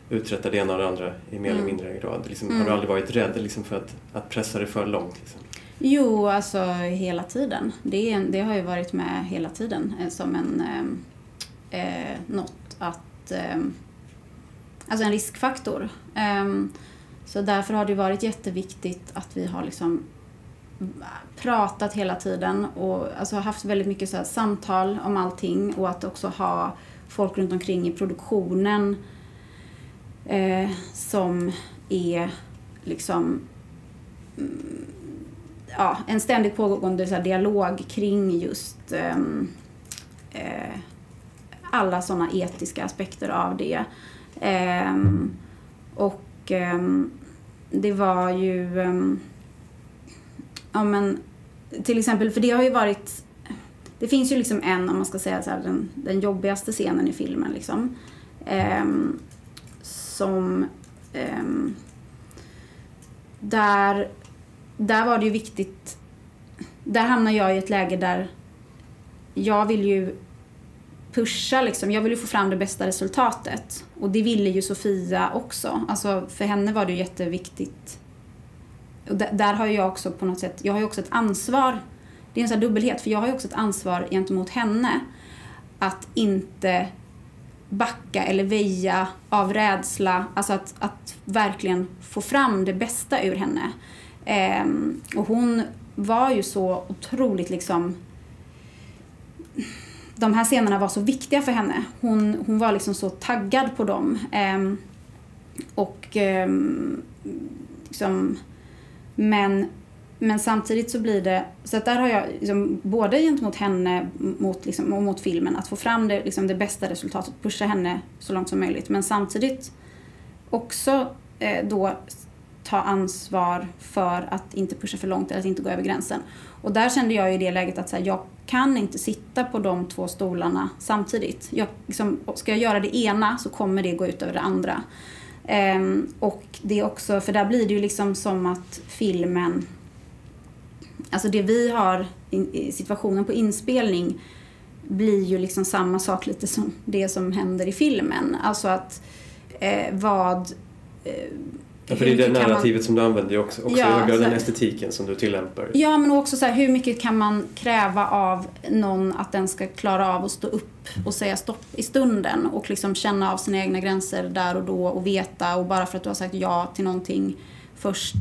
uträtta 0.09 0.49
det 0.49 0.57
ena 0.57 0.73
och 0.73 0.79
det 0.79 0.87
andra 0.87 1.13
i 1.31 1.39
mer 1.39 1.49
eller 1.49 1.61
Mm. 1.61 1.65
mindre 1.75 1.99
grad. 1.99 2.25
Liksom, 2.29 2.47
Mm. 2.47 2.59
Har 2.59 2.65
du 2.67 2.71
aldrig 2.71 2.89
varit 2.89 3.11
rädd 3.11 3.31
liksom, 3.41 3.63
för 3.63 3.75
att, 3.77 3.95
att 4.13 4.29
pressa 4.29 4.59
det 4.59 4.67
för 4.67 4.85
långt? 4.85 5.19
Liksom? 5.19 5.41
Jo, 5.79 6.27
alltså 6.27 6.63
hela 6.73 7.23
tiden. 7.23 7.71
Det, 7.83 8.17
det 8.29 8.39
har 8.41 8.55
ju 8.55 8.61
varit 8.61 8.93
med 8.93 9.25
hela 9.25 9.49
tiden 9.49 9.93
eh, 10.01 10.09
som 10.09 10.35
en 10.35 10.61
ehm, 10.61 10.97
eh, 11.71 12.17
något 12.27 12.75
att 12.79 13.31
ehm, 13.31 13.73
Alltså 14.87 15.05
en 15.05 15.11
riskfaktor. 15.11 15.89
Ehm, 16.15 16.71
så 17.25 17.41
därför 17.41 17.73
har 17.73 17.85
det 17.85 17.95
varit 17.95 18.23
jätteviktigt 18.23 19.11
att 19.13 19.37
vi 19.37 19.45
har 19.45 19.63
liksom 19.63 20.03
pratat 21.35 21.93
hela 21.93 22.15
tiden 22.15 22.65
och 22.65 23.07
alltså 23.19 23.35
haft 23.35 23.65
väldigt 23.65 23.87
mycket 23.87 24.09
så 24.09 24.17
här 24.17 24.23
samtal 24.23 24.99
om 25.05 25.17
allting 25.17 25.73
och 25.73 25.89
att 25.89 26.03
också 26.03 26.27
ha 26.27 26.73
folk 27.07 27.37
runt 27.37 27.51
omkring 27.51 27.87
i 27.87 27.91
produktionen 27.91 28.95
eh, 30.25 30.69
som 30.93 31.51
är 31.89 32.29
liksom 32.83 33.41
mm, 34.37 34.85
ja, 35.77 35.97
en 36.07 36.21
ständigt 36.21 36.55
pågående 36.55 37.07
så 37.07 37.15
här, 37.15 37.23
dialog 37.23 37.83
kring 37.87 38.39
just 38.39 38.91
eh, 38.91 39.17
eh, 40.31 40.79
alla 41.71 42.01
sådana 42.01 42.29
etiska 42.33 42.85
aspekter 42.85 43.29
av 43.29 43.57
det. 43.57 43.83
Ehm, 44.41 45.31
och 45.95 46.51
ehm, 46.51 47.11
det 47.69 47.91
var 47.91 48.29
ju... 48.29 48.81
Ehm, 48.81 49.19
ja 50.71 50.83
men 50.83 51.19
till 51.83 51.99
exempel, 51.99 52.31
för 52.31 52.41
det 52.41 52.49
har 52.49 52.63
ju 52.63 52.69
varit... 52.69 53.23
Det 53.99 54.07
finns 54.07 54.31
ju 54.31 54.37
liksom 54.37 54.61
en, 54.63 54.89
om 54.89 54.95
man 54.95 55.05
ska 55.05 55.19
säga 55.19 55.43
så 55.43 55.49
här, 55.49 55.59
den, 55.63 55.89
den 55.95 56.19
jobbigaste 56.19 56.71
scenen 56.71 57.07
i 57.07 57.13
filmen 57.13 57.51
liksom. 57.51 57.95
Ehm, 58.45 59.19
som... 59.81 60.65
ehm, 61.13 61.75
där, 63.39 64.09
där 64.77 65.05
var 65.05 65.17
det 65.17 65.25
ju 65.25 65.31
viktigt... 65.31 65.97
Där 66.83 67.07
hamnar 67.07 67.31
jag 67.31 67.55
i 67.55 67.57
ett 67.57 67.69
läge 67.69 67.97
där 67.97 68.27
jag 69.33 69.65
vill 69.65 69.83
ju 69.83 70.15
pusha 71.13 71.61
liksom. 71.61 71.91
Jag 71.91 72.01
vill 72.01 72.11
ju 72.11 72.17
få 72.17 72.27
fram 72.27 72.49
det 72.49 72.55
bästa 72.55 72.87
resultatet. 72.87 73.85
Och 73.99 74.09
det 74.09 74.21
ville 74.21 74.49
ju 74.49 74.61
Sofia 74.61 75.31
också. 75.33 75.85
Alltså 75.87 76.27
för 76.29 76.45
henne 76.45 76.73
var 76.73 76.85
det 76.85 76.91
ju 76.91 76.97
jätteviktigt. 76.97 77.99
Och 79.09 79.15
där, 79.15 79.29
där 79.33 79.53
har 79.53 79.65
jag 79.65 79.87
också 79.87 80.11
på 80.11 80.25
något 80.25 80.39
sätt, 80.39 80.59
jag 80.63 80.73
har 80.73 80.79
ju 80.79 80.85
också 80.85 81.01
ett 81.01 81.07
ansvar. 81.09 81.79
Det 82.33 82.39
är 82.39 82.43
en 82.43 82.49
sån 82.49 82.55
här 82.55 82.61
dubbelhet, 82.61 83.01
för 83.01 83.09
jag 83.09 83.19
har 83.19 83.27
ju 83.27 83.33
också 83.33 83.47
ett 83.47 83.53
ansvar 83.53 84.07
gentemot 84.11 84.49
henne. 84.49 84.99
Att 85.79 86.07
inte 86.13 86.87
backa 87.69 88.23
eller 88.23 88.43
väja 88.43 89.07
av 89.29 89.53
rädsla. 89.53 90.25
Alltså 90.33 90.53
att, 90.53 90.75
att 90.79 91.15
verkligen 91.25 91.87
få 92.01 92.21
fram 92.21 92.65
det 92.65 92.73
bästa 92.73 93.23
ur 93.23 93.35
henne. 93.35 93.71
Ehm, 94.25 95.01
och 95.15 95.27
hon 95.27 95.61
var 95.95 96.31
ju 96.31 96.43
så 96.43 96.83
otroligt 96.87 97.49
liksom 97.49 97.95
de 100.15 100.33
här 100.33 100.45
scenerna 100.45 100.79
var 100.79 100.87
så 100.87 101.01
viktiga 101.01 101.41
för 101.41 101.51
henne. 101.51 101.83
Hon, 102.01 102.43
hon 102.45 102.59
var 102.59 102.71
liksom 102.71 102.93
så 102.93 103.09
taggad 103.09 103.75
på 103.77 103.83
dem. 103.83 104.19
Ehm, 104.31 104.77
och 105.75 106.07
ehm, 106.17 107.01
liksom, 107.87 108.37
men, 109.19 109.69
men 110.19 110.39
samtidigt 110.39 110.91
så 110.91 110.99
blir 110.99 111.21
det, 111.21 111.45
så 111.63 111.77
att 111.77 111.85
där 111.85 111.95
har 111.95 112.07
jag 112.07 112.23
liksom, 112.39 112.79
både 112.83 113.21
gentemot 113.21 113.55
henne 113.55 114.07
mot, 114.17 114.65
liksom, 114.65 114.93
och 114.93 115.03
mot 115.03 115.19
filmen, 115.19 115.55
att 115.55 115.67
få 115.67 115.75
fram 115.75 116.07
det, 116.07 116.25
liksom, 116.25 116.47
det 116.47 116.55
bästa 116.55 116.89
resultatet, 116.89 117.33
pusha 117.41 117.65
henne 117.65 118.01
så 118.19 118.33
långt 118.33 118.49
som 118.49 118.59
möjligt. 118.59 118.89
Men 118.89 119.03
samtidigt 119.03 119.71
också 120.49 121.15
eh, 121.39 121.65
då 121.67 121.91
ta 122.63 122.77
ansvar 122.77 123.67
för 123.79 124.27
att 124.31 124.53
inte 124.53 124.75
pusha 124.75 124.97
för 124.97 125.07
långt 125.07 125.31
eller 125.31 125.39
att 125.39 125.45
inte 125.45 125.61
gå 125.61 125.69
över 125.69 125.83
gränsen. 125.83 126.21
Och 126.61 126.71
där 126.71 126.89
kände 126.89 127.13
jag 127.13 127.35
i 127.35 127.37
det 127.37 127.51
läget 127.51 127.77
att 127.77 127.89
så 127.89 127.95
här, 127.95 128.03
jag 128.03 128.21
kan 128.45 128.77
inte 128.77 128.99
sitta 128.99 129.43
på 129.43 129.59
de 129.59 129.85
två 129.85 130.07
stolarna 130.07 130.69
samtidigt. 130.79 131.47
Jag, 131.51 131.67
liksom, 131.85 132.19
ska 132.35 132.51
jag 132.51 132.59
göra 132.59 132.79
det 132.79 132.97
ena 132.97 133.37
så 133.37 133.49
kommer 133.49 133.83
det 133.83 133.91
gå 133.91 134.07
ut 134.07 134.21
över 134.21 134.33
det 134.33 134.39
andra. 134.39 134.83
Ehm, 135.51 136.13
och 136.19 136.43
det 136.61 136.79
är 136.79 136.85
också, 136.85 137.21
för 137.21 137.33
där 137.33 137.45
blir 137.45 137.67
det 137.67 137.73
ju 137.73 137.79
liksom 137.79 138.15
som 138.15 138.45
att 138.45 138.81
filmen, 138.87 139.67
alltså 141.09 141.29
det 141.29 141.41
vi 141.41 141.69
har 141.69 142.07
i, 142.31 142.67
i 142.67 142.71
situationen 142.71 143.25
på 143.25 143.33
inspelning 143.33 144.21
blir 144.87 145.23
ju 145.23 145.37
liksom 145.37 145.65
samma 145.65 145.99
sak 145.99 146.27
lite 146.27 146.47
som 146.47 146.73
det 146.85 147.09
som 147.09 147.31
händer 147.31 147.67
i 147.67 147.71
filmen. 147.71 148.37
Alltså 148.43 148.67
att 148.67 149.01
eh, 149.59 149.93
vad 149.93 150.51
eh, 151.03 151.29
Ja, 151.89 151.95
för 151.95 152.05
det 152.05 152.11
är 152.11 152.17
det 152.17 152.23
kan 152.23 152.33
man- 152.33 152.41
narrativet 152.41 152.83
som 152.83 152.95
du 152.95 153.01
använder 153.01 153.37
också. 153.37 153.61
också 153.61 153.77
Ja, 153.77 154.07
så- 154.09 154.17
den 154.17 154.33
estetiken 154.33 154.91
som 154.91 155.05
du 155.05 155.15
tillämpar. 155.15 155.69
Ja, 155.73 155.97
men 155.97 156.11
också 156.11 156.37
så 156.37 156.45
här, 156.45 156.53
hur 156.53 156.69
mycket 156.69 157.01
kan 157.01 157.17
man 157.17 157.47
kräva 157.55 158.07
av 158.07 158.45
någon 158.69 159.13
att 159.17 159.31
den 159.31 159.47
ska 159.47 159.67
klara 159.67 160.15
av 160.15 160.25
att 160.25 160.31
stå 160.31 160.47
upp 160.47 160.87
och 161.05 161.13
säga 161.13 161.37
stopp 161.37 161.63
i 161.75 161.83
stunden 161.83 162.45
och 162.45 162.69
liksom 162.69 162.95
känna 162.95 163.33
av 163.33 163.37
sina 163.37 163.57
egna 163.57 163.79
gränser 163.79 164.23
där 164.29 164.55
och 164.57 164.63
då 164.63 164.85
och 164.87 165.07
veta 165.07 165.55
och 165.55 165.65
bara 165.65 165.85
för 165.85 165.97
att 165.97 166.03
du 166.03 166.09
har 166.09 166.15
sagt 166.15 166.33
ja 166.33 166.71
till 166.75 166.83
någonting 166.85 167.35
först, 167.75 168.15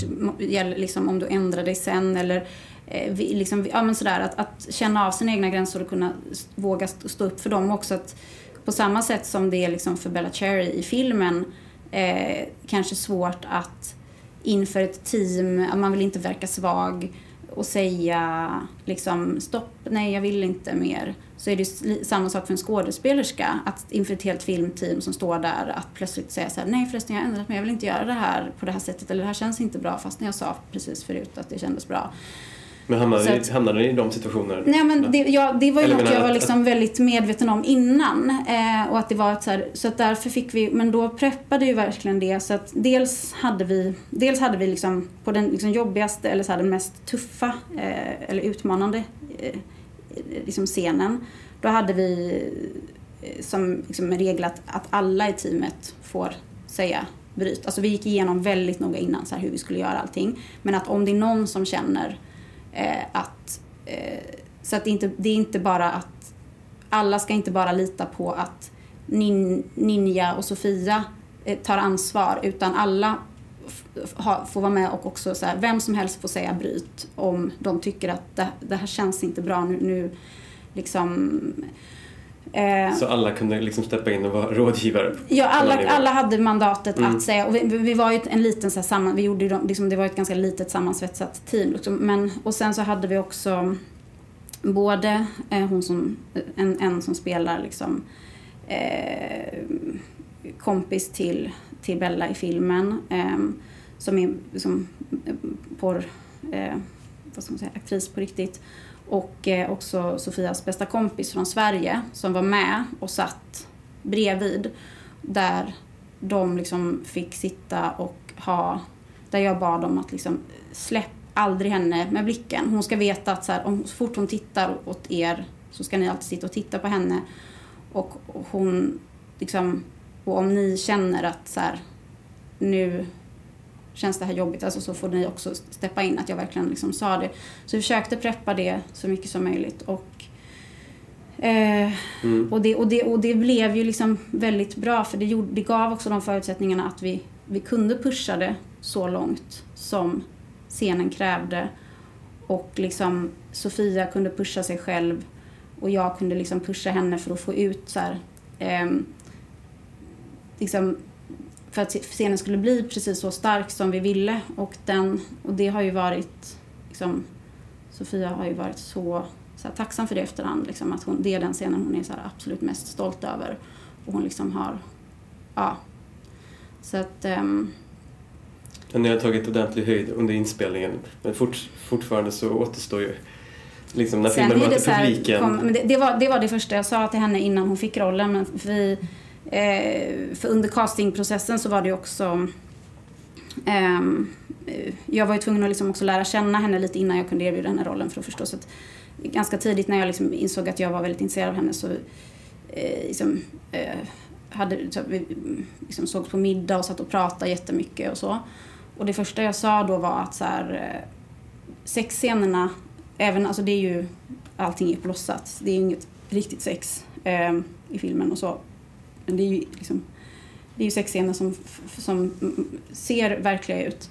liksom 0.76 1.08
om 1.08 1.18
du 1.18 1.26
ändrar 1.26 1.64
dig 1.64 1.74
sen 1.74 2.16
eller 2.16 2.46
eh, 2.86 3.14
liksom, 3.16 3.66
ja 3.72 3.82
men 3.82 3.94
sådär 3.94 4.20
att, 4.20 4.38
att 4.38 4.74
känna 4.74 5.06
av 5.06 5.10
sina 5.12 5.32
egna 5.32 5.50
gränser 5.50 5.82
och 5.82 5.88
kunna 5.88 6.12
våga 6.54 6.84
st- 6.84 7.08
stå 7.08 7.24
upp 7.24 7.40
för 7.40 7.50
dem 7.50 7.70
också 7.70 7.94
att 7.94 8.16
på 8.64 8.72
samma 8.72 9.02
sätt 9.02 9.26
som 9.26 9.50
det 9.50 9.64
är 9.64 9.68
liksom 9.68 9.96
för 9.96 10.10
Bella 10.10 10.30
Cherry 10.30 10.70
i 10.70 10.82
filmen 10.82 11.44
eh, 11.91 12.49
kanske 12.66 12.95
svårt 12.95 13.45
att 13.51 13.95
inför 14.43 14.80
ett 14.80 15.05
team, 15.05 15.66
man 15.80 15.93
vill 15.93 16.03
inte 16.03 16.18
verka 16.18 16.47
svag 16.47 17.12
och 17.51 17.66
säga 17.66 18.51
liksom 18.84 19.41
stopp, 19.41 19.74
nej 19.84 20.12
jag 20.12 20.20
vill 20.20 20.45
inte 20.45 20.74
mer. 20.74 21.14
Så 21.36 21.51
är 21.51 21.57
det 21.57 21.64
samma 22.07 22.30
sak 22.30 22.47
för 22.47 22.53
en 22.53 22.59
skådespelerska, 22.59 23.61
att 23.66 23.86
inför 23.93 24.14
ett 24.14 24.22
helt 24.22 24.43
filmteam 24.43 25.01
som 25.01 25.12
står 25.12 25.39
där 25.39 25.72
att 25.76 25.95
plötsligt 25.95 26.30
säga 26.30 26.51
så 26.51 26.61
här, 26.61 26.68
nej 26.68 26.86
förresten 26.86 27.16
jag 27.16 27.22
har 27.22 27.28
ändrat 27.28 27.49
mig, 27.49 27.57
jag 27.57 27.62
vill 27.62 27.72
inte 27.72 27.86
göra 27.86 28.05
det 28.05 28.12
här 28.12 28.53
på 28.59 28.66
det 28.66 28.72
här 28.72 28.78
sättet 28.78 29.11
eller 29.11 29.20
det 29.20 29.26
här 29.26 29.34
känns 29.34 29.61
inte 29.61 29.78
bra 29.78 29.99
fast 29.99 30.20
jag 30.20 30.34
sa 30.34 30.57
precis 30.72 31.05
förut 31.05 31.39
att 31.39 31.49
det 31.49 31.59
kändes 31.59 31.89
bra. 31.89 32.12
Men 32.91 32.99
hamnade, 32.99 33.24
Så 33.24 33.32
att- 33.32 33.49
hamnade 33.49 33.78
ni 33.78 33.89
i 33.89 33.93
de 33.93 34.11
situationerna? 34.11 34.62
Nej 34.66 34.84
men 34.84 35.12
det, 35.12 35.18
ja, 35.18 35.53
det 35.61 35.70
var 35.70 35.82
ju 35.82 35.84
Eller 35.86 35.97
något 36.03 36.12
jag 36.12 36.20
var 36.20 36.32
liksom 36.32 36.64
väldigt 36.64 36.99
medveten 36.99 37.49
om 37.49 37.64
innan. 37.64 38.30
Eh, 38.49 38.91
och 38.93 38.99
att 38.99 39.09
det 39.09 39.14
var 39.14 39.32
ett 39.32 39.43
så 39.43 39.51
här, 39.51 39.68
så 39.72 39.89
att 39.89 39.99
därför 39.99 40.30
fick 40.30 40.55
vi, 40.55 40.70
men 40.70 40.91
då 40.91 41.09
preppade 41.09 41.66
ju 41.66 41.74
verkligen 41.74 42.20
det. 42.20 42.41
Så 42.41 42.55
att 42.55 42.70
dels 42.74 43.32
hade 43.32 43.64
vi, 43.64 43.95
dels 44.11 44.41
hade 44.41 44.57
vi 44.57 44.66
liksom 44.66 45.09
på 45.24 45.32
den 45.32 45.45
liksom 45.49 45.70
jobbigaste 45.70 46.28
eller 46.30 46.43
så 46.45 46.53
här, 46.53 46.59
den 46.59 46.70
mest 46.70 47.07
tuffa 47.07 47.53
eh, 47.76 48.30
eller 48.30 48.43
utmanande 48.43 49.03
eh, 49.39 49.55
liksom 50.45 50.66
scenen. 50.66 51.20
Då 51.61 51.68
hade 51.68 51.93
vi 51.93 52.43
eh, 53.22 53.43
som 53.43 53.82
liksom 53.86 54.11
regel 54.11 54.45
att, 54.45 54.62
att 54.66 54.86
alla 54.91 55.28
i 55.28 55.32
teamet 55.32 55.95
får 56.03 56.32
säga 56.66 57.07
bryt. 57.34 57.66
Alltså 57.66 57.80
vi 57.80 57.89
gick 57.89 58.07
igenom 58.07 58.43
väldigt 58.43 58.80
noga 58.80 58.99
innan 58.99 59.26
så 59.26 59.34
här, 59.34 59.43
hur 59.43 59.51
vi 59.51 59.59
skulle 59.59 59.78
göra 59.78 59.99
allting. 59.99 60.39
Men 60.62 60.74
att 60.74 60.89
om 60.89 61.05
det 61.05 61.11
är 61.11 61.14
någon 61.14 61.47
som 61.47 61.64
känner 61.66 62.18
eh, 62.79 63.05
att 63.12 63.61
eh, 63.87 64.18
så 64.62 64.76
att 64.76 64.85
det, 64.85 64.91
inte, 64.91 65.11
det 65.16 65.29
är 65.29 65.35
inte 65.35 65.59
bara 65.59 65.91
att 65.91 66.35
alla 66.89 67.18
ska 67.18 67.33
inte 67.33 67.51
bara 67.51 67.72
lita 67.72 68.07
på 68.07 68.33
att 68.33 68.70
nin, 69.07 69.70
Ninja 69.74 70.35
och 70.35 70.45
Sofia 70.45 71.05
eh, 71.45 71.59
tar 71.59 71.79
ansvar 71.79 72.41
utan 72.43 72.74
alla 72.74 73.18
ha, 74.14 74.47
får 74.47 74.61
vara 74.61 74.72
med 74.72 74.91
och 74.91 75.07
också 75.07 75.35
så 75.35 75.47
här, 75.47 75.57
vem 75.57 75.81
som 75.81 75.95
helst 75.95 76.20
får 76.20 76.29
säga 76.29 76.53
bryt 76.53 77.09
om 77.14 77.51
de 77.59 77.81
tycker 77.81 78.09
att 78.09 78.37
det, 78.37 78.49
det 78.61 78.76
här 78.76 78.87
känns 78.87 79.24
inte 79.24 79.43
bra 79.43 79.64
nu, 79.64 79.79
nu 79.81 80.11
liksom 80.72 81.41
eh, 82.53 82.94
Så 82.94 83.07
alla 83.07 83.32
kunde 83.32 83.61
liksom 83.61 83.84
steppa 83.84 84.12
in 84.12 84.24
och 84.24 84.32
vara 84.32 84.55
rådgivare? 84.55 85.16
Ja, 85.28 85.49
alla 85.49 85.88
alla, 85.88 86.11
hade 86.11 86.38
mandatet 86.38 86.99
Mm. 86.99 87.16
att 87.16 87.22
säga. 87.22 87.46
Och 87.46 87.55
vi, 87.55 87.61
vi 87.64 87.94
var 87.94 88.12
ju 88.12 88.20
en 88.30 88.42
liten 88.42 88.70
så 88.70 88.80
här, 88.80 88.86
samman, 88.86 89.16
vi 89.16 89.22
gjorde 89.22 89.44
ju 89.44 89.59
liksom, 89.66 89.88
det 89.88 89.96
var 89.96 90.07
ett 90.07 90.16
ganska 90.16 90.34
litet 90.34 90.70
sammansvetsat 90.70 91.46
team. 91.46 91.72
Liksom. 91.72 91.94
Men, 91.94 92.30
och 92.44 92.55
sen 92.55 92.74
så 92.74 92.82
hade 92.82 93.09
vi 93.09 93.18
också 93.18 93.74
både 94.62 95.26
eh, 95.51 95.66
hon 95.66 95.82
som, 95.82 96.16
en, 96.57 96.80
en 96.80 97.03
som 97.03 97.14
spelar 97.14 97.62
liksom, 97.62 98.03
eh, 98.66 99.59
kompis 100.59 101.11
till, 101.11 101.51
till 101.82 101.99
Bella 101.99 102.28
i 102.28 102.34
filmen. 102.34 103.03
Eh, 103.09 103.38
som 103.99 104.18
är 104.18 104.34
liksom, 104.53 104.88
eh, 105.26 105.34
porr, 105.80 106.05
eh, 106.53 106.74
vad 107.34 107.44
ska 107.44 107.53
man 107.53 107.59
säga, 107.59 107.70
aktris 107.74 108.09
på 108.09 108.20
riktigt. 108.20 108.61
Och 109.09 109.48
eh, 109.48 109.70
också 109.70 110.18
Sofias 110.18 110.64
bästa 110.64 110.86
kompis 110.86 111.32
från 111.32 111.46
Sverige 111.46 112.02
som 112.12 112.32
var 112.32 112.42
med 112.42 112.84
och 113.00 113.11
satt 113.11 113.66
bredvid. 114.02 114.70
Där 115.22 115.74
de 116.20 116.56
liksom 116.56 117.02
fick 117.04 117.34
sitta 117.34 117.90
och 117.90 118.32
ha, 118.36 118.80
där 119.30 119.38
jag 119.38 119.59
bad 119.59 119.80
dem 119.80 119.98
att 119.98 120.12
liksom 120.12 120.38
släpp 120.72 121.11
aldrig 121.34 121.72
henne 121.72 122.11
med 122.11 122.24
blicken. 122.24 122.70
Hon 122.70 122.82
ska 122.82 122.96
veta 122.96 123.32
att 123.32 123.44
så, 123.44 123.52
här, 123.52 123.66
om, 123.66 123.84
så 123.84 123.96
fort 123.96 124.16
hon 124.16 124.26
tittar 124.26 124.78
åt 124.84 125.11
er 125.11 125.44
så 125.70 125.84
ska 125.84 125.98
ni 125.98 126.09
alltid 126.09 126.24
sitta 126.24 126.46
och 126.46 126.52
titta 126.52 126.78
på 126.78 126.86
henne. 126.86 127.20
Och, 127.92 128.20
och 128.26 128.46
hon 128.50 129.00
liksom, 129.38 129.84
och 130.24 130.38
om 130.38 130.54
ni 130.54 130.76
känner 130.76 131.22
att 131.22 131.48
så 131.48 131.61
här, 131.61 131.80
nu 132.59 133.06
känns 133.99 134.18
det 134.18 134.24
här 134.24 134.32
jobbigt, 134.32 134.64
alltså 134.64 134.80
så 134.80 134.94
får 134.94 135.09
ni 135.09 135.26
också 135.26 135.55
steppa 135.55 136.03
in 136.03 136.18
att 136.18 136.28
jag 136.28 136.36
verkligen 136.36 136.68
liksom 136.68 136.92
sa 136.92 137.16
det. 137.16 137.30
Så 137.66 137.76
vi 137.76 137.82
försökte 137.82 138.16
preppa 138.16 138.55
det 138.55 138.80
så 138.92 139.09
mycket 139.09 139.30
som 139.30 139.44
möjligt 139.44 139.82
och 139.82 140.24
eh, 141.38 141.92
Mm. 142.24 142.53
och 142.53 142.61
det, 142.61 142.74
och, 142.74 142.88
det, 142.88 143.03
och 143.03 143.20
det 143.20 143.34
blev 143.34 143.76
ju 143.76 143.84
liksom 143.84 144.18
väldigt 144.30 144.76
bra 144.76 145.05
för 145.05 145.18
det, 145.18 145.24
gjorde, 145.24 145.49
det 145.53 145.62
gav 145.62 145.92
också 145.92 146.11
de 146.11 146.22
förutsättningarna 146.22 146.88
att 146.88 147.03
vi, 147.03 147.22
vi 147.46 147.61
kunde 147.61 147.99
pusha 147.99 148.36
det 148.36 148.55
så 148.80 149.09
långt 149.09 149.64
som 149.74 150.22
scenen 150.68 151.11
krävde. 151.11 151.68
Och 152.46 152.70
liksom 152.74 153.30
Sofia 153.53 154.07
kunde 154.07 154.30
pusha 154.30 154.62
sig 154.62 154.78
själv 154.78 155.24
och 155.80 155.90
jag 155.90 156.18
kunde 156.18 156.34
liksom 156.34 156.61
pusha 156.61 156.90
henne 156.90 157.18
för 157.18 157.32
att 157.32 157.40
få 157.40 157.55
ut 157.55 157.88
så 157.88 158.01
här, 158.01 158.18
ehm, 158.59 159.07
liksom, 160.59 160.96
för 161.70 161.82
att 161.82 161.90
scenen 161.90 162.38
skulle 162.38 162.58
bli 162.58 162.82
precis 162.82 163.20
så 163.20 163.30
stark 163.30 163.70
som 163.70 163.90
vi 163.90 164.00
ville 164.00 164.40
och, 164.56 164.76
den, 164.84 165.20
och 165.42 165.52
det 165.52 165.68
har 165.68 165.82
ju 165.82 165.90
varit 165.90 166.56
liksom, 166.88 167.24
Sofia 167.90 168.28
har 168.28 168.44
ju 168.44 168.54
varit 168.54 168.78
så, 168.78 169.24
så 169.56 169.68
tacksam 169.76 170.08
för 170.08 170.14
det 170.14 170.20
efterhand. 170.20 170.66
Liksom, 170.66 170.92
att 170.92 171.04
hon, 171.04 171.22
det 171.22 171.34
är 171.34 171.40
den 171.40 171.52
scenen 171.52 171.82
hon 171.82 171.94
är 171.94 172.02
så 172.02 172.12
absolut 172.34 172.60
mest 172.60 172.86
stolt 172.86 173.24
över. 173.24 173.58
Och 174.06 174.12
hon 174.12 174.22
liksom 174.22 174.52
har, 174.52 174.78
ja. 175.54 175.76
Så 176.82 176.96
att, 176.96 177.24
Men 177.24 177.72
ni 178.92 179.08
har 179.08 179.16
tagit 179.16 179.48
ordentlig 179.48 179.84
höjd 179.84 180.10
under 180.10 180.34
inspelningen. 180.34 180.92
Men 181.22 181.34
fort, 181.34 181.70
fortfarande 181.88 182.32
så 182.32 182.50
återstår 182.50 183.00
ju 183.00 183.14
liksom 183.92 184.22
när 184.22 184.30
Sen 184.30 184.50
filmen 184.50 184.70
det 184.70 184.76
möter 184.76 184.90
här, 184.90 185.06
publiken. 185.06 185.40
kom, 185.40 185.56
men 185.56 185.72
det, 185.72 185.82
det, 185.82 185.96
var, 185.96 186.20
det 186.20 186.28
var 186.28 186.38
det 186.38 186.48
första 186.48 186.76
jag 186.76 186.86
sa 186.86 187.08
till 187.08 187.20
henne 187.20 187.38
innan 187.38 187.68
hon 187.68 187.76
fick 187.76 187.96
rollen. 187.96 188.32
Men 188.32 188.46
vi, 188.52 188.98
eh, 189.51 190.34
för 190.34 190.49
under 190.49 190.68
castingprocessen 190.68 191.59
så 191.59 191.68
var 191.68 191.82
det 191.82 191.88
ju 191.88 191.94
också... 191.94 192.49
Ehm, 193.66 194.30
eh, 194.66 194.94
jag 195.07 195.26
var 195.26 195.34
ju 195.34 195.40
tvungen 195.40 195.62
att 195.62 195.68
liksom 195.68 195.90
också 195.90 196.05
lära 196.05 196.24
känna 196.24 196.59
henne 196.59 196.78
lite 196.78 196.99
innan 196.99 197.16
jag 197.16 197.28
kunde 197.28 197.44
erbjuda 197.44 197.68
henne 197.68 197.84
rollen 197.84 198.11
för 198.11 198.20
att 198.20 198.24
förstå. 198.24 198.46
Så 198.46 198.57
att, 198.57 198.68
ganska 199.22 199.59
tidigt 199.59 199.88
när 199.88 199.99
jag 199.99 200.07
liksom 200.07 200.32
insåg 200.32 200.68
att 200.68 200.80
jag 200.80 200.90
var 200.90 201.03
väldigt 201.03 201.20
intresserad 201.20 201.49
av 201.49 201.55
henne 201.55 201.72
så 201.72 201.86
eh, 202.68 203.07
liksom, 203.07 203.40
eh, 203.72 203.96
hade, 204.51 204.92
så 204.92 205.01
vi 205.09 205.26
liksom 205.80 206.07
sågs 206.07 206.28
på 206.28 206.36
middag 206.36 206.78
och 206.78 206.84
satt 206.84 207.01
och 207.01 207.09
pratade 207.09 207.51
jättemycket 207.51 208.11
och 208.11 208.18
så. 208.18 208.38
Och 208.96 209.07
det 209.07 209.12
första 209.12 209.42
jag 209.42 209.55
sa 209.55 209.82
då 209.82 209.96
var 209.96 210.20
att 210.20 210.34
så 210.34 210.44
här, 210.44 210.74
eh, 210.74 211.09
sexscenerna, 211.84 212.70
även, 213.18 213.46
alltså 213.46 213.62
det 213.62 213.72
är 213.72 213.80
ju, 213.80 214.07
allting 214.57 214.92
är 214.92 214.96
på 214.96 215.09
låtsas. 215.09 215.61
Det 215.64 215.70
är 215.70 215.74
ju 215.74 215.80
inget 215.80 216.07
riktigt 216.28 216.61
sex 216.61 217.05
eh, 217.24 217.59
i 217.88 217.99
filmen 217.99 218.32
och 218.32 218.38
så. 218.38 218.59
Men 219.29 219.37
det 219.37 219.43
är 219.43 219.49
ju 219.49 219.59
liksom, 219.72 220.03
det 220.76 220.83
är 220.83 220.85
ju 220.85 220.91
sexscener 220.91 221.33
som, 221.33 221.55
som 221.99 222.33
ser 222.93 223.41
verkliga 223.41 223.87
ut. 223.87 224.11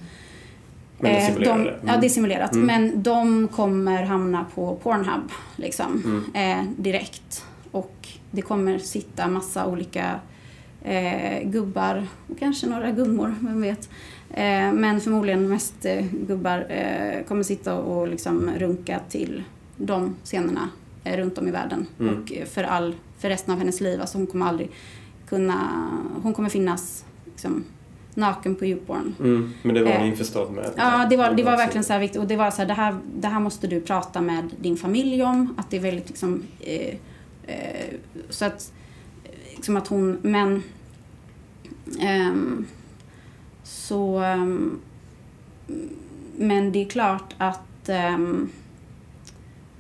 Men 1.00 1.12
det 1.12 1.18
Eh, 1.20 1.26
simulerar 1.28 1.80
de. 1.82 1.88
Ja, 1.88 1.98
det 1.98 2.08
är 2.08 2.10
simulerat. 2.10 2.54
Mm. 2.54 2.66
Men 2.68 3.04
de 3.04 3.48
kommer 3.48 4.04
hamna 4.04 4.46
på 4.56 4.76
Pornhub 4.76 5.32
liksom, 5.56 6.24
Mm. 6.34 6.60
eh, 6.68 6.72
direkt. 6.78 7.46
Och 7.72 8.08
det 8.32 8.42
kommer 8.42 8.78
sitta 8.80 9.28
massa 9.28 9.66
olika 9.68 10.20
eh, 10.84 11.50
gubbar 11.50 12.08
och 12.28 12.40
kanske 12.40 12.68
några 12.68 12.92
gummor, 12.92 13.36
vem 13.40 13.62
vet. 13.62 13.90
Eh, 14.34 14.74
men 14.74 15.02
förmodligen 15.02 15.50
mest 15.50 15.86
eh, 15.86 16.06
gubbar 16.28 16.66
eh, 16.70 17.24
kommer 17.28 17.44
sitta 17.44 17.76
och 17.76 18.08
liksom 18.08 18.50
runka 18.58 19.00
till 19.10 19.44
de 19.78 20.16
scenerna 20.24 20.70
runt 21.04 21.38
om 21.38 21.48
i 21.48 21.52
världen. 21.52 21.88
Mm. 22.00 22.16
Och 22.18 22.32
för, 22.48 22.64
all, 22.64 22.96
för 23.20 23.30
resten 23.30 23.54
av 23.54 23.60
hennes 23.60 23.82
liv. 23.82 24.02
Alltså 24.02 24.18
hon 24.18 24.28
kommer 24.28 24.46
aldrig 24.46 24.70
kunna... 25.30 25.70
Hon 26.24 26.34
kommer 26.34 26.50
finnas 26.50 27.06
liksom, 27.26 27.64
naken 28.14 28.56
på 28.56 28.66
YouPorn. 28.66 29.16
Mm, 29.20 29.54
men 29.64 29.76
det 29.76 29.84
var 29.84 29.92
hon 29.92 30.02
Eh, 30.02 30.08
införstådd 30.08 30.52
med? 30.52 30.72
Ja, 30.78 31.08
det 31.10 31.18
var, 31.18 31.34
det 31.34 31.44
var 31.44 31.58
verkligen 31.58 31.84
så 31.84 31.94
här 31.94 32.00
viktigt. 32.00 32.22
Och 32.22 32.28
det 32.28 32.36
var 32.36 32.52
så 32.52 32.58
här, 32.58 32.66
det 32.66 32.74
här, 32.74 32.98
det 33.16 33.28
här 33.28 33.40
måste 33.40 33.68
du 33.68 33.82
prata 33.82 34.22
med 34.22 34.50
din 34.62 34.78
familj 34.78 35.24
om. 35.24 35.56
Att 35.58 35.70
det 35.70 35.78
är 35.78 35.82
väldigt 35.82 36.08
liksom... 36.08 36.44
Eh, 36.60 36.96
eh, 37.48 37.94
så 38.30 38.46
att... 38.46 38.74
Liksom 39.56 39.78
att 39.78 39.88
hon... 39.88 40.18
Men... 40.22 40.64
ehm, 42.00 42.66
så... 43.64 44.20
ehm, 44.20 44.80
men 46.38 46.72
det 46.72 46.86
är 46.86 46.90
klart 46.90 47.36
att... 47.38 47.90
ehm, 47.90 48.50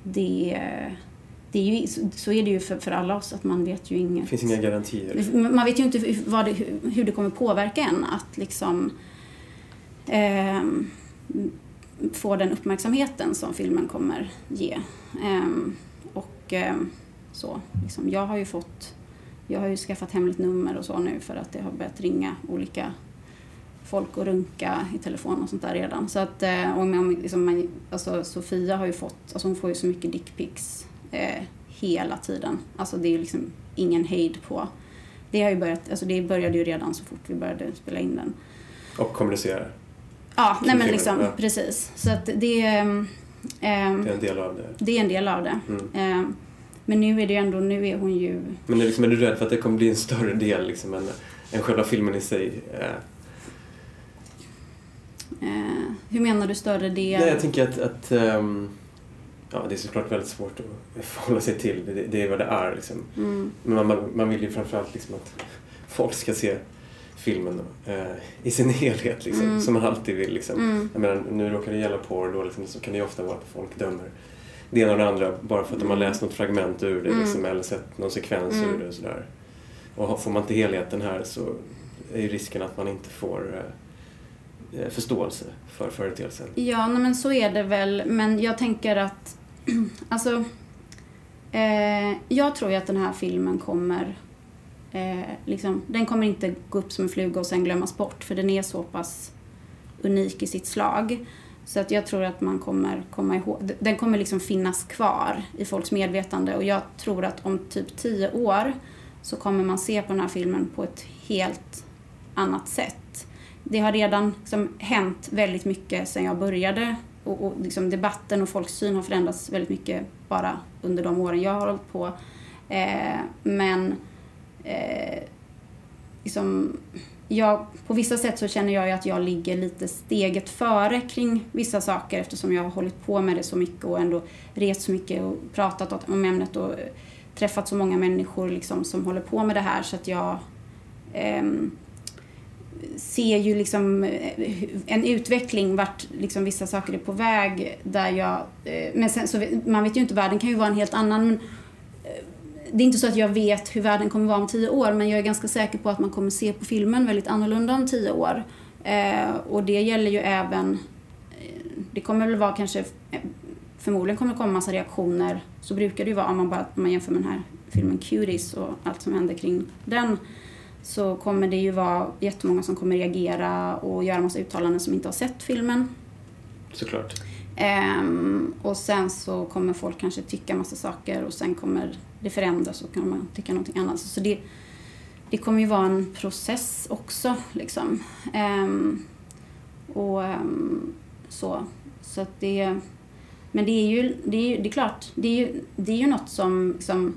det... 0.03 0.61
Det 1.57 1.61
är 1.77 1.81
ju, 1.81 1.87
så- 2.15 2.31
är 2.31 2.43
det 2.43 2.49
ju 2.51 2.59
för, 2.59 2.77
för 2.79 2.91
alla 2.91 3.15
oss, 3.15 3.33
att 3.33 3.43
man 3.43 3.63
vet 3.65 3.91
ju 3.91 3.95
Det 3.97 4.01
inget. 4.03 4.29
finns 4.29 4.43
inga 4.43 4.55
garantier. 4.61 5.33
Man 5.33 5.65
vet 5.65 5.79
ju 5.79 5.83
inte 5.83 5.97
hur- 5.99 6.23
vad 6.25 6.45
det, 6.45 6.51
hur- 6.89 7.03
det 7.03 7.11
kommer 7.11 7.29
påverka 7.29 7.81
en 7.81 8.03
att 8.03 8.37
liksom 8.37 8.91
ehm, 10.05 10.87
få 12.13 12.35
den 12.35 12.51
uppmärksamheten 12.51 13.35
som 13.35 13.53
filmen 13.53 13.87
kommer 13.87 14.31
ge. 14.49 14.77
Ehm, 15.23 15.75
och 16.13 16.53
ehm, 16.53 16.89
så, 17.31 17.61
liksom, 17.83 18.09
jag 18.09 18.25
har 18.27 18.37
ju 18.37 18.45
fått, 18.45 18.93
jag 19.47 19.59
har 19.59 19.67
ju 19.67 19.77
skaffat 19.77 20.11
hemligt 20.11 20.37
nummer 20.37 20.77
och 20.77 20.85
så 20.85 20.99
nu 20.99 21.19
för 21.19 21.35
att 21.35 21.51
det 21.51 21.59
har 21.61 21.71
börjat 21.71 22.01
ringa 22.01 22.35
olika 22.47 22.93
folk 23.85 24.17
och 24.17 24.25
runka 24.25 24.87
i 24.95 24.97
telefon 24.97 25.43
och 25.43 25.49
sånt 25.49 25.61
där 25.61 25.73
redan. 25.73 26.09
Så 26.09 26.19
att, 26.19 26.43
eh, 26.43 26.77
om, 26.79 26.99
om, 26.99 27.17
liksom, 27.21 27.45
man, 27.45 27.67
alltså, 27.91 28.23
Sofia 28.23 28.77
har 28.77 28.85
ju 28.85 28.93
fått, 28.93 29.15
alltså 29.33 29.47
hon 29.47 29.55
får 29.55 29.69
ju 29.69 29.75
så 29.75 29.87
mycket 29.87 30.11
dickpics 30.11 30.85
eh, 31.11 31.43
hela 31.67 32.17
tiden. 32.17 32.59
Alltså 32.77 32.97
det 32.97 33.13
är 33.13 33.19
liksom 33.19 33.51
ingen 33.75 34.05
hejd 34.05 34.37
på. 34.47 34.67
Det 35.31 35.43
har 35.43 35.49
ju 35.49 35.55
börjat, 35.55 35.89
alltså 35.89 36.05
det 36.05 36.21
började 36.21 36.57
ju 36.57 36.63
redan 36.63 36.93
så 36.93 37.03
fort 37.03 37.19
vi 37.27 37.35
började 37.35 37.65
spela 37.75 37.99
in 37.99 38.15
den. 38.15 38.33
Och 38.97 39.13
kommunicerar. 39.13 39.71
Ja, 40.35 40.57
nej 40.65 40.75
men 40.77 40.87
liksom, 40.87 41.21
ja. 41.21 41.31
precis. 41.37 41.91
Så 41.95 42.11
att 42.11 42.29
det, 42.35 42.61
ehm, 42.61 43.07
ehm, 43.61 44.03
Det 44.03 44.09
är 44.09 44.13
en 44.13 44.19
del 44.19 44.37
av 44.39 44.55
det. 44.55 44.85
det 44.85 44.97
är 44.97 45.01
en 45.01 45.07
del 45.09 45.27
av 45.27 45.43
det. 45.43 45.59
Mm. 45.69 45.89
Ehm, 45.93 46.35
men 46.85 46.99
nu 46.99 47.21
är 47.21 47.27
det 47.27 47.33
ju 47.33 47.39
ändå, 47.39 47.59
nu 47.59 47.87
är 47.87 47.97
hon 47.97 48.17
ju... 48.17 48.41
Men 48.65 48.81
är, 48.81 48.85
liksom, 48.85 49.03
är 49.03 49.07
du 49.07 49.15
rädd 49.15 49.37
för 49.37 49.45
att 49.45 49.51
det 49.51 49.57
kommer 49.57 49.77
bli 49.77 49.89
en 49.89 49.95
större 49.95 50.33
del 50.33 50.67
liksom, 50.67 50.93
än, 50.93 51.03
än 51.51 51.61
själva 51.61 51.83
filmen 51.83 52.15
i 52.15 52.21
sig? 52.21 52.61
Eh, 52.79 52.85
Eh, 55.41 55.91
hur 56.09 56.19
menar 56.19 56.47
du 56.47 56.55
större 56.55 56.89
del? 56.89 57.19
Nej, 57.19 57.29
jag 57.29 57.39
tänker 57.39 57.63
att, 57.63 57.79
att 57.79 58.11
ehm, 58.11 58.69
ja, 59.51 59.65
det 59.69 59.75
är 59.75 59.77
såklart 59.77 60.11
väldigt 60.11 60.29
svårt 60.29 60.59
att 60.59 61.05
förhålla 61.05 61.41
sig 61.41 61.59
till. 61.59 61.85
Det, 61.85 61.93
det 61.93 62.21
är 62.21 62.29
vad 62.29 62.39
det 62.39 62.45
är. 62.45 62.75
Liksom. 62.75 63.03
Mm, 63.17 63.51
Men 63.63 63.87
man, 63.87 64.11
man 64.15 64.29
vill 64.29 64.41
ju 64.41 64.49
framförallt 64.51 64.93
liksom 64.93 65.15
att 65.15 65.33
folk 65.87 66.13
ska 66.13 66.33
se 66.33 66.57
filmen 67.17 67.61
eh, 67.85 68.03
i 68.43 68.51
sin 68.51 68.69
helhet, 68.83 69.25
liksom, 69.25 69.43
Mm. 69.45 69.61
som 69.61 69.73
man 69.73 69.83
alltid 69.85 70.15
vill. 70.15 70.33
Liksom. 70.33 70.59
mm, 70.59 70.89
Jag 70.93 70.99
menar, 71.01 71.23
nu 71.31 71.49
råkar 71.49 71.71
det 71.71 71.77
gälla 71.77 71.97
porr, 71.97 72.33
då 72.33 72.43
liksom, 72.43 72.67
så 72.67 72.79
kan 72.79 72.93
det 72.93 72.97
ju 72.99 73.05
ofta 73.05 73.23
vara 73.23 73.35
att 73.37 73.45
folk 73.53 73.79
dömer 73.79 74.09
det 74.69 74.79
ena 74.79 74.91
och 74.91 74.97
det 74.97 75.07
andra 75.07 75.33
bara 75.41 75.63
för 75.63 75.73
att 75.73 75.79
de 75.79 75.89
har 75.89 75.97
läst 75.97 76.21
något 76.21 76.33
fragment 76.33 76.83
ur 76.83 77.01
det 77.03 77.09
Mm. 77.09 77.19
liksom, 77.21 77.45
eller 77.45 77.61
sett 77.63 77.97
någon 77.97 78.11
sekvens 78.11 78.53
Mm. 78.53 78.69
ur 78.75 78.79
det 78.79 78.87
och 78.87 78.93
sådär. 78.93 79.25
Och 79.95 80.21
får 80.23 80.31
man 80.31 80.41
inte 80.41 80.53
helheten 80.53 81.01
här 81.01 81.23
så 81.23 81.41
är 82.13 82.21
ju 82.21 82.27
risken 82.27 82.61
att 82.61 82.77
man 82.77 82.87
inte 82.87 83.09
får 83.09 83.51
eh, 83.55 83.61
Eh, 84.73 84.89
förståelse 84.89 85.45
för 85.67 85.89
företeelsen. 85.89 86.47
Ja, 86.55 86.87
nej, 86.87 87.01
men 87.01 87.15
så 87.15 87.31
är 87.31 87.51
det 87.51 87.63
väl. 87.63 88.03
Men 88.05 88.39
jag 88.39 88.57
tänker 88.57 88.95
att... 88.95 89.37
alltså... 90.09 90.43
Eh, 91.51 92.17
jag 92.27 92.55
tror 92.55 92.71
ju 92.71 92.77
att 92.77 92.87
den 92.87 92.97
här 92.97 93.13
filmen 93.13 93.57
kommer... 93.57 94.17
Eh, 94.91 95.19
liksom, 95.45 95.81
den 95.87 96.05
kommer 96.05 96.27
inte 96.27 96.55
gå 96.69 96.79
upp 96.79 96.91
som 96.91 97.05
en 97.05 97.09
fluga 97.09 97.39
och 97.39 97.45
sen 97.45 97.63
glömmas 97.63 97.97
bort. 97.97 98.23
För 98.23 98.35
den 98.35 98.49
är 98.49 98.61
så 98.61 98.83
pass 98.83 99.31
unik 100.01 100.43
i 100.43 100.47
sitt 100.47 100.65
slag. 100.65 101.25
Så 101.65 101.79
att 101.79 101.91
jag 101.91 102.05
tror 102.05 102.23
att 102.23 102.41
man 102.41 102.59
kommer 102.59 103.03
komma 103.11 103.35
ihåg... 103.35 103.71
Den 103.79 103.95
kommer 103.95 104.17
liksom 104.17 104.39
finnas 104.39 104.83
kvar 104.83 105.43
i 105.57 105.65
folks 105.65 105.91
medvetande. 105.91 106.55
Och 106.55 106.63
jag 106.63 106.81
tror 106.97 107.25
att 107.25 107.45
om 107.45 107.59
typ 107.69 107.97
tio 107.97 108.31
år 108.31 108.73
så 109.21 109.35
kommer 109.35 109.63
man 109.63 109.77
se 109.77 110.01
på 110.01 110.13
den 110.13 110.21
här 110.21 110.27
filmen 110.27 110.69
på 110.75 110.83
ett 110.83 111.05
helt 111.27 111.85
annat 112.33 112.67
sätt. 112.67 113.06
Det 113.69 113.79
har 113.79 113.91
redan 113.91 114.33
liksom 114.39 114.69
hänt 114.79 115.29
väldigt 115.31 115.65
mycket 115.65 116.07
sedan 116.07 116.23
jag 116.23 116.37
började 116.37 116.95
och, 117.23 117.45
och 117.45 117.53
liksom 117.61 117.89
debatten 117.89 118.41
och 118.41 118.49
folks 118.49 118.73
syn 118.73 118.95
har 118.95 119.01
förändrats 119.01 119.49
väldigt 119.49 119.69
mycket 119.69 120.05
bara 120.27 120.57
under 120.81 121.03
de 121.03 121.19
åren 121.19 121.41
jag 121.41 121.53
har 121.53 121.67
hållit 121.67 121.91
på. 121.91 122.11
Eh, 122.69 123.19
men 123.43 123.95
eh, 124.63 125.23
liksom, 126.23 126.77
jag, 127.27 127.65
på 127.87 127.93
vissa 127.93 128.17
sätt 128.17 128.39
så 128.39 128.47
känner 128.47 128.73
jag 128.73 128.87
ju 128.87 128.91
att 128.91 129.05
jag 129.05 129.21
ligger 129.21 129.57
lite 129.57 129.87
steget 129.87 130.49
före 130.49 131.01
kring 131.01 131.43
vissa 131.51 131.81
saker 131.81 132.19
eftersom 132.19 132.53
jag 132.53 132.63
har 132.63 132.69
hållit 132.69 133.05
på 133.05 133.21
med 133.21 133.35
det 133.35 133.43
så 133.43 133.57
mycket 133.57 133.83
och 133.83 133.99
ändå 133.99 134.21
rest 134.53 134.81
så 134.81 134.91
mycket 134.91 135.21
och 135.21 135.35
pratat 135.53 136.09
om 136.09 136.25
ämnet 136.25 136.55
och 136.55 136.79
eh, 136.79 136.87
träffat 137.35 137.67
så 137.67 137.75
många 137.75 137.97
människor 137.97 138.49
liksom 138.49 138.83
som 138.83 139.05
håller 139.05 139.21
på 139.21 139.43
med 139.43 139.55
det 139.55 139.61
här 139.61 139.83
så 139.83 139.95
att 139.95 140.07
jag 140.07 140.37
eh, 141.13 141.43
ser 142.97 143.37
ju 143.37 143.55
liksom 143.55 144.03
eh, 144.03 144.63
en 144.85 145.03
utveckling 145.03 145.75
vart 145.75 146.07
liksom 146.19 146.43
vissa 146.43 146.67
saker 146.67 146.93
är 146.93 146.97
på 146.97 147.11
väg 147.11 147.79
där 147.83 148.09
jag... 148.09 148.41
Eh, 148.63 148.91
men 148.93 149.09
sen 149.09 149.27
så 149.27 149.37
vet- 149.37 149.65
man 149.65 149.83
vet 149.83 149.97
ju 149.97 150.01
inte, 150.01 150.13
världen 150.13 150.39
kan 150.39 150.49
ju 150.49 150.55
vara 150.55 150.67
en 150.67 150.75
helt 150.75 150.93
annan. 150.93 151.27
Men 151.27 151.33
eh, 152.03 152.23
det 152.71 152.83
är 152.83 152.85
inte 152.85 152.97
så 152.97 153.07
att 153.07 153.15
jag 153.15 153.29
vet 153.29 153.75
hur 153.75 153.81
världen 153.81 154.09
kommer 154.09 154.25
vara 154.25 154.37
om 154.37 154.47
tio 154.47 154.69
år 154.69 154.93
men 154.93 155.09
jag 155.09 155.19
är 155.19 155.23
ganska 155.23 155.47
säker 155.47 155.77
på 155.77 155.89
att 155.89 155.99
man 155.99 156.09
kommer 156.09 156.29
se 156.29 156.53
på 156.53 156.65
filmen 156.65 157.07
väldigt 157.07 157.27
annorlunda 157.27 157.73
om 157.73 157.87
tio 157.87 158.11
år. 158.11 158.43
Eh, 158.83 159.35
och 159.49 159.63
det 159.63 159.81
gäller 159.81 160.11
ju 160.11 160.19
även... 160.19 160.79
Det 161.91 162.01
kommer 162.01 162.27
väl 162.27 162.35
vara 162.35 162.51
kanske... 162.51 162.83
Förmodligen 163.79 164.17
kommer 164.17 164.31
det 164.31 164.37
komma 164.37 164.53
massa 164.53 164.71
reaktioner. 164.71 165.39
Så 165.61 165.73
brukar 165.73 166.05
det 166.05 166.09
ju 166.09 166.15
vara 166.15 166.27
om 166.27 166.37
man, 166.37 166.49
bara, 166.49 166.65
om 166.75 166.81
man 166.81 166.91
jämför 166.91 167.11
med 167.11 167.21
den 167.21 167.31
här 167.31 167.41
filmen 167.69 167.97
Cuties 167.97 168.53
och 168.53 168.69
allt 168.83 169.01
som 169.01 169.13
händer 169.13 169.33
kring 169.33 169.65
den 169.85 170.17
så 170.87 171.15
kommer 171.15 171.47
det 171.47 171.57
ju 171.57 171.71
vara 171.71 172.11
jättemånga 172.19 172.63
som 172.63 172.75
kommer 172.75 172.97
reagera 172.97 173.77
och 173.77 174.03
göra 174.03 174.21
massa 174.21 174.39
uttalanden 174.39 174.79
som 174.79 174.93
inte 174.93 175.07
har 175.07 175.13
sett 175.13 175.43
filmen. 175.43 175.89
Såklart. 176.73 177.13
Ehm, 177.55 178.53
och 178.61 178.77
sen 178.77 179.09
så 179.09 179.45
kommer 179.45 179.73
folk 179.73 179.97
kanske 179.97 180.21
tycka 180.21 180.55
massa 180.55 180.75
saker 180.75 181.23
och 181.23 181.33
sen 181.33 181.55
kommer 181.55 181.97
det 182.19 182.29
förändras 182.29 182.81
och 182.81 182.93
kan 182.93 183.09
man 183.09 183.27
tycka 183.33 183.53
någonting 183.53 183.77
annat. 183.77 183.99
Så 183.99 184.19
det, 184.19 184.39
det 185.29 185.37
kommer 185.37 185.59
ju 185.59 185.65
vara 185.65 185.85
en 185.85 186.13
process 186.13 186.87
också 186.89 187.35
liksom. 187.53 188.03
Ehm, 188.33 189.03
och 189.93 190.23
ehm, 190.23 190.93
så. 191.29 191.63
Så 192.01 192.21
att 192.21 192.39
det... 192.39 192.79
Men 193.51 193.65
det 193.65 193.71
är 193.71 193.87
ju, 193.87 194.15
det 194.23 194.37
är 194.37 194.49
ju 194.49 194.63
det 194.63 194.69
är 194.69 194.71
klart, 194.71 195.11
det 195.15 195.27
är 195.27 195.47
ju, 195.47 195.63
det 195.75 195.91
är 195.91 195.97
ju 195.97 196.07
något 196.07 196.29
som, 196.29 196.75
som 196.79 197.07
eh, 197.07 197.11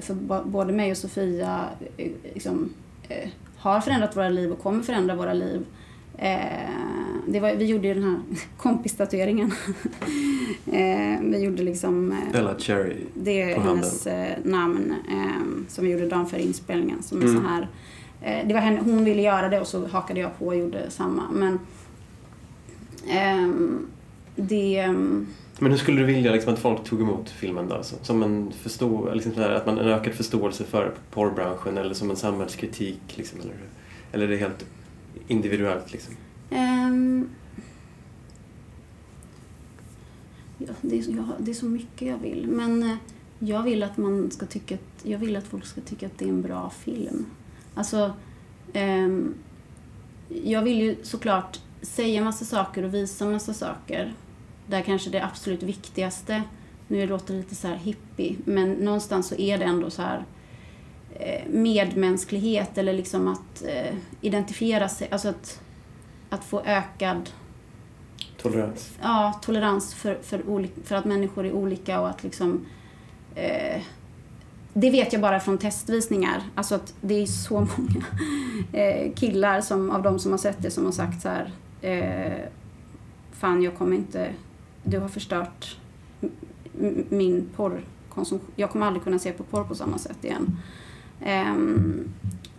för 0.00 0.14
bo- 0.14 0.44
både 0.44 0.72
mig 0.72 0.90
och 0.90 0.96
Sofia 0.96 1.68
eh, 1.96 2.10
liksom, 2.34 2.70
eh, 3.08 3.28
har 3.56 3.80
förändrat 3.80 4.16
våra 4.16 4.28
liv 4.28 4.52
och 4.52 4.62
kommer 4.62 4.82
förändra 4.82 5.14
våra 5.14 5.32
liv. 5.32 5.64
Eh, 6.18 6.38
det 7.28 7.40
var, 7.40 7.54
vi 7.54 7.64
gjorde 7.64 7.88
ju 7.88 7.94
den 7.94 8.02
här 8.04 8.18
kompistatueringen. 8.56 9.52
eh, 10.66 11.20
vi 11.22 11.38
gjorde 11.38 11.62
liksom 11.62 12.12
eh, 12.12 12.32
Bella 12.32 12.54
Cherry. 12.58 12.96
det 13.14 13.42
är 13.42 13.60
hennes 13.60 14.06
eh, 14.06 14.36
namn 14.44 14.94
eh, 15.10 15.66
som 15.68 15.84
vi 15.84 15.90
gjorde 15.90 16.08
dagen 16.08 16.26
före 16.26 16.42
inspelningen. 16.42 17.02
Som 17.02 17.20
Mm. 17.22 17.34
så 17.36 17.48
här, 17.48 17.68
eh, 18.22 18.48
det 18.48 18.54
var 18.54 18.60
henne, 18.60 18.80
hon 18.84 19.04
ville 19.04 19.22
göra 19.22 19.48
det 19.48 19.60
och 19.60 19.66
så 19.66 19.86
hakade 19.86 20.20
jag 20.20 20.38
på 20.38 20.46
och 20.46 20.56
gjorde 20.56 20.90
samma. 20.90 21.22
Men 21.32 21.58
ehm, 23.08 23.86
det... 24.36 24.94
Men 25.58 25.70
hur 25.70 25.78
skulle 25.78 26.00
du 26.00 26.06
vilja 26.06 26.32
liksom, 26.32 26.52
att 26.52 26.58
folk 26.58 26.84
tog 26.84 27.00
emot 27.00 27.30
filmen 27.30 27.68
då? 27.68 27.82
Som, 27.82 27.98
som 28.02 28.22
en, 28.22 28.52
förstå, 28.52 29.14
liksom, 29.14 29.32
här, 29.36 29.50
att 29.50 29.66
man, 29.66 29.78
en 29.78 29.88
ökad 29.88 30.14
förståelse 30.14 30.64
för 30.64 30.94
porrbranschen 31.10 31.78
eller 31.78 31.94
som 31.94 32.10
en 32.10 32.16
samhällskritik? 32.16 33.00
Liksom, 33.16 33.40
eller, 33.40 33.54
eller 34.12 34.24
är 34.24 34.28
det 34.30 34.36
helt 34.36 34.64
individuellt? 35.28 35.92
Liksom? 35.92 36.14
Um, 36.50 37.28
ja, 40.58 40.72
det, 40.80 40.98
är, 40.98 41.02
så- 41.02 41.10
jag, 41.10 41.24
det 41.38 41.50
är 41.50 41.54
så 41.54 41.66
mycket 41.66 42.08
jag 42.08 42.18
vill. 42.18 42.46
Men 42.46 42.82
eh, 42.82 42.96
jag 43.38 43.62
vill 43.62 43.82
att 43.82 43.96
man 43.96 44.30
ska 44.30 44.46
tycka 44.46 44.74
att, 44.74 45.04
jag 45.06 45.18
vill 45.18 45.36
att 45.36 45.44
folk 45.46 45.66
ska 45.66 45.80
tycka 45.80 46.06
att 46.06 46.18
det 46.18 46.24
är 46.24 46.28
en 46.28 46.42
bra 46.42 46.70
film. 46.70 47.26
Alltså, 47.74 48.12
ehm, 48.72 49.34
jag 50.44 50.62
vill 50.62 50.80
ju 50.82 50.96
såklart 51.02 51.60
säga 51.82 52.24
massa 52.24 52.44
saker 52.44 52.82
och 52.82 52.94
visa 52.94 53.24
massa 53.24 53.54
saker. 53.54 54.14
Där 54.66 54.82
kanske 54.82 55.10
det 55.10 55.24
absolut 55.24 55.62
viktigaste, 55.62 56.42
nu 56.88 57.06
låter 57.06 57.34
det 57.34 57.40
lite 57.40 57.54
så 57.54 57.68
här 57.68 57.76
hippie, 57.76 58.36
men 58.44 58.72
någonstans 58.72 59.28
så 59.28 59.34
är 59.34 59.58
det 59.58 59.64
ändå 59.64 59.90
så 59.90 60.02
här 60.02 60.24
eh, 61.14 61.42
medmänsklighet 61.48 62.78
eller 62.78 62.92
liksom 62.92 63.28
att 63.28 63.62
eh, 63.66 63.94
identifiera 64.20 64.88
sig, 64.88 65.08
alltså 65.10 65.28
att, 65.28 65.60
att 66.30 66.44
få 66.44 66.60
ökad 66.64 67.30
Tolerans? 68.42 68.92
ja, 69.02 69.40
tolerans 69.42 69.94
för, 69.94 70.18
för, 70.22 70.48
olik- 70.48 70.84
för 70.84 70.96
att 70.96 71.04
människor 71.04 71.46
är 71.46 71.52
olika 71.52 72.00
och 72.00 72.08
att 72.08 72.22
liksom 72.22 72.66
eh, 73.34 73.82
det 74.72 74.90
vet 74.90 75.12
jag 75.12 75.22
bara 75.22 75.40
från 75.40 75.58
testvisningar. 75.58 76.42
Alltså 76.54 76.74
att 76.74 76.94
det 77.00 77.22
är 77.22 77.26
så 77.26 77.54
många 77.76 78.04
eh, 78.72 79.12
killar 79.14 79.60
som, 79.60 79.90
av 79.90 80.02
de 80.02 80.18
som 80.18 80.30
har 80.30 80.38
sett 80.38 80.62
det 80.62 80.70
som 80.70 80.84
har 80.84 80.92
sagt 80.92 81.22
så 81.22 81.28
här 81.28 81.52
eh, 81.80 82.48
Fan, 83.32 83.62
jag 83.62 83.76
kommer 83.76 83.96
inte... 83.96 84.30
Du 84.84 84.98
har 84.98 85.08
förstört 85.08 85.76
min 87.08 87.48
porrkonsumtion. 87.56 88.50
Jag 88.56 88.70
kommer 88.70 88.86
aldrig 88.86 89.04
kunna 89.04 89.18
se 89.18 89.32
på 89.32 89.42
porr 89.42 89.64
på 89.64 89.74
samma 89.74 89.98
sätt 89.98 90.24
igen. 90.24 90.56
Ehm, 91.24 92.08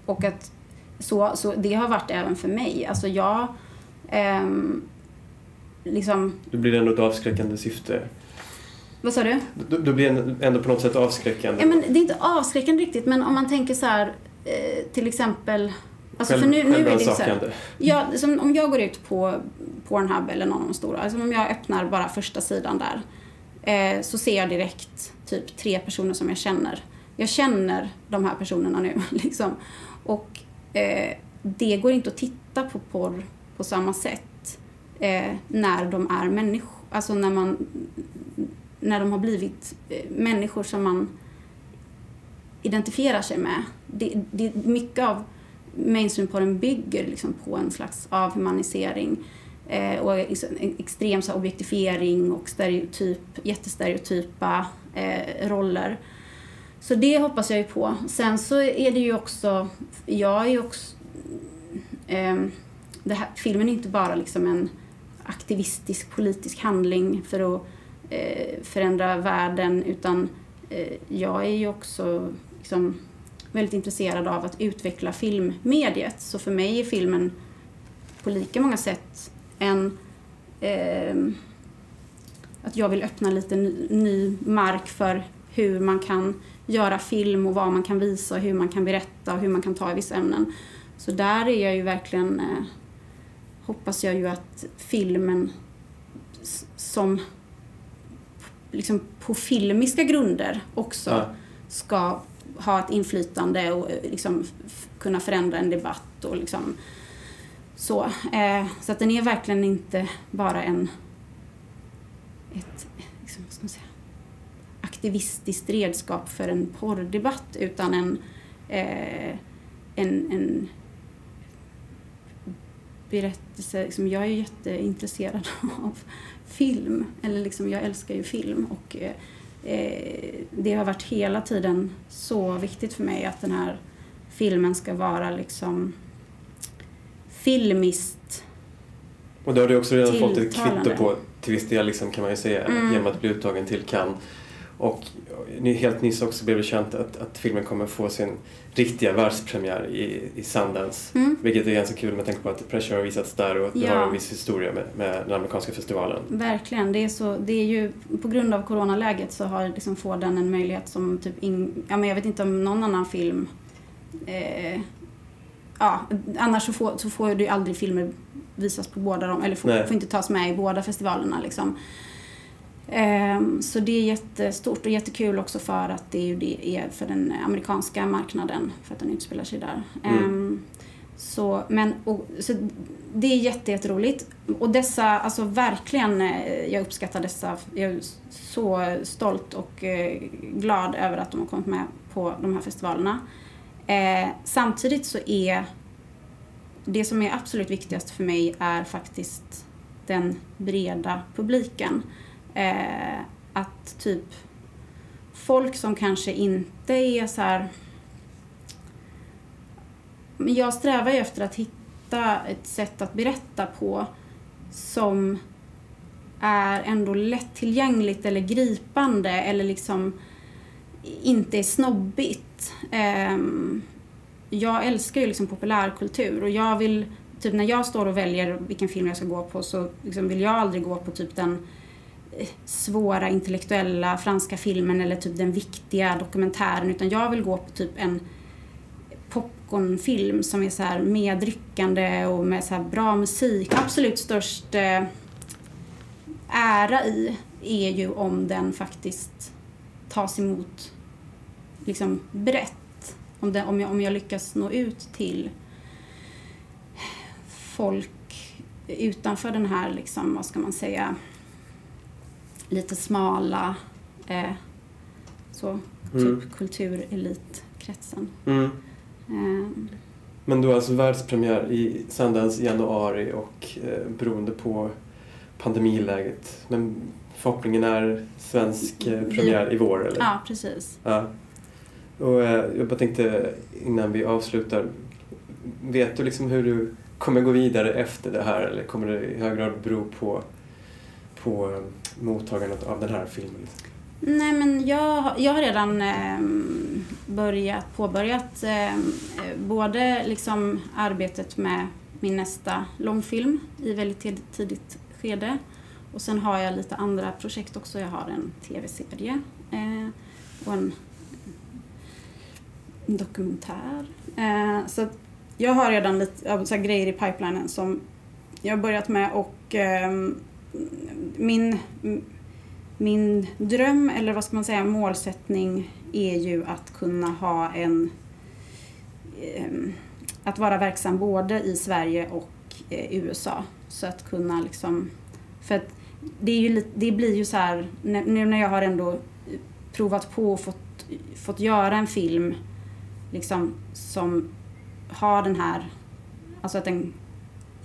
och 0.06 0.24
att 0.24 0.52
så, 1.00 1.32
så 1.36 1.56
det 1.56 1.74
har 1.74 1.88
varit 1.88 2.12
även 2.12 2.36
för 2.36 2.48
mig. 2.48 2.86
Alltså 2.86 3.08
jag... 3.08 3.48
ehm, 4.10 4.82
liksom... 5.84 6.34
Då 6.52 6.58
blir 6.58 6.72
det 6.72 6.78
ändå 6.78 6.94
ett 6.94 7.00
avskräckande 7.00 7.58
syfte. 7.58 8.02
Vad 9.02 9.14
sa 9.14 9.24
du? 9.24 9.40
Då, 9.70 9.78
då 9.78 9.94
blir 9.94 10.36
ändå 10.42 10.64
på 10.64 10.70
något 10.70 10.82
sätt 10.82 10.96
avskräckande. 10.96 11.62
Ja, 11.62 11.68
men 11.68 11.82
det 11.82 12.00
är 12.00 12.02
inte 12.02 12.18
avskräckande 12.20 12.84
riktigt, 12.84 13.06
men 13.06 13.24
om 13.24 13.34
man 13.34 13.50
tänker 13.50 13.74
så 13.74 13.86
här, 13.86 14.14
eh, 14.46 14.86
till 14.94 15.08
exempel... 15.08 15.72
Alltså 16.18 16.34
Själv- 16.34 16.44
för 16.44 16.50
nu, 16.50 16.64
nu 16.64 16.76
är 16.76 16.84
det 16.84 17.00
så 17.00 17.10
här, 17.10 17.18
självrannsakande. 17.18 17.56
ja, 17.78 18.06
som 18.16 18.40
om 18.40 18.56
jag 18.56 18.70
går 18.70 18.80
ut 18.80 19.08
på 19.08 19.34
Pornhub 19.88 20.30
eller 20.30 20.46
någon 20.46 20.62
av 20.62 20.68
de 20.68 20.74
stora, 20.74 21.00
alltså 21.00 21.22
om 21.22 21.32
jag 21.32 21.52
öppnar 21.52 21.86
bara 21.86 22.10
första 22.10 22.42
sidan 22.42 22.78
där, 22.78 23.02
eh, 23.62 24.02
så 24.02 24.18
ser 24.18 24.38
jag 24.38 24.50
direkt 24.50 25.14
typ 25.26 25.58
tre 25.58 25.80
personer 25.80 26.14
som 26.14 26.30
jag 26.30 26.38
känner. 26.38 26.84
Jag 27.18 27.30
känner 27.30 27.90
de 28.08 28.26
här 28.26 28.36
personerna 28.36 28.80
nu, 28.80 29.02
liksom. 29.10 29.52
Och 30.04 30.40
eh, 30.74 31.18
det 31.42 31.78
går 31.78 31.92
inte 31.92 32.10
att 32.10 32.18
titta 32.18 32.64
på 32.64 32.80
porr 32.80 33.26
på 33.58 33.64
samma 33.64 33.94
sätt 33.94 34.60
eh, 35.00 35.34
när 35.48 35.86
de 35.86 36.12
är 36.12 36.30
människor. 36.30 36.72
Alltså 36.90 37.14
när 37.14 37.30
man 37.30 37.68
när 38.80 39.00
de 39.00 39.12
har 39.12 39.20
blivit 39.20 39.76
eh, 39.90 40.10
människor 40.10 40.64
som 40.64 40.84
man 40.84 41.10
identifierar 42.62 43.22
sig 43.22 43.38
med. 43.38 43.64
Det, 43.88 44.14
det, 44.32 44.56
mycket 44.56 45.06
av 45.06 45.24
mainstreamporren 45.76 46.60
bygger 46.60 47.08
liksom 47.08 47.34
på 47.46 47.58
en 47.58 47.72
slags 47.72 48.08
avhumanisering 48.10 49.18
eh, 49.68 50.00
och 50.00 50.20
en 50.20 50.76
extrem 50.78 51.22
så 51.22 51.32
här, 51.32 51.40
objektifiering 51.40 52.32
och 52.32 52.50
stereotyp, 52.50 53.22
jättestereotypa 53.44 54.66
eh, 54.94 55.50
roller. 55.50 56.00
Så 56.80 56.96
det 56.96 57.20
hoppas 57.20 57.50
jag 57.50 57.60
ju 57.60 57.66
på. 57.66 57.96
Sen 58.08 58.38
så 58.38 58.62
är 58.62 58.92
det 58.92 59.00
ju 59.00 59.16
också, 59.16 59.68
jag 60.06 60.46
är 60.46 60.50
ju 60.50 60.60
också, 60.60 60.96
eh, 62.08 62.36
det 63.04 63.14
här, 63.14 63.28
filmen 63.36 63.70
är 63.70 63.74
inte 63.74 63.90
bara 63.90 64.16
liksom 64.16 64.48
en 64.48 64.70
aktivistisk 65.24 66.12
politisk 66.16 66.60
handling 66.60 67.22
för 67.28 67.56
att 67.56 67.62
eh, 68.10 68.64
förändra 68.64 69.18
världen 69.18 69.84
utan 69.84 70.30
eh, 70.70 70.94
jag 71.08 71.46
är 71.46 71.50
ju 71.50 71.68
också 71.68 72.30
liksom, 72.58 73.00
väldigt 73.56 73.74
intresserad 73.74 74.28
av 74.28 74.46
att 74.46 74.62
utveckla 74.62 75.14
filmmediet. 75.14 76.22
Så 76.22 76.40
för 76.40 76.52
mig 76.52 76.80
är 76.80 76.84
filmen 76.84 77.32
på 78.24 78.30
lika 78.30 78.62
många 78.62 78.78
sätt 78.78 79.32
en 79.60 79.98
ehm, 80.62 81.36
att 82.64 82.78
jag 82.78 82.90
vill 82.90 83.04
öppna 83.04 83.30
lite 83.30 83.56
ny, 83.56 83.88
ny 83.90 84.38
mark 84.40 84.88
för 84.88 85.24
hur 85.54 85.80
man 85.80 86.00
kan 86.00 86.42
göra 86.66 87.00
film 87.00 87.48
och 87.48 87.54
vad 87.56 87.72
man 87.72 87.84
kan 87.84 88.00
visa 88.00 88.36
och 88.36 88.42
hur 88.42 88.54
man 88.54 88.68
kan 88.70 88.86
berätta 88.86 89.34
och 89.34 89.40
hur 89.40 89.50
man 89.50 89.62
kan 89.62 89.76
ta 89.76 89.92
i 89.92 89.96
vissa 89.96 90.16
ämnen. 90.16 90.54
Så 90.98 91.12
där 91.12 91.48
är 91.48 91.64
jag 91.64 91.76
ju 91.76 91.82
verkligen, 91.82 92.40
eh, 92.40 92.64
hoppas 93.66 94.04
jag 94.04 94.16
ju 94.16 94.28
att 94.28 94.66
filmen 94.78 95.52
som 96.76 97.20
liksom 98.72 99.02
på 99.20 99.34
filmiska 99.34 100.04
grunder 100.04 100.62
också 100.76 101.10
Ja. 101.10 101.26
ska 101.68 102.22
ha 102.58 102.80
ett 102.80 102.90
inflytande 102.90 103.72
och 103.72 103.92
eh, 103.92 104.12
liksom 104.12 104.46
kunna 105.00 105.20
förändra 105.20 105.58
en 105.58 105.70
debatt 105.70 106.26
och 106.26 106.38
liksom 106.38 106.78
så. 107.76 108.04
Eh, 108.34 108.68
så 108.82 108.92
att 108.92 109.00
den 109.00 109.12
är 109.12 109.22
verkligen 109.22 109.64
inte 109.64 110.10
bara 110.32 110.64
en 110.64 110.90
ett 112.54 112.88
liksom, 113.22 113.44
vad 113.44 113.54
ska 113.54 113.64
man 113.64 113.70
säga, 113.70 113.86
aktivistiskt 114.82 115.70
redskap 115.70 116.30
för 116.30 116.48
en 116.48 116.68
porrdebatt 116.80 117.58
utan 117.60 117.94
en, 117.94 118.18
eh, 118.70 119.38
en, 119.96 120.32
en 120.32 120.70
berättelse. 123.10 123.84
Liksom, 123.84 124.08
jag 124.08 124.24
är 124.24 124.28
ju 124.28 124.38
jätteintresserad 124.38 125.48
av 125.84 126.00
film, 126.46 127.06
eller 127.22 127.42
liksom, 127.42 127.70
jag 127.70 127.84
älskar 127.84 128.16
ju 128.16 128.24
film 128.24 128.66
och 128.66 128.96
eh, 128.96 129.12
det 130.52 130.74
har 130.74 130.86
varit 130.86 131.04
hela 131.04 131.42
tiden 131.42 131.92
så 132.10 132.52
viktigt 132.52 132.94
för 132.94 133.04
mig 133.04 133.26
att 133.26 133.42
den 133.42 133.52
här 133.52 133.78
filmen 134.30 134.76
ska 134.76 134.94
vara 134.94 135.32
liksom 135.32 135.94
filmiskt 137.30 138.44
Och 139.46 139.54
det 139.54 139.62
har 139.62 139.68
du 139.68 139.76
också 139.78 139.96
redan 139.96 140.20
fått 140.20 140.32
ett 140.38 140.52
Tilltalande. 140.52 140.82
kvitto 140.90 140.98
på 141.04 141.16
till 141.42 141.54
viss 141.54 141.70
del 141.70 141.86
liksom, 141.86 142.12
kan 142.12 142.22
man 142.22 142.32
ju 142.32 142.38
säga 142.38 142.66
Mm. 142.66 142.92
genom 142.94 143.08
att 143.08 143.22
bli 143.22 143.30
uttagen 143.30 143.66
till 143.66 143.82
Cannes. 143.84 144.16
Och 144.78 145.04
helt 145.64 146.02
nyss 146.02 146.22
också 146.22 146.46
blev 146.46 146.58
det 146.58 146.64
känt 146.64 146.96
att, 146.96 147.18
att 147.18 147.38
filmen 147.38 147.64
kommer 147.64 147.86
få 147.86 148.10
sin 148.10 148.30
riktiga 148.74 149.14
världspremiär 149.14 149.88
i, 149.88 150.30
i 150.36 150.44
Sundance. 150.44 151.18
Mm. 151.18 151.36
Vilket 151.42 151.68
är 151.68 151.72
ganska 151.72 151.96
kul 151.96 152.14
med 152.16 152.26
tanke 152.26 152.42
på 152.42 152.50
att 152.50 152.70
Pressure 152.70 152.96
har 152.96 153.04
visats 153.04 153.34
där 153.34 153.58
och 153.62 153.68
att 153.68 153.74
det 153.74 153.80
Ja. 153.80 153.96
har 153.98 154.06
en 154.06 154.12
viss 154.14 154.32
historia 154.32 154.72
med, 154.74 154.84
med 154.98 155.24
den 155.26 155.34
amerikanska 155.34 155.72
festivalen. 155.72 156.20
Verkligen. 156.28 156.92
Det 156.92 157.04
är, 157.04 157.10
så, 157.10 157.38
det 157.38 157.54
är 157.54 157.66
ju, 157.66 157.92
på 158.22 158.28
grund 158.28 158.54
av 158.54 158.62
coronaläget 158.62 159.32
så 159.32 159.44
har 159.46 159.70
liksom 159.70 159.96
får 159.96 160.18
den 160.18 160.38
en 160.38 160.52
möjlighet 160.52 160.90
som 160.90 161.18
typ 161.18 161.44
in, 161.44 161.84
ja, 161.88 161.98
men 161.98 162.10
jag 162.10 162.16
vet 162.16 162.26
inte 162.26 162.44
om 162.44 162.64
någon 162.64 162.84
annan 162.84 163.06
film 163.06 163.48
eh, 164.26 164.80
ja, 165.80 166.00
annars 166.38 166.64
så 166.64 166.74
får, 166.74 166.98
så 166.98 167.10
får 167.10 167.42
ju 167.42 167.48
aldrig 167.48 167.78
filmer 167.78 168.10
visas 168.56 168.88
på 168.88 169.00
båda 169.00 169.28
de, 169.28 169.44
eller 169.44 169.56
får, 169.56 169.84
får 169.84 169.94
inte 169.94 170.08
tas 170.08 170.30
med 170.30 170.50
i 170.50 170.56
båda 170.56 170.84
festivalerna 170.84 171.40
liksom. 171.44 171.78
Ehm, 172.90 173.62
så 173.62 173.80
det 173.80 173.92
är 173.92 174.04
jättestort 174.04 174.86
och 174.86 174.92
jättekul 174.92 175.40
också 175.40 175.60
för 175.60 175.90
att 175.90 176.12
det 176.12 176.18
är 176.18 176.26
ju 176.26 176.36
det 176.36 176.78
är 176.78 176.90
för 176.90 177.06
den 177.06 177.34
amerikanska 177.46 178.06
marknaden, 178.06 178.72
för 178.84 178.94
att 178.94 179.00
den 179.00 179.12
utspelar 179.12 179.44
sig 179.44 179.60
där. 179.60 179.84
Mm. 180.04 180.24
Ehm, 180.24 180.62
så, 181.18 181.64
men, 181.70 181.94
och, 182.04 182.26
så 182.40 182.54
det 183.14 183.28
är 183.28 183.38
jätte, 183.38 183.72
jätteroligt. 183.72 184.28
Och 184.60 184.70
dessa, 184.70 185.06
alltså 185.06 185.44
verkligen, 185.44 186.22
eh, 186.22 186.66
jag 186.66 186.82
uppskattar 186.82 187.22
dessa. 187.22 187.58
Jag 187.76 187.92
är 187.92 188.00
så 188.30 188.98
stolt 189.04 189.54
och 189.54 189.84
eh, 189.84 190.22
glad 190.42 190.96
över 190.96 191.18
att 191.18 191.32
de 191.32 191.40
har 191.40 191.48
kommit 191.48 191.66
med 191.66 191.84
på 192.14 192.34
de 192.42 192.54
här 192.54 192.62
festivalerna. 192.62 193.20
Eh, 193.88 194.30
samtidigt 194.44 195.06
så 195.06 195.18
är 195.26 195.66
det 196.86 197.06
som 197.06 197.22
är 197.22 197.34
absolut 197.34 197.70
viktigast 197.70 198.10
för 198.10 198.24
mig 198.24 198.56
är 198.60 198.84
faktiskt 198.84 199.66
den 200.08 200.36
breda 200.58 201.22
publiken. 201.36 202.04
Eh, 202.56 203.20
att 203.54 204.00
typ 204.00 204.34
folk 205.34 205.76
som 205.76 205.96
kanske 205.96 206.32
inte 206.32 206.94
är 206.94 207.28
så 207.28 207.42
här... 207.42 207.68
Men 210.38 210.54
jag 210.54 210.74
strävar 210.74 211.12
ju 211.12 211.18
efter 211.18 211.44
att 211.44 211.56
hitta 211.56 212.42
ett 212.42 212.68
sätt 212.68 213.02
att 213.02 213.14
berätta 213.14 213.66
på 213.66 214.06
som 214.72 215.38
är 216.40 216.84
ändå 216.84 217.14
lättillgängligt 217.14 218.26
eller 218.26 218.40
gripande 218.40 219.30
eller 219.30 219.64
liksom 219.64 220.14
inte 221.24 221.58
är 221.58 221.64
snobbigt. 221.64 222.74
Ehm, 222.92 223.82
jag 224.50 224.86
älskar 224.86 225.22
ju 225.22 225.28
liksom 225.28 225.48
populärkultur 225.48 226.44
och 226.44 226.50
jag 226.50 226.78
vill, 226.78 227.06
typ 227.40 227.54
när 227.54 227.64
jag 227.64 227.86
står 227.86 228.06
och 228.06 228.18
väljer 228.18 228.60
vilken 228.68 228.88
film 228.88 229.08
jag 229.08 229.18
ska 229.18 229.26
gå 229.26 229.44
på 229.44 229.64
så 229.64 229.90
liksom 230.02 230.28
vill 230.28 230.42
jag 230.42 230.56
aldrig 230.56 230.84
gå 230.84 230.96
på 230.96 231.12
typ 231.12 231.36
den 231.36 231.68
svåra 232.66 233.30
intellektuella 233.30 234.18
franska 234.18 234.58
filmen 234.58 235.02
eller 235.02 235.16
typ 235.16 235.38
den 235.38 235.52
viktiga 235.52 236.18
dokumentären 236.20 236.92
utan 236.92 237.10
jag 237.10 237.30
vill 237.30 237.44
gå 237.44 237.58
på 237.58 237.70
typ 237.70 237.92
en 237.96 238.20
popcornfilm 239.30 240.44
som 240.44 240.64
är 240.64 240.70
så 240.70 240.84
här 240.84 241.02
medryckande 241.02 242.26
och 242.26 242.46
med 242.46 242.64
så 242.64 242.76
här 242.76 242.84
bra 242.84 243.16
musik. 243.16 243.74
Absolut 243.74 244.20
störst 244.20 244.76
eh, 244.76 245.04
ära 246.50 247.06
i 247.06 247.38
är 247.62 247.90
ju 247.90 248.10
om 248.10 248.48
den 248.48 248.74
faktiskt 248.74 249.52
tas 250.10 250.40
emot 250.40 250.92
liksom 251.86 252.20
brett. 252.32 253.16
Om, 253.40 253.54
det, 253.54 253.64
om, 253.64 253.82
jag, 253.82 253.92
om 253.92 254.02
jag 254.02 254.14
lyckas 254.14 254.56
nå 254.56 254.72
ut 254.72 255.00
till 255.14 255.50
folk 257.76 258.10
utanför 258.88 259.52
den 259.52 259.66
här, 259.66 259.94
liksom, 259.94 260.36
vad 260.36 260.46
ska 260.46 260.60
man 260.60 260.74
säga, 260.74 261.16
lite 262.70 262.96
smala 262.96 263.76
eh, 264.28 264.52
så, 265.52 265.80
typ 266.12 266.22
Mm. 266.22 266.42
kulturelitkretsen. 266.58 268.28
Mm. 268.46 268.64
Eh, 269.30 269.68
Men 270.46 270.62
du 270.62 270.68
har 270.68 270.76
alltså 270.76 270.94
världspremiär 270.94 271.72
i 271.72 272.06
Sundance 272.10 272.62
i 272.62 272.66
januari 272.66 273.32
och 273.34 273.68
eh, 273.84 274.08
beroende 274.18 274.52
på 274.52 274.90
pandemiläget. 275.58 276.66
Men 276.68 276.96
förhoppningen 277.36 277.84
är 277.84 278.26
svensk 278.38 279.08
eh, 279.08 279.22
premiär 279.24 279.74
i 279.74 279.78
vår 279.78 280.08
eller? 280.08 280.20
ja, 280.20 280.40
precis. 280.48 281.00
Ja. 281.04 281.26
Och 282.20 282.44
eh, 282.44 282.66
jag 282.78 282.88
bara 282.88 282.96
tänkte 283.00 283.54
innan 283.86 284.12
vi 284.12 284.26
avslutar. 284.26 284.86
Vet 285.84 286.18
du 286.18 286.24
liksom 286.24 286.50
hur 286.52 286.64
du 286.64 286.96
kommer 287.18 287.42
gå 287.42 287.52
vidare 287.52 287.94
efter 287.94 288.32
det 288.32 288.42
här 288.44 288.62
eller 288.62 288.84
kommer 288.84 289.08
det 289.08 289.26
i 289.26 289.40
hög 289.40 289.58
grad 289.58 289.72
bero 289.84 290.06
på, 290.20 290.42
på 291.44 291.82
mottagandet 292.22 292.84
av 292.84 293.00
den 293.00 293.10
här 293.10 293.26
filmen? 293.26 293.68
Nej 294.20 294.54
men 294.54 294.88
jag, 294.88 295.34
jag 295.38 295.54
har 295.54 295.62
redan 295.62 296.02
eh, 296.02 296.40
börjat, 297.26 297.96
påbörjat 297.96 298.64
eh, 298.64 298.92
både 299.58 300.28
liksom 300.28 300.82
arbetet 300.96 301.58
med 301.58 301.88
min 302.20 302.36
nästa 302.36 302.86
långfilm 302.98 303.60
i 303.84 303.94
väldigt 303.94 304.52
tidigt 304.52 304.98
skede 305.22 305.58
och 306.14 306.22
sen 306.22 306.40
har 306.40 306.60
jag 306.60 306.76
lite 306.76 306.96
andra 306.96 307.32
projekt 307.32 307.78
också. 307.78 308.00
Jag 308.00 308.08
har 308.08 308.30
en 308.30 308.52
tv-serie 308.68 309.42
eh, 309.72 310.10
och 310.66 310.74
en 310.74 310.92
dokumentär. 313.06 314.06
Eh, 314.38 314.88
så 314.88 315.02
att 315.02 315.18
jag 315.58 315.74
har 315.74 315.92
redan 315.92 316.20
lite 316.20 316.66
så 316.66 316.76
här 316.76 316.82
grejer 316.82 317.08
i 317.08 317.12
pipelinen 317.12 317.70
som 317.70 318.02
jag 318.62 318.78
har 318.78 318.84
börjat 318.84 319.08
med 319.08 319.32
och 319.32 319.56
ehm, 319.76 320.36
min 321.38 321.80
min 322.98 323.48
dröm, 323.58 324.10
eller 324.10 324.34
vad 324.34 324.44
ska 324.44 324.56
man 324.56 324.64
säga, 324.64 324.84
målsättning 324.84 325.92
är 326.14 326.36
ju 326.36 326.66
att 326.66 326.94
kunna 326.94 327.28
ha 327.28 327.74
en... 327.74 328.10
Ehm, 329.42 329.94
att 330.44 330.60
vara 330.60 330.78
verksam 330.78 331.18
både 331.18 331.62
i 331.62 331.76
Sverige 331.76 332.30
och 332.30 332.50
eh, 332.90 333.14
USA. 333.16 333.64
Så 333.88 334.08
att 334.08 334.30
kunna 334.30 334.62
liksom... 334.62 335.10
För 335.62 335.76
att 335.76 335.88
det, 336.40 336.52
är 336.52 336.60
ju, 336.60 336.84
det 336.96 337.12
blir 337.12 337.36
ju 337.36 337.46
så 337.46 337.58
här, 337.58 337.88
nu 338.02 338.46
när 338.46 338.62
jag 338.62 338.70
har 338.70 338.82
ändå 338.82 339.20
provat 339.94 340.32
på 340.36 340.54
och 340.54 340.60
fått, 340.60 341.06
fått 341.36 341.60
göra 341.60 341.98
en 341.98 342.08
film 342.08 342.54
liksom 343.32 343.74
som 343.94 344.50
har 345.10 345.44
den 345.44 345.56
här, 345.56 345.90
alltså 346.62 346.78
att 346.78 346.86
den 346.86 347.14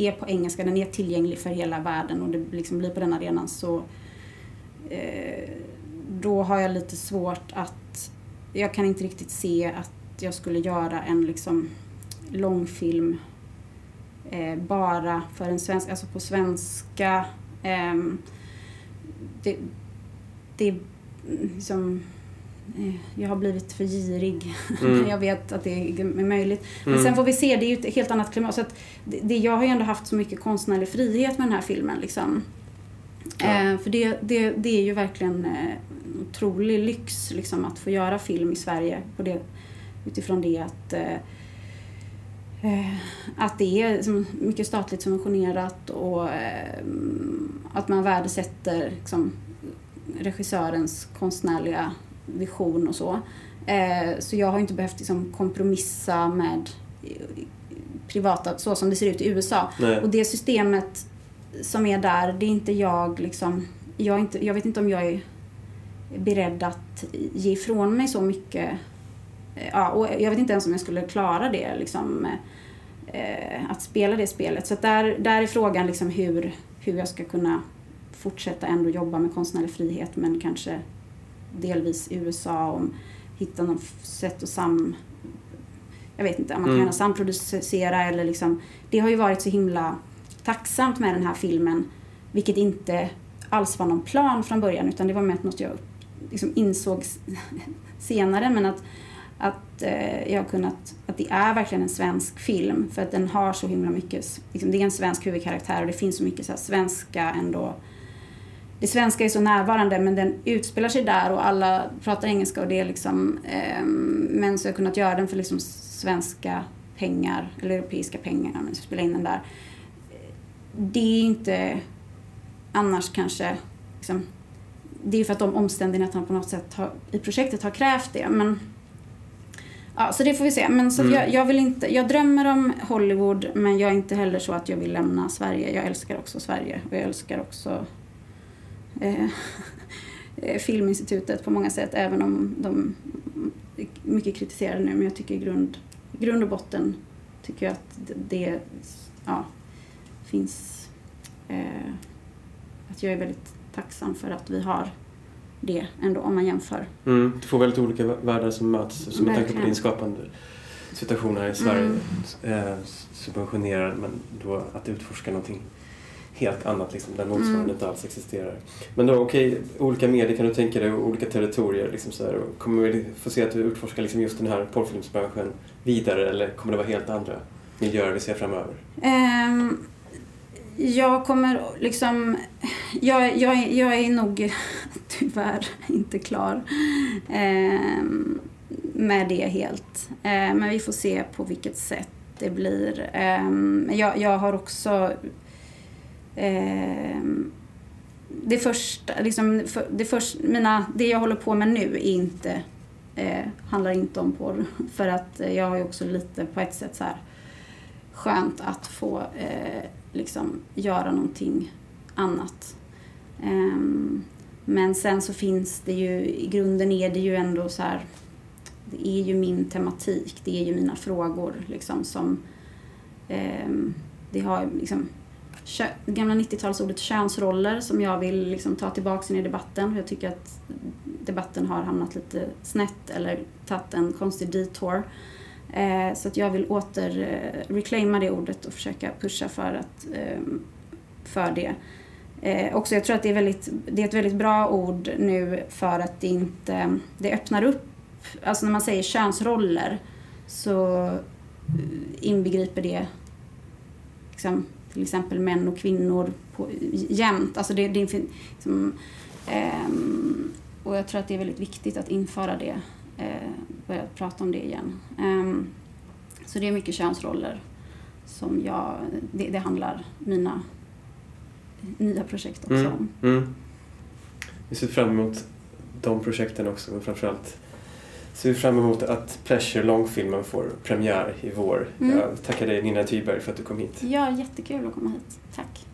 är 0.00 0.12
på 0.12 0.28
engelska, 0.28 0.64
den 0.64 0.76
är 0.76 0.86
tillgänglig 0.86 1.38
för 1.38 1.50
hela 1.50 1.80
världen 1.80 2.22
och 2.22 2.28
det 2.28 2.44
liksom 2.50 2.78
blir 2.78 2.90
på 2.90 3.00
den 3.00 3.12
arenan 3.12 3.48
så 3.48 3.82
eh, 4.90 5.50
då 6.20 6.42
har 6.42 6.60
jag 6.60 6.70
lite 6.70 6.96
svårt 6.96 7.52
att, 7.52 8.12
jag 8.52 8.74
kan 8.74 8.84
inte 8.84 9.04
riktigt 9.04 9.30
se 9.30 9.72
att 9.76 10.22
jag 10.22 10.34
skulle 10.34 10.58
göra 10.58 11.02
en 11.02 11.26
liksom 11.26 11.68
långfilm 12.30 13.18
eh, 14.30 14.56
bara 14.56 15.22
för 15.34 15.44
en 15.44 15.60
svensk, 15.60 15.88
alltså 15.88 16.06
på 16.06 16.20
svenska. 16.20 17.26
Eh, 17.62 17.94
det, 19.42 19.56
det 20.56 20.74
liksom, 21.30 22.02
jag 23.14 23.28
har 23.28 23.36
blivit 23.36 23.72
för 23.72 23.84
girig. 23.84 24.54
Mm. 24.82 25.06
jag 25.08 25.18
vet 25.18 25.52
att 25.52 25.64
det 25.64 26.00
är 26.00 26.04
möjligt. 26.04 26.64
Men 26.84 26.94
Mm. 26.94 27.04
sen 27.06 27.14
får 27.16 27.24
vi 27.24 27.32
se, 27.32 27.56
det 27.56 27.64
är 27.64 27.68
ju 27.68 27.76
ett 27.88 27.94
helt 27.94 28.10
annat 28.10 28.32
klimat. 28.32 28.54
Så 28.54 28.64
det, 29.04 29.36
jag 29.36 29.56
har 29.56 29.62
ju 29.64 29.68
ändå 29.68 29.84
haft 29.84 30.06
så 30.06 30.14
mycket 30.14 30.40
konstnärlig 30.40 30.88
frihet 30.88 31.38
med 31.38 31.46
den 31.46 31.52
här 31.54 31.60
filmen. 31.62 31.98
Liksom. 32.00 32.42
Ja. 33.38 33.46
Eh, 33.72 33.78
för 33.78 33.90
det, 33.90 34.18
det, 34.22 34.50
det 34.50 34.68
är 34.78 34.82
ju 34.82 34.94
verkligen 34.94 35.44
eh, 35.44 35.76
otrolig 36.22 36.78
lyx 36.78 37.30
liksom, 37.30 37.64
att 37.64 37.78
få 37.78 37.90
göra 37.90 38.18
film 38.18 38.52
i 38.52 38.56
Sverige 38.56 38.98
på 39.16 39.22
det, 39.22 39.40
utifrån 40.06 40.40
det 40.42 40.58
att 40.58 40.92
eh, 40.92 41.12
eh, 42.62 42.94
att 43.36 43.58
det 43.58 43.82
är 43.82 44.24
mycket 44.44 44.66
statligt 44.66 45.02
subventionerat 45.02 45.90
och 45.90 46.30
eh, 46.30 46.78
att 47.72 47.88
man 47.88 48.02
värdesätter 48.02 48.90
liksom, 48.90 49.32
regissörens 50.20 51.08
konstnärliga 51.18 51.92
vision 52.26 52.88
och 52.88 52.94
så. 52.94 53.20
Eh, 53.66 54.18
så 54.18 54.36
jag 54.36 54.46
har 54.46 54.58
inte 54.58 54.74
behövt 54.74 54.98
liksom, 54.98 55.32
kompromissa 55.36 56.28
med 56.28 56.70
eh, 57.02 57.44
privata, 58.08 58.58
så 58.58 58.74
som 58.74 58.90
det 58.90 58.96
ser 58.96 59.10
ut 59.10 59.20
i 59.20 59.28
USA. 59.28 59.70
Nej. 59.80 60.00
Och 60.00 60.08
det 60.08 60.24
systemet 60.24 61.06
som 61.62 61.86
är 61.86 61.98
där, 61.98 62.32
det 62.32 62.46
är 62.46 62.50
inte 62.50 62.72
jag 62.72 63.20
liksom... 63.20 63.66
Jag, 63.96 64.20
inte, 64.20 64.46
jag 64.46 64.54
vet 64.54 64.64
inte 64.64 64.80
om 64.80 64.88
jag 64.88 65.06
är 65.06 65.20
beredd 66.18 66.62
att 66.62 67.04
ge 67.34 67.52
ifrån 67.52 67.96
mig 67.96 68.08
så 68.08 68.20
mycket. 68.20 68.70
Eh, 69.56 69.68
Ja, 69.72 69.88
och 69.88 70.06
jag 70.18 70.30
vet 70.30 70.38
inte 70.38 70.52
ens 70.52 70.66
om 70.66 70.72
jag 70.72 70.80
skulle 70.80 71.02
klara 71.02 71.48
det, 71.48 71.76
liksom, 71.78 72.26
att 73.68 73.82
spela 73.82 74.16
det 74.16 74.26
spelet. 74.26 74.66
Så 74.66 74.76
där, 74.80 75.16
där 75.18 75.42
är 75.42 75.46
frågan 75.46 75.86
liksom 75.86 76.10
hur, 76.10 76.54
hur 76.80 76.98
jag 76.98 77.08
ska 77.08 77.24
kunna 77.24 77.60
fortsätta 78.12 78.66
ändå 78.66 78.90
jobba 78.90 79.18
med 79.18 79.34
konstnärlig 79.34 79.70
frihet 79.70 80.16
men 80.16 80.40
kanske 80.40 80.80
delvis 81.58 82.08
i 82.10 82.14
USA 82.16 82.70
om 82.70 82.94
hitta 83.38 83.62
något 83.62 83.82
sätt 84.02 84.42
att 84.42 84.48
sam... 84.48 84.96
Jag 86.16 86.24
vet 86.24 86.38
inte, 86.38 86.54
om 86.54 86.62
man 86.62 86.70
kan 86.70 86.80
Mm. 86.80 86.92
samproducera 86.92 88.04
eller 88.04 88.24
liksom... 88.24 88.60
Det 88.90 88.98
har 88.98 89.08
ju 89.08 89.16
varit 89.16 89.42
så 89.42 89.50
himla 89.50 89.96
tacksamt 90.44 90.98
med 90.98 91.14
den 91.14 91.26
här 91.26 91.34
filmen, 91.34 91.84
vilket 92.32 92.56
inte 92.56 93.10
alls 93.48 93.78
var 93.78 93.86
någon 93.86 94.02
plan 94.02 94.44
från 94.44 94.60
början 94.60 94.88
utan 94.88 95.06
det 95.06 95.12
var 95.12 95.22
med 95.22 95.44
något 95.44 95.60
jag 95.60 95.70
liksom 96.30 96.52
insåg 96.54 97.04
senare 97.98 98.50
men 98.50 98.66
att, 98.66 98.82
att 99.38 99.82
eh, 99.82 100.32
jag 100.32 100.42
har 100.42 100.48
kunnat, 100.48 100.94
att 101.06 101.16
det 101.16 101.30
är 101.30 101.54
verkligen 101.54 101.82
en 101.82 101.88
svensk 101.88 102.38
film 102.38 102.90
för 102.92 103.02
att 103.02 103.10
den 103.10 103.28
har 103.28 103.52
så 103.52 103.66
himla 103.66 103.90
mycket, 103.90 104.40
liksom, 104.52 104.70
det 104.70 104.76
är 104.76 104.84
en 104.84 104.90
svensk 104.90 105.26
huvudkaraktär 105.26 105.80
och 105.80 105.86
det 105.86 105.92
finns 105.92 106.16
så 106.16 106.24
mycket 106.24 106.46
så 106.46 106.52
svenska 106.56 107.30
ändå 107.30 107.74
det 108.80 108.86
svenska 108.86 109.24
är 109.24 109.28
så 109.28 109.40
närvarande 109.40 109.98
men 109.98 110.14
den 110.14 110.34
utspelar 110.44 110.88
sig 110.88 111.04
där 111.04 111.32
och 111.32 111.46
alla 111.46 111.90
pratar 112.04 112.28
engelska 112.28 112.60
och 112.62 112.68
det 112.68 112.80
är 112.80 112.84
liksom 112.84 113.38
eh, 113.44 113.84
men 114.30 114.58
så 114.58 114.64
har 114.64 114.68
jag 114.70 114.76
kunnat 114.76 114.96
göra 114.96 115.14
den 115.14 115.28
för 115.28 115.36
liksom 115.36 115.60
svenska 115.60 116.64
pengar 116.98 117.52
eller 117.62 117.74
europeiska 117.78 118.18
pengar 118.18 118.52
men 118.64 118.74
så 118.74 118.82
spela 118.82 119.02
in 119.02 119.12
den 119.12 119.24
där 119.24 119.40
det 120.76 121.00
är 121.00 121.22
inte 121.22 121.78
annars 122.72 123.10
kanske 123.12 123.56
liksom, 123.96 124.22
det 125.04 125.20
är 125.20 125.24
för 125.24 125.32
att 125.32 125.38
de 125.38 125.54
omständigheterna 125.54 126.26
på 126.26 126.32
något 126.32 126.48
sätt 126.48 126.74
har, 126.74 126.90
i 127.10 127.18
projektet 127.18 127.62
har 127.62 127.70
krävt 127.70 128.12
det 128.12 128.28
men 128.28 128.60
Ja, 129.96 130.12
så 130.12 130.22
det 130.24 130.34
får 130.34 130.44
vi 130.44 130.50
se. 130.50 130.68
Men 130.68 130.90
så 130.90 131.02
Mm. 131.02 131.14
jag, 131.14 131.32
jag 131.32 131.44
vill 131.44 131.58
inte, 131.58 131.94
jag 131.94 132.08
drömmer 132.08 132.44
om 132.44 132.72
Hollywood 132.88 133.46
men 133.54 133.78
jag 133.78 133.90
är 133.90 133.94
inte 133.94 134.14
heller 134.14 134.38
så 134.38 134.52
att 134.52 134.68
jag 134.68 134.76
vill 134.76 134.92
lämna 134.92 135.28
Sverige. 135.28 135.74
Jag 135.74 135.86
älskar 135.86 136.18
också 136.18 136.40
Sverige 136.40 136.80
och 136.90 136.96
jag 136.96 137.02
älskar 137.02 137.40
också 137.40 137.86
Filminstitutet 140.60 141.44
på 141.44 141.50
många 141.50 141.70
sätt 141.70 141.90
även 141.92 142.22
om 142.22 142.54
de 142.58 142.94
är 143.76 143.86
mycket 144.02 144.36
kritiserade 144.36 144.84
nu 144.84 144.94
men 144.94 145.02
jag 145.02 145.14
tycker 145.14 145.34
i 145.34 145.38
grund, 145.38 145.78
grund 146.12 146.42
och 146.42 146.48
botten 146.48 146.94
tycker 147.42 147.66
jag 147.66 147.72
att 147.72 148.14
det, 148.28 148.60
ja, 149.26 149.44
finns 150.24 150.88
eh, 151.48 151.92
att 152.90 153.02
jag 153.02 153.12
är 153.12 153.16
väldigt 153.16 153.54
tacksam 153.74 154.14
för 154.14 154.30
att 154.30 154.50
vi 154.50 154.60
har 154.62 154.90
det 155.60 155.86
ändå 156.02 156.20
om 156.20 156.34
man 156.34 156.46
jämför. 156.46 156.86
Mm. 157.06 157.40
Två 157.40 157.58
väldigt 157.58 157.78
olika 157.78 158.04
vä- 158.04 158.24
världar 158.24 158.50
som 158.50 158.70
möts. 158.70 159.16
Som 159.16 159.26
med 159.26 159.34
tanke 159.34 159.52
på 159.52 159.66
din 159.66 159.74
skapande 159.74 160.20
situation 160.92 161.36
här 161.36 161.48
i 161.48 161.54
Sverige. 161.54 161.90
Mm. 162.42 162.68
Eh, 162.68 162.74
subventionerad 163.12 163.98
men 163.98 164.10
då 164.44 164.64
att 164.72 164.88
utforska 164.88 165.30
någonting 165.30 165.62
helt 166.34 166.66
annat 166.66 166.92
liksom, 166.92 167.12
där 167.16 167.24
motsvarande 167.24 167.58
Mm. 167.58 167.70
inte 167.70 167.88
alls 167.88 168.04
existerar. 168.04 168.54
Men 168.94 169.06
då 169.06 169.14
okej, 169.14 169.60
olika 169.78 170.08
medier 170.08 170.36
kan 170.36 170.46
du 170.46 170.54
tänka 170.54 170.80
dig 170.80 170.92
och 170.92 171.06
olika 171.08 171.26
territorier. 171.26 171.88
Liksom 171.92 172.12
så 172.12 172.24
här, 172.24 172.40
kommer 172.58 172.82
vi 172.82 173.04
få 173.20 173.30
se 173.30 173.42
att 173.42 173.52
du 173.52 173.60
utforskar 173.62 174.02
liksom 174.02 174.20
just 174.20 174.38
den 174.38 174.46
här 174.46 174.66
porrfilmsbranschen 174.72 175.52
vidare 175.84 176.30
eller 176.30 176.48
kommer 176.48 176.72
det 176.72 176.78
vara 176.78 176.88
helt 176.88 177.10
andra 177.10 177.32
miljöer 177.78 178.12
vi 178.12 178.20
ser 178.20 178.34
framöver? 178.34 178.74
Ehm, 179.02 179.86
jag 180.76 181.24
kommer 181.24 181.60
liksom... 181.78 182.36
Jag, 183.00 183.36
jag, 183.36 183.72
jag 183.72 183.94
är 183.94 184.10
nog 184.10 184.52
tyvärr 185.08 185.66
inte 185.86 186.18
klar 186.18 186.62
ehm, 187.28 188.40
med 188.92 189.28
det 189.28 189.46
helt. 189.48 190.08
Ehm, 190.22 190.58
men 190.58 190.70
vi 190.70 190.78
får 190.78 190.92
se 190.92 191.22
på 191.36 191.44
vilket 191.44 191.76
sätt 191.76 192.08
det 192.38 192.50
blir. 192.50 193.10
Jag, 193.92 194.18
jag 194.18 194.38
har 194.38 194.52
också 194.52 195.12
eh, 196.36 197.20
det 198.44 198.58
första, 198.58 199.12
liksom, 199.20 199.62
för, 199.66 199.86
det, 199.90 200.04
först, 200.04 200.36
mina, 200.42 200.86
det 200.94 201.06
jag 201.06 201.20
håller 201.20 201.36
på 201.36 201.54
med 201.54 201.68
nu 201.68 201.94
är 201.94 201.98
inte, 201.98 202.62
eh, 203.14 203.46
handlar 203.68 203.90
inte 203.90 204.20
om 204.20 204.32
porr. 204.32 204.64
För 204.92 205.08
att 205.08 205.40
eh, 205.40 205.52
jag 205.52 205.68
har 205.68 205.76
ju 205.76 205.82
också 205.82 206.04
lite 206.04 206.46
på 206.46 206.60
ett 206.60 206.74
sätt 206.74 206.96
så 206.96 207.04
här 207.04 207.16
skönt 208.12 208.60
att 208.60 208.86
få 208.86 209.18
eh, 209.18 209.84
liksom 210.12 210.60
göra 210.74 211.12
någonting 211.12 211.72
annat. 212.14 212.76
Ehm, 213.42 214.24
men 214.64 214.94
sen 214.94 215.22
så 215.22 215.32
finns 215.32 215.80
det 215.80 215.92
ju, 215.92 216.24
i 216.26 216.46
grunden 216.46 216.92
är 216.92 217.10
det 217.10 217.20
ju 217.20 217.36
ändå 217.36 217.68
så 217.68 217.82
här, 217.82 218.00
det 218.84 219.08
är 219.08 219.22
ju 219.22 219.34
min 219.34 219.64
tematik, 219.64 220.40
det 220.44 220.60
är 220.60 220.64
ju 220.64 220.74
mina 220.74 220.96
frågor 220.96 221.54
liksom 221.66 222.04
som, 222.04 222.38
ehm, 223.28 223.94
det 224.30 224.40
har 224.40 224.68
liksom, 224.80 225.08
det 226.04 226.12
gamla 226.12 226.34
90-talsordet 226.34 226.98
könsroller 226.98 227.80
som 227.80 228.00
jag 228.00 228.18
vill 228.18 228.50
liksom 228.50 228.76
ta 228.76 228.90
tillbaka 228.90 229.34
in 229.34 229.40
i 229.40 229.42
debatten. 229.42 229.96
Jag 229.96 230.06
tycker 230.06 230.28
att 230.28 230.60
debatten 231.04 231.66
har 231.66 231.82
hamnat 231.82 232.14
lite 232.14 232.46
snett 232.62 233.10
eller 233.10 233.38
tagit 233.66 233.94
en 233.94 234.12
konstig 234.12 234.50
detour. 234.50 235.02
Eh, 235.72 236.14
så 236.14 236.28
att 236.28 236.36
jag 236.36 236.50
vill 236.50 236.66
åter 236.66 237.22
eh, 237.22 237.74
reclaima 237.74 238.18
det 238.18 238.30
ordet 238.30 238.64
och 238.64 238.72
försöka 238.72 239.10
pusha 239.20 239.48
för, 239.48 239.74
att, 239.74 240.06
eh, 240.12 240.40
för 241.24 241.52
det. 241.52 241.74
Eh, 242.42 242.76
också, 242.76 242.94
jag 242.94 243.04
tror 243.04 243.16
att 243.16 243.22
det 243.22 243.28
är, 243.28 243.34
väldigt, 243.34 243.68
det 243.86 244.02
är 244.02 244.08
ett 244.08 244.14
väldigt 244.14 244.34
bra 244.34 244.68
ord 244.68 245.10
nu 245.18 245.64
för 245.68 246.00
att 246.00 246.20
det 246.20 246.26
inte, 246.26 246.98
det 247.18 247.32
öppnar 247.32 247.62
upp, 247.62 247.88
alltså 248.44 248.66
när 248.66 248.72
man 248.72 248.80
säger 248.80 249.02
könsroller 249.02 249.98
så 250.46 251.06
eh, 251.06 251.14
inbegriper 252.20 252.82
det 252.82 253.06
liksom, 254.30 254.66
till 254.92 255.02
exempel 255.02 255.38
män 255.40 255.68
och 255.68 255.78
kvinnor 255.78 256.32
på, 256.56 256.68
jämt. 257.08 257.58
Alltså 257.58 257.74
det, 257.74 257.88
det, 257.88 258.12
liksom, 258.12 258.92
ehm, 259.46 260.50
och 260.82 260.96
jag 260.96 261.08
tror 261.08 261.20
att 261.20 261.28
det 261.28 261.34
är 261.34 261.38
väldigt 261.38 261.60
viktigt 261.60 261.96
att 261.96 262.08
införa 262.08 262.56
det 262.56 262.80
eh, 263.16 263.50
börja 263.86 264.02
prata 264.14 264.44
om 264.44 264.52
det 264.52 264.64
igen. 264.66 265.00
Ehm, 265.18 265.66
så 266.46 266.58
det 266.58 266.68
är 266.68 266.72
mycket 266.72 266.94
könsroller 266.94 267.60
som 268.26 268.62
jag, 268.64 268.96
det, 269.32 269.48
det 269.50 269.58
handlar 269.58 270.04
mina 270.18 270.62
nya 271.98 272.24
projekt 272.24 272.64
också 272.64 272.74
Mm. 272.74 272.92
om. 272.92 273.08
Mm. 273.22 273.54
Vi 274.68 274.76
ser 274.76 274.86
fram 274.86 275.10
emot 275.10 275.44
de 276.02 276.20
projekten 276.20 276.68
också 276.68 276.96
och 276.96 277.02
framförallt 277.02 277.58
ser 278.40 278.54
fram 278.54 278.78
emot 278.78 279.02
att 279.02 279.38
Pleasure 279.44 279.82
långfilmen 279.82 280.44
får 280.44 280.64
premiär 280.84 281.34
i 281.40 281.50
vår. 281.56 281.88
Mm. 282.00 282.18
Jag 282.18 282.42
tackar 282.42 282.66
dig 282.66 282.82
Nina 282.82 283.04
Thyberg 283.04 283.40
för 283.40 283.50
att 283.50 283.56
du 283.56 283.62
kom 283.62 283.78
hit. 283.78 284.02
Ja, 284.02 284.30
jättekul 284.30 284.86
att 284.86 284.94
komma 284.94 285.10
hit. 285.10 285.38
Tack. 285.54 285.89